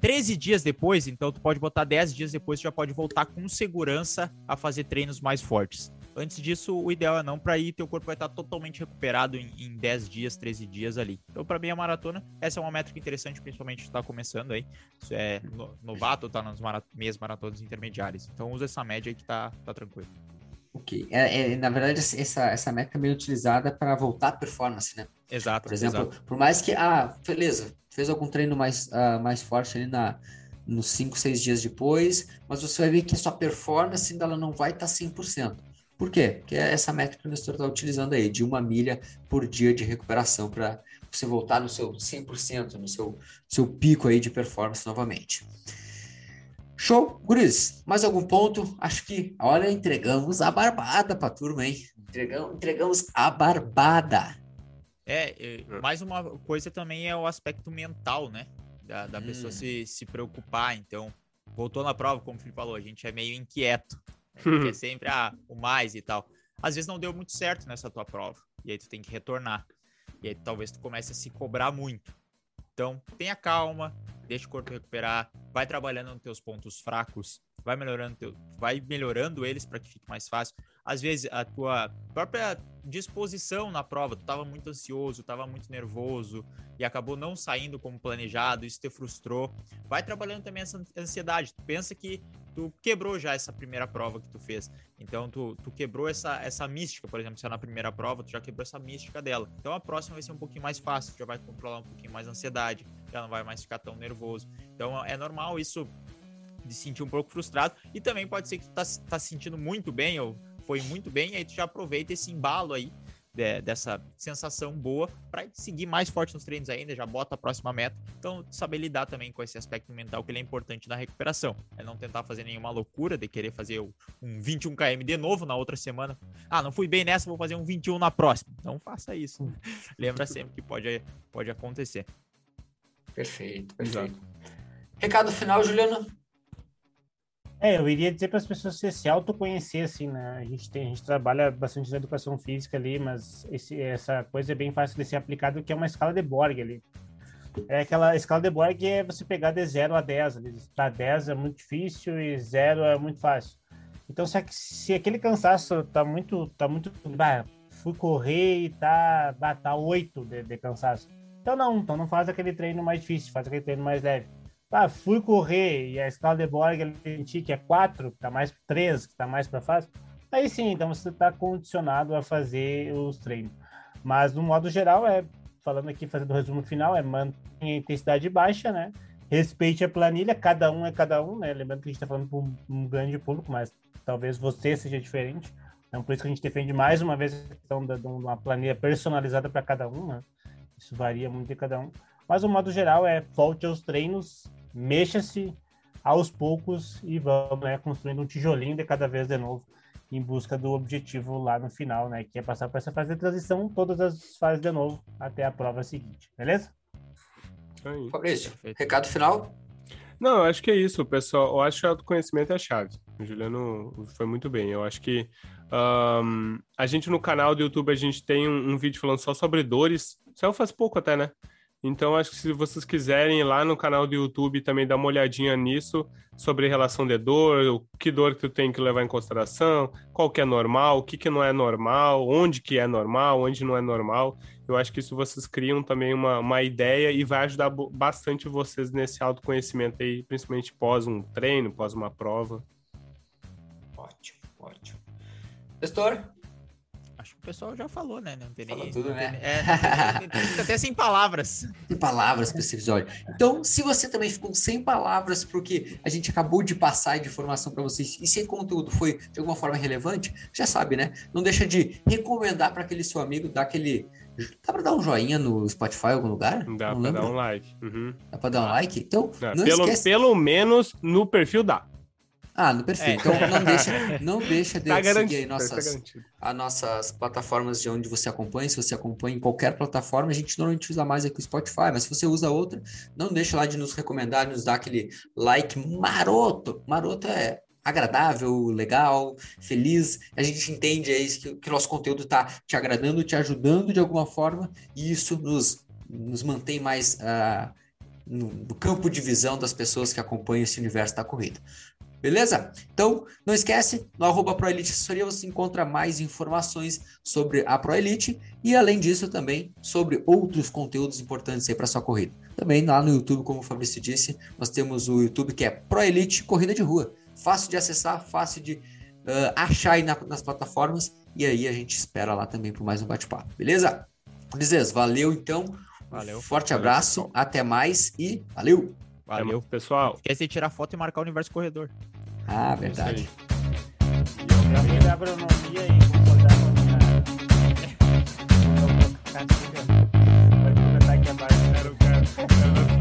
13 0.02 0.36
dias 0.36 0.62
depois, 0.62 1.08
então 1.08 1.32
tu 1.32 1.40
pode 1.40 1.58
botar 1.58 1.86
10 1.86 2.14
dias 2.14 2.34
depois, 2.34 2.60
tu 2.60 2.64
já 2.64 2.72
pode 2.72 2.92
voltar 2.92 3.26
com 3.26 3.48
segurança 3.48 4.30
a 4.46 4.58
fazer 4.58 4.84
treinos 4.84 5.22
mais 5.22 5.42
fortes. 5.42 5.90
Antes 6.14 6.36
disso, 6.42 6.78
o 6.78 6.92
ideal 6.92 7.18
é 7.18 7.24
não 7.24 7.40
para 7.40 7.58
ir, 7.58 7.72
teu 7.72 7.88
corpo 7.88 8.08
vai 8.08 8.16
estar 8.16 8.28
totalmente 8.28 8.82
recuperado 8.82 9.38
em, 9.38 9.50
em 9.58 9.78
10 9.78 10.10
dias, 10.10 10.36
13 10.36 10.68
dias 10.68 10.98
ali. 10.98 11.18
Então, 11.30 11.46
para 11.46 11.72
a 11.72 11.76
maratona, 11.78 12.22
essa 12.42 12.60
é 12.60 12.62
uma 12.62 12.70
métrica 12.70 13.00
interessante, 13.00 13.42
principalmente 13.42 13.84
se 13.84 13.92
tá 13.92 14.04
começando 14.04 14.52
aí. 14.52 14.66
É 15.10 15.42
novato, 15.82 16.28
tá 16.28 16.44
nas 16.44 16.60
marat 16.60 16.84
meias 16.94 17.18
maratonas 17.18 17.62
intermediárias. 17.62 18.30
Então, 18.34 18.52
usa 18.52 18.66
essa 18.66 18.84
média 18.84 19.12
aí 19.12 19.16
que 19.16 19.24
tá, 19.24 19.54
tá 19.64 19.74
tranquilo. 19.74 20.10
Ok. 20.74 21.08
É, 21.10 21.54
é, 21.54 21.56
na 21.56 21.70
verdade, 21.70 22.00
essa, 22.00 22.48
essa 22.48 22.72
métrica 22.74 22.98
é 22.98 23.02
meio 23.02 23.14
utilizada 23.14 23.72
para 23.72 23.96
voltar 23.96 24.28
à 24.28 24.32
performance, 24.34 24.98
né? 24.98 25.08
Exato. 25.32 25.64
Por 25.64 25.74
exemplo, 25.74 26.02
exato. 26.02 26.24
por 26.26 26.38
mais 26.38 26.62
que, 26.62 26.74
ah, 26.74 27.16
beleza, 27.26 27.74
fez 27.90 28.10
algum 28.10 28.28
treino 28.28 28.56
mais, 28.56 28.88
uh, 28.88 29.20
mais 29.22 29.42
forte 29.42 29.78
ali 29.78 29.88
na, 29.88 30.20
nos 30.68 30.88
5, 30.88 31.18
6 31.18 31.42
dias 31.42 31.64
depois, 31.64 32.28
mas 32.48 32.62
você 32.62 32.82
vai 32.82 32.92
ver 32.92 33.02
que 33.04 33.16
a 33.16 33.18
sua 33.18 33.32
performance 33.32 34.12
ainda 34.12 34.26
ela 34.26 34.38
não 34.38 34.52
vai 34.52 34.72
estar 34.72 34.86
tá 34.86 34.92
100%. 34.92 35.56
Por 35.98 36.10
quê? 36.10 36.38
Porque 36.40 36.56
é 36.56 36.74
essa 36.74 36.92
métrica 36.92 37.22
que 37.22 37.28
o 37.28 37.32
gestor 37.32 37.54
está 37.54 37.66
utilizando 37.66 38.14
aí, 38.14 38.30
de 38.30 38.44
uma 38.44 38.60
milha 38.60 39.00
por 39.30 39.48
dia 39.48 39.74
de 39.74 39.84
recuperação 39.84 40.50
para 40.50 40.82
você 41.12 41.26
voltar 41.26 41.62
no 41.62 41.70
seu 41.70 41.92
100%, 41.94 42.74
no 42.74 42.88
seu, 42.88 43.20
seu 43.48 43.68
pico 43.68 44.08
aí 44.08 44.20
de 44.20 44.30
performance 44.30 44.86
novamente. 44.86 45.46
Show, 46.76 47.22
Guris, 47.24 47.84
mais 47.86 48.04
algum 48.04 48.24
ponto? 48.24 48.76
Acho 48.80 49.06
que, 49.06 49.36
olha, 49.40 49.70
entregamos 49.70 50.42
a 50.42 50.50
barbada 50.50 51.16
para 51.16 51.28
a 51.28 51.32
turma, 51.32 51.68
hein? 51.68 51.78
Entregamos, 52.10 52.56
entregamos 52.56 53.06
a 53.14 53.30
barbada. 53.30 54.41
É, 55.06 55.64
mais 55.82 56.02
uma 56.02 56.24
coisa 56.40 56.70
também 56.70 57.10
é 57.10 57.16
o 57.16 57.26
aspecto 57.26 57.72
mental, 57.72 58.30
né? 58.30 58.48
Da, 58.84 59.08
da 59.08 59.20
hum. 59.20 59.24
pessoa 59.24 59.52
se, 59.52 59.86
se 59.86 60.06
preocupar. 60.06 60.78
Então, 60.78 61.14
voltou 61.48 61.84
na 61.84 61.94
prova, 61.94 62.22
como 62.22 62.38
o 62.38 62.40
Felipe 62.40 62.56
falou, 62.56 62.76
a 62.76 62.82
gente 62.82 63.06
é 63.08 63.12
meio 63.12 63.36
inquieto. 63.36 64.00
Né? 64.36 64.42
é 64.70 64.74
sempre 64.74 65.10
ah, 65.10 65.34
o 65.48 65.56
mais 65.56 65.96
e 65.96 66.02
tal. 66.02 66.28
Às 66.62 66.76
vezes 66.76 66.88
não 66.88 67.00
deu 67.00 67.14
muito 67.14 67.32
certo 67.32 67.68
nessa 67.68 67.90
tua 67.90 68.06
prova. 68.06 68.40
E 68.64 68.72
aí 68.72 68.78
tu 68.78 68.88
tem 68.88 69.02
que 69.02 69.12
retornar. 69.12 69.66
E 70.22 70.30
aí 70.30 70.36
talvez 70.36 70.72
tu 70.72 70.80
comece 70.80 71.12
a 71.12 71.16
se 71.16 71.30
cobrar 71.30 71.72
muito. 71.72 72.16
Então, 72.74 73.02
tenha 73.18 73.36
calma, 73.36 73.94
deixa 74.28 74.48
o 74.48 74.50
corpo 74.50 74.72
recuperar, 74.72 75.30
vai 75.52 75.66
trabalhando 75.66 76.14
nos 76.14 76.22
teus 76.22 76.40
pontos 76.40 76.80
fracos, 76.80 77.42
vai 77.64 77.76
melhorando, 77.76 78.16
teu, 78.16 78.36
vai 78.58 78.82
melhorando 78.82 79.46
eles 79.46 79.66
para 79.66 79.80
que 79.80 79.90
fique 79.90 80.06
mais 80.08 80.28
fácil 80.28 80.56
às 80.84 81.02
vezes 81.02 81.30
a 81.32 81.46
tua 81.46 81.90
própria 82.14 82.58
disposição 82.84 83.70
na 83.70 83.84
prova, 83.84 84.16
tu 84.16 84.22
estava 84.22 84.44
muito 84.44 84.70
ansioso, 84.70 85.22
estava 85.22 85.46
muito 85.46 85.72
nervoso 85.72 86.44
e 86.80 86.84
acabou 86.84 87.16
não 87.16 87.36
saindo 87.36 87.80
como 87.80 88.00
planejado, 88.00 88.66
isso 88.66 88.80
te 88.80 88.90
frustrou. 88.90 89.54
Vai 89.88 90.02
trabalhando 90.02 90.44
também 90.44 90.64
essa 90.64 90.84
ansiedade. 90.98 91.54
Tu 91.54 91.62
pensa 91.62 91.94
que 91.94 92.24
tu 92.56 92.74
quebrou 92.82 93.20
já 93.20 93.36
essa 93.36 93.54
primeira 93.54 93.88
prova 93.88 94.20
que 94.20 94.28
tu 94.30 94.40
fez. 94.40 94.72
Então 95.00 95.30
tu, 95.30 95.56
tu 95.64 95.70
quebrou 95.70 96.10
essa, 96.10 96.42
essa 96.42 96.68
mística, 96.68 97.08
por 97.08 97.20
exemplo, 97.20 97.38
se 97.38 97.46
é 97.46 97.50
na 97.50 97.58
primeira 97.58 97.92
prova, 97.92 98.24
tu 98.24 98.32
já 98.32 98.42
quebrou 98.42 98.64
essa 98.64 98.80
mística 98.80 99.22
dela. 99.22 99.48
Então 99.60 99.74
a 99.74 99.80
próxima 99.80 100.16
vai 100.16 100.24
ser 100.24 100.32
um 100.32 100.38
pouquinho 100.38 100.64
mais 100.64 100.80
fácil, 100.80 101.14
tu 101.14 101.20
já 101.20 101.26
vai 101.26 101.38
controlar 101.38 101.80
um 101.80 101.84
pouquinho 101.84 102.12
mais 102.12 102.28
a 102.28 102.32
ansiedade, 102.32 102.88
já 103.12 103.22
não 103.22 103.30
vai 103.30 103.44
mais 103.44 103.62
ficar 103.62 103.78
tão 103.78 103.96
nervoso. 103.96 104.50
Então 104.74 105.06
é 105.06 105.16
normal 105.16 105.60
isso 105.60 105.88
de 106.66 106.74
sentir 106.74 107.04
um 107.04 107.10
pouco 107.10 107.32
frustrado 107.32 107.76
e 107.94 108.02
também 108.02 108.28
pode 108.28 108.48
ser 108.48 108.58
que 108.58 108.66
tu 108.66 108.72
tá, 108.72 108.84
tá 109.10 109.20
se 109.20 109.28
sentindo 109.28 109.58
muito 109.58 109.92
bem 109.92 110.20
ou 110.20 110.38
foi 110.66 110.82
muito 110.84 111.10
bem, 111.10 111.36
aí 111.36 111.44
tu 111.44 111.54
já 111.54 111.64
aproveita 111.64 112.14
esse 112.14 112.32
embalo 112.32 112.74
aí 112.74 112.92
de, 113.34 113.62
dessa 113.62 114.02
sensação 114.18 114.74
boa 114.74 115.10
para 115.30 115.48
seguir 115.54 115.86
mais 115.86 116.10
forte 116.10 116.34
nos 116.34 116.44
treinos 116.44 116.70
ainda, 116.70 116.96
já 116.96 117.06
bota 117.06 117.36
a 117.36 117.38
próxima 117.38 117.72
meta. 117.72 117.96
Então, 118.20 118.46
saber 118.52 118.78
lidar 118.78 119.06
também 119.06 119.32
com 119.32 119.42
esse 119.42 119.58
aspecto 119.58 119.92
mental 119.92 120.24
que 120.24 120.32
ele 120.32 120.40
é 120.40 120.42
importante 120.42 120.90
na 120.90 120.96
recuperação. 120.96 121.56
É 121.78 121.84
não 121.84 121.96
tentar 121.96 122.24
fazer 122.24 122.44
nenhuma 122.44 122.70
loucura 122.70 123.18
de 123.18 123.28
querer 123.28 123.52
fazer 123.52 123.80
um 123.80 124.42
21 124.42 124.76
km 124.76 125.04
de 125.06 125.18
novo 125.18 125.46
na 125.46 125.56
outra 125.56 125.76
semana. 125.76 126.18
Ah, 126.50 126.62
não 126.62 126.72
fui 126.72 126.88
bem 126.88 127.04
nessa, 127.04 127.30
vou 127.30 127.38
fazer 127.38 127.56
um 127.56 127.64
21 127.64 127.98
na 127.98 128.12
próxima. 128.12 128.54
Não 128.64 128.80
faça 128.80 129.16
isso. 129.16 129.52
Lembra 129.98 130.26
sempre 130.26 130.54
que 130.56 130.62
pode, 130.62 131.02
pode 131.32 131.50
acontecer. 131.50 132.06
Perfeito, 133.14 133.76
perfeito. 133.76 134.08
Exato. 134.08 134.32
Recado 134.98 135.32
final, 135.32 135.64
Juliano? 135.64 136.06
É, 137.64 137.78
eu 137.78 137.88
iria 137.88 138.12
dizer 138.12 138.28
para 138.28 138.38
as 138.38 138.48
pessoas 138.48 138.76
se, 138.80 139.08
autoconhecer, 139.08 139.84
assim, 139.84 140.08
né? 140.08 140.40
A 140.40 140.44
gente, 140.44 140.68
tem, 140.72 140.88
a 140.88 140.90
gente 140.90 141.04
trabalha 141.04 141.52
bastante 141.52 141.92
na 141.92 141.98
educação 141.98 142.36
física 142.36 142.76
ali, 142.76 142.98
mas 142.98 143.48
esse, 143.52 143.80
essa 143.80 144.24
coisa 144.24 144.52
é 144.52 144.56
bem 144.56 144.72
fácil 144.72 144.98
de 144.98 145.06
ser 145.06 145.16
aplicada, 145.16 145.62
que 145.62 145.72
é 145.72 145.76
uma 145.76 145.86
escala 145.86 146.12
de 146.12 146.24
Borg 146.24 146.60
ali. 146.60 146.82
É 147.70 147.82
aquela 147.82 148.16
escala 148.16 148.42
de 148.42 148.50
Borg 148.50 148.84
é 148.84 149.04
você 149.04 149.24
pegar 149.24 149.52
de 149.52 149.64
0 149.64 149.94
a 149.94 150.02
10. 150.02 150.40
Para 150.76 150.90
10 150.90 151.30
é 151.30 151.36
muito 151.36 151.58
difícil 151.58 152.20
e 152.20 152.36
0 152.36 152.82
é 152.82 152.98
muito 152.98 153.20
fácil. 153.20 153.60
Então, 154.10 154.26
se, 154.26 154.44
se 154.50 154.94
aquele 154.96 155.20
cansaço 155.20 155.84
tá 155.84 156.04
muito. 156.04 156.48
Tá 156.58 156.68
muito 156.68 156.92
bah, 157.16 157.46
fui 157.70 157.94
correr 157.94 158.62
e 158.62 158.70
tá, 158.70 159.36
bah, 159.38 159.54
tá 159.54 159.76
8 159.76 160.26
de, 160.26 160.42
de 160.42 160.58
cansaço. 160.58 161.08
Então, 161.42 161.56
não. 161.56 161.78
Então, 161.78 161.96
não 161.96 162.08
faz 162.08 162.28
aquele 162.28 162.54
treino 162.54 162.82
mais 162.82 163.02
difícil, 163.02 163.32
faz 163.32 163.46
aquele 163.46 163.62
treino 163.62 163.84
mais 163.84 164.02
leve 164.02 164.26
ah, 164.72 164.88
fui 164.88 165.22
correr 165.22 165.90
e 165.90 166.00
a 166.00 166.08
escala 166.08 166.36
de 166.38 166.48
Borg 166.48 166.94
que 167.26 167.52
é 167.52 167.58
4, 167.58 168.12
que 168.12 168.18
tá 168.18 168.32
mais 168.32 168.56
3, 168.66 169.06
que 169.06 169.16
tá 169.16 169.28
mais 169.28 169.48
para 169.48 169.62
fácil, 169.62 169.92
aí 170.32 170.48
sim, 170.50 170.72
então 170.72 170.88
você 170.88 171.10
está 171.10 171.32
condicionado 171.32 172.16
a 172.16 172.24
fazer 172.24 172.94
os 172.94 173.18
treinos. 173.18 173.52
Mas 174.04 174.34
no 174.34 174.42
modo 174.42 174.70
geral 174.70 175.06
é, 175.06 175.26
falando 175.62 175.90
aqui, 175.90 176.08
fazendo 176.08 176.32
o 176.32 176.34
resumo 176.34 176.64
final, 176.64 176.96
é 176.96 177.02
mantenha 177.02 177.76
a 177.76 177.78
intensidade 177.78 178.28
baixa, 178.30 178.72
né? 178.72 178.92
Respeite 179.30 179.84
a 179.84 179.90
planilha, 179.90 180.36
cada 180.36 180.72
um 180.72 180.86
é 180.86 180.92
cada 180.92 181.24
um, 181.24 181.38
né? 181.38 181.54
Lembrando 181.54 181.82
que 181.82 181.90
a 181.90 181.92
gente 181.92 181.98
está 181.98 182.08
falando 182.08 182.28
para 182.28 182.40
um, 182.40 182.56
um, 182.70 182.88
grande 182.88 183.18
público, 183.18 183.52
mas 183.52 183.74
talvez 184.06 184.38
você 184.38 184.76
seja 184.76 185.00
diferente. 185.00 185.54
Então, 185.88 186.04
por 186.04 186.14
isso 186.14 186.24
que 186.24 186.28
a 186.28 186.32
gente 186.32 186.42
defende 186.42 186.74
mais 186.74 187.02
uma 187.02 187.16
vez 187.16 187.34
a 187.34 187.56
questão 187.56 187.86
de 187.86 187.94
uma 188.08 188.36
planilha 188.38 188.76
personalizada 188.76 189.50
para 189.50 189.62
cada 189.62 189.88
um, 189.88 190.08
né? 190.08 190.24
Isso 190.78 190.96
varia 190.96 191.30
muito 191.30 191.48
de 191.48 191.56
cada 191.56 191.80
um. 191.80 191.92
Mas 192.28 192.44
o 192.44 192.50
modo 192.50 192.72
geral 192.72 193.06
é 193.06 193.22
volte 193.22 193.66
aos 193.66 193.82
treinos 193.82 194.52
mexa-se 194.74 195.54
aos 196.04 196.30
poucos 196.30 197.00
e 197.04 197.20
vamos 197.20 197.64
né, 197.64 197.78
construindo 197.78 198.22
um 198.22 198.26
tijolinho 198.26 198.76
de 198.76 198.84
cada 198.84 199.08
vez 199.08 199.28
de 199.28 199.38
novo 199.38 199.64
em 200.12 200.22
busca 200.22 200.58
do 200.58 200.72
objetivo 200.72 201.42
lá 201.42 201.58
no 201.58 201.70
final, 201.70 202.10
né? 202.10 202.26
Que 202.26 202.40
é 202.40 202.42
passar 202.42 202.68
por 202.68 202.78
essa 202.78 202.92
fase 202.92 203.12
de 203.12 203.16
transição, 203.16 203.70
todas 203.70 204.02
as 204.02 204.36
fases 204.36 204.62
de 204.62 204.70
novo 204.70 205.02
até 205.20 205.46
a 205.46 205.52
prova 205.52 205.84
seguinte, 205.84 206.30
beleza? 206.38 206.70
Aí. 207.86 208.10
Fabrício, 208.10 208.52
recado 208.78 209.08
final? 209.08 209.56
Não, 210.20 210.38
eu 210.38 210.44
acho 210.44 210.62
que 210.62 210.70
é 210.70 210.76
isso, 210.76 211.04
pessoal. 211.06 211.48
Eu 211.48 211.62
acho 211.62 211.80
que 211.80 211.88
o 211.88 211.90
autoconhecimento 211.90 212.52
é 212.52 212.56
a 212.56 212.60
chave. 212.60 212.92
O 213.20 213.26
Juliano 213.26 214.06
foi 214.16 214.26
muito 214.26 214.50
bem. 214.50 214.70
Eu 214.70 214.84
acho 214.84 215.02
que 215.02 215.28
um, 215.72 216.60
a 216.78 216.86
gente 216.86 217.10
no 217.10 217.20
canal 217.20 217.56
do 217.56 217.64
YouTube 217.64 217.92
a 217.92 217.96
gente 217.96 218.24
tem 218.24 218.48
um, 218.48 218.74
um 218.74 218.78
vídeo 218.78 219.00
falando 219.00 219.18
só 219.18 219.34
sobre 219.34 219.64
dores. 219.64 220.18
Saiu 220.36 220.54
faz 220.54 220.72
pouco 220.72 221.00
até, 221.00 221.16
né? 221.16 221.32
Então, 221.84 222.16
acho 222.16 222.30
que 222.30 222.36
se 222.36 222.54
vocês 222.54 222.86
quiserem 222.86 223.44
lá 223.44 223.66
no 223.66 223.76
canal 223.76 224.06
do 224.06 224.14
YouTube 224.14 224.62
também 224.62 224.86
dar 224.86 224.98
uma 224.98 225.08
olhadinha 225.08 225.58
nisso, 225.58 226.08
sobre 226.38 226.68
relação 226.68 227.06
de 227.06 227.18
dor, 227.18 227.66
o 227.68 227.98
que 228.00 228.12
dor 228.12 228.36
que 228.36 228.42
tu 228.42 228.50
tem 228.50 228.72
que 228.72 228.82
levar 228.82 229.04
em 229.04 229.08
consideração, 229.08 229.92
qual 230.14 230.30
que 230.30 230.42
é 230.42 230.46
normal, 230.46 231.00
o 231.00 231.04
que, 231.04 231.18
que 231.18 231.30
não 231.30 231.44
é 231.44 231.52
normal, 231.52 232.28
onde 232.28 232.62
que 232.62 232.78
é 232.80 232.88
normal, 232.88 233.42
onde 233.42 233.64
não 233.64 233.78
é 233.78 233.82
normal. 233.82 234.38
Eu 234.68 234.78
acho 234.78 234.92
que 234.92 235.00
isso 235.00 235.16
vocês 235.16 235.46
criam 235.46 235.84
também 235.84 236.14
uma, 236.14 236.40
uma 236.40 236.64
ideia 236.64 237.12
e 237.12 237.24
vai 237.24 237.46
ajudar 237.46 237.70
bastante 237.70 238.48
vocês 238.48 238.92
nesse 238.92 239.22
autoconhecimento 239.22 240.02
aí, 240.02 240.24
principalmente 240.24 240.74
pós 240.74 241.06
um 241.06 241.22
treino, 241.22 241.72
pós 241.72 241.94
uma 241.94 242.10
prova. 242.10 242.64
Ótimo, 243.98 244.40
ótimo. 244.60 245.00
Gestor, 245.80 246.24
o 247.42 247.46
pessoal 247.46 247.76
já 247.76 247.88
falou, 247.88 248.22
né? 248.22 248.38
Não 248.40 248.54
tem 248.54 248.66
nem. 248.68 248.92
Tudo, 248.92 249.10
né? 249.10 249.40
É, 249.42 249.64
até 250.62 250.78
sem 250.78 250.94
palavras. 250.94 251.68
Sem 251.88 251.98
palavras 251.98 252.52
para 252.52 252.60
esse 252.60 252.76
episódio. 252.76 253.08
Então, 253.30 253.64
se 253.64 253.82
você 253.82 254.08
também 254.08 254.30
ficou 254.30 254.54
sem 254.54 254.82
palavras 254.82 255.44
porque 255.44 255.98
a 256.04 256.10
gente 256.10 256.30
acabou 256.30 256.62
de 256.62 256.76
passar 256.76 257.20
de 257.20 257.28
informação 257.28 257.74
para 257.74 257.82
vocês 257.82 258.20
e 258.22 258.28
sem 258.28 258.46
conteúdo 258.46 258.92
foi 258.92 259.18
de 259.18 259.40
alguma 259.40 259.56
forma 259.56 259.76
relevante, 259.76 260.32
já 260.54 260.68
sabe, 260.68 260.96
né? 260.96 261.14
Não 261.34 261.42
deixa 261.42 261.66
de 261.66 262.00
recomendar 262.08 262.72
para 262.74 262.84
aquele 262.84 263.04
seu 263.04 263.20
amigo, 263.20 263.50
dar 263.50 263.64
aquele. 263.64 264.08
Dá 264.66 264.72
para 264.72 264.84
dar 264.84 264.94
um 264.94 265.02
joinha 265.02 265.40
no 265.40 265.68
Spotify 265.68 266.08
em 266.08 266.14
algum 266.14 266.28
lugar? 266.28 266.64
Dá 266.78 266.94
para 266.96 267.12
dar 267.12 267.26
um 267.26 267.34
like. 267.34 267.76
Uhum. 267.82 268.14
Dá 268.30 268.38
para 268.38 268.50
dar 268.52 268.62
um 268.62 268.68
like? 268.68 269.00
Então, 269.00 269.32
não, 269.42 269.56
não 269.56 269.64
pelo, 269.64 269.84
esquece... 269.84 270.04
pelo 270.04 270.36
menos 270.36 270.96
no 271.02 271.26
perfil 271.26 271.64
dá. 271.64 271.88
Ah, 272.62 272.74
no 272.74 272.84
perfil. 272.84 273.06
É. 273.06 273.14
Então 273.16 273.34
não 273.34 273.64
deixa, 273.64 273.92
não 274.22 274.40
deixa 274.40 274.80
de 274.80 274.88
tá 274.88 275.04
seguir 275.04 275.36
aí 275.38 275.46
nossas, 275.48 275.96
tá 275.96 276.02
as 276.40 276.56
nossas 276.56 277.12
plataformas 277.12 277.82
de 277.82 277.90
onde 277.90 278.08
você 278.08 278.30
acompanha. 278.30 278.70
Se 278.70 278.76
você 278.76 278.94
acompanha 278.94 279.36
em 279.36 279.40
qualquer 279.40 279.76
plataforma, 279.76 280.30
a 280.30 280.34
gente 280.34 280.60
normalmente 280.60 280.92
usa 280.92 281.04
mais 281.04 281.26
aqui 281.26 281.40
o 281.40 281.42
Spotify, 281.42 281.90
mas 281.92 282.04
se 282.04 282.10
você 282.10 282.28
usa 282.28 282.52
outra, 282.52 282.80
não 283.18 283.34
deixa 283.34 283.58
lá 283.58 283.66
de 283.66 283.78
nos 283.78 283.94
recomendar, 283.94 284.48
nos 284.48 284.64
dar 284.64 284.76
aquele 284.76 285.10
like 285.36 285.80
maroto. 285.80 286.84
Maroto 286.86 287.28
é 287.28 287.62
agradável, 287.84 288.68
legal, 288.68 289.36
feliz. 289.60 290.20
A 290.38 290.44
gente 290.44 290.72
entende 290.72 291.12
aí 291.12 291.28
que, 291.28 291.56
que 291.56 291.68
o 291.68 291.72
nosso 291.72 291.90
conteúdo 291.90 292.22
está 292.22 292.46
te 292.68 292.76
agradando, 292.76 293.24
te 293.24 293.36
ajudando 293.36 293.92
de 293.92 294.00
alguma 294.00 294.28
forma, 294.28 294.70
e 294.96 295.12
isso 295.12 295.36
nos, 295.36 295.84
nos 296.08 296.44
mantém 296.44 296.80
mais 296.80 297.16
uh, 297.16 297.74
no, 298.32 298.48
no 298.48 298.76
campo 298.76 299.10
de 299.10 299.20
visão 299.20 299.58
das 299.58 299.74
pessoas 299.74 300.14
que 300.14 300.20
acompanham 300.20 300.64
esse 300.64 300.80
universo 300.80 301.16
da 301.16 301.24
corrida. 301.24 301.60
Beleza? 302.22 302.72
Então, 302.94 303.26
não 303.46 303.54
esquece, 303.54 304.08
no 304.18 304.26
arroba 304.26 304.54
ProElite 304.54 304.92
Assessoria 304.92 305.26
você 305.26 305.48
encontra 305.48 305.84
mais 305.84 306.20
informações 306.20 307.02
sobre 307.24 307.64
a 307.66 307.80
ProElite 307.80 308.40
e, 308.64 308.76
além 308.76 309.00
disso, 309.00 309.28
também 309.28 309.74
sobre 309.82 310.22
outros 310.28 310.70
conteúdos 310.70 311.20
importantes 311.20 311.68
aí 311.68 311.74
para 311.74 311.88
sua 311.88 312.02
corrida. 312.02 312.32
Também 312.56 312.86
lá 312.86 313.02
no 313.02 313.10
YouTube, 313.10 313.44
como 313.44 313.62
o 313.62 313.64
Fabrício 313.64 314.00
disse, 314.00 314.38
nós 314.58 314.70
temos 314.70 315.10
o 315.10 315.22
YouTube 315.22 315.54
que 315.54 315.66
é 315.66 315.72
ProElite 315.72 316.44
Corrida 316.44 316.76
de 316.76 316.84
Rua. 316.84 317.12
Fácil 317.36 317.72
de 317.72 317.78
acessar, 317.78 318.24
fácil 318.24 318.62
de 318.62 318.74
uh, 318.74 319.54
achar 319.56 319.94
aí 319.94 320.04
na, 320.04 320.16
nas 320.28 320.44
plataformas 320.44 321.12
e 321.36 321.46
aí 321.46 321.68
a 321.68 321.72
gente 321.72 321.98
espera 321.98 322.36
lá 322.36 322.46
também 322.46 322.72
por 322.72 322.84
mais 322.84 323.02
um 323.02 323.08
bate-papo, 323.08 323.56
beleza? 323.58 324.06
Dizes, 324.56 324.92
valeu 324.92 325.32
então. 325.32 325.66
Valeu. 326.10 326.42
Forte 326.42 326.70
valeu, 326.74 326.82
abraço, 326.82 327.22
pessoal. 327.24 327.32
até 327.34 327.64
mais 327.64 328.14
e 328.20 328.44
valeu! 328.54 328.94
Valeu, 329.26 329.62
pessoal. 329.62 330.16
Esquece 330.16 330.44
de 330.44 330.48
tirar 330.50 330.70
foto 330.70 330.94
e 330.94 330.98
marcar 330.98 331.22
o 331.22 331.24
Universo 331.24 331.50
Corredor. 331.52 331.90
Ah, 332.54 332.74
é 332.74 332.76
verdade. 332.76 333.30
Pra 333.98 334.84
mim, 334.84 335.00
da 335.00 335.14
agronomia 335.14 335.88
e 335.88 336.00
concordar 336.12 336.54
com 336.60 336.68
a. 336.68 337.02
Vai 340.66 341.16
comentar. 341.16 343.01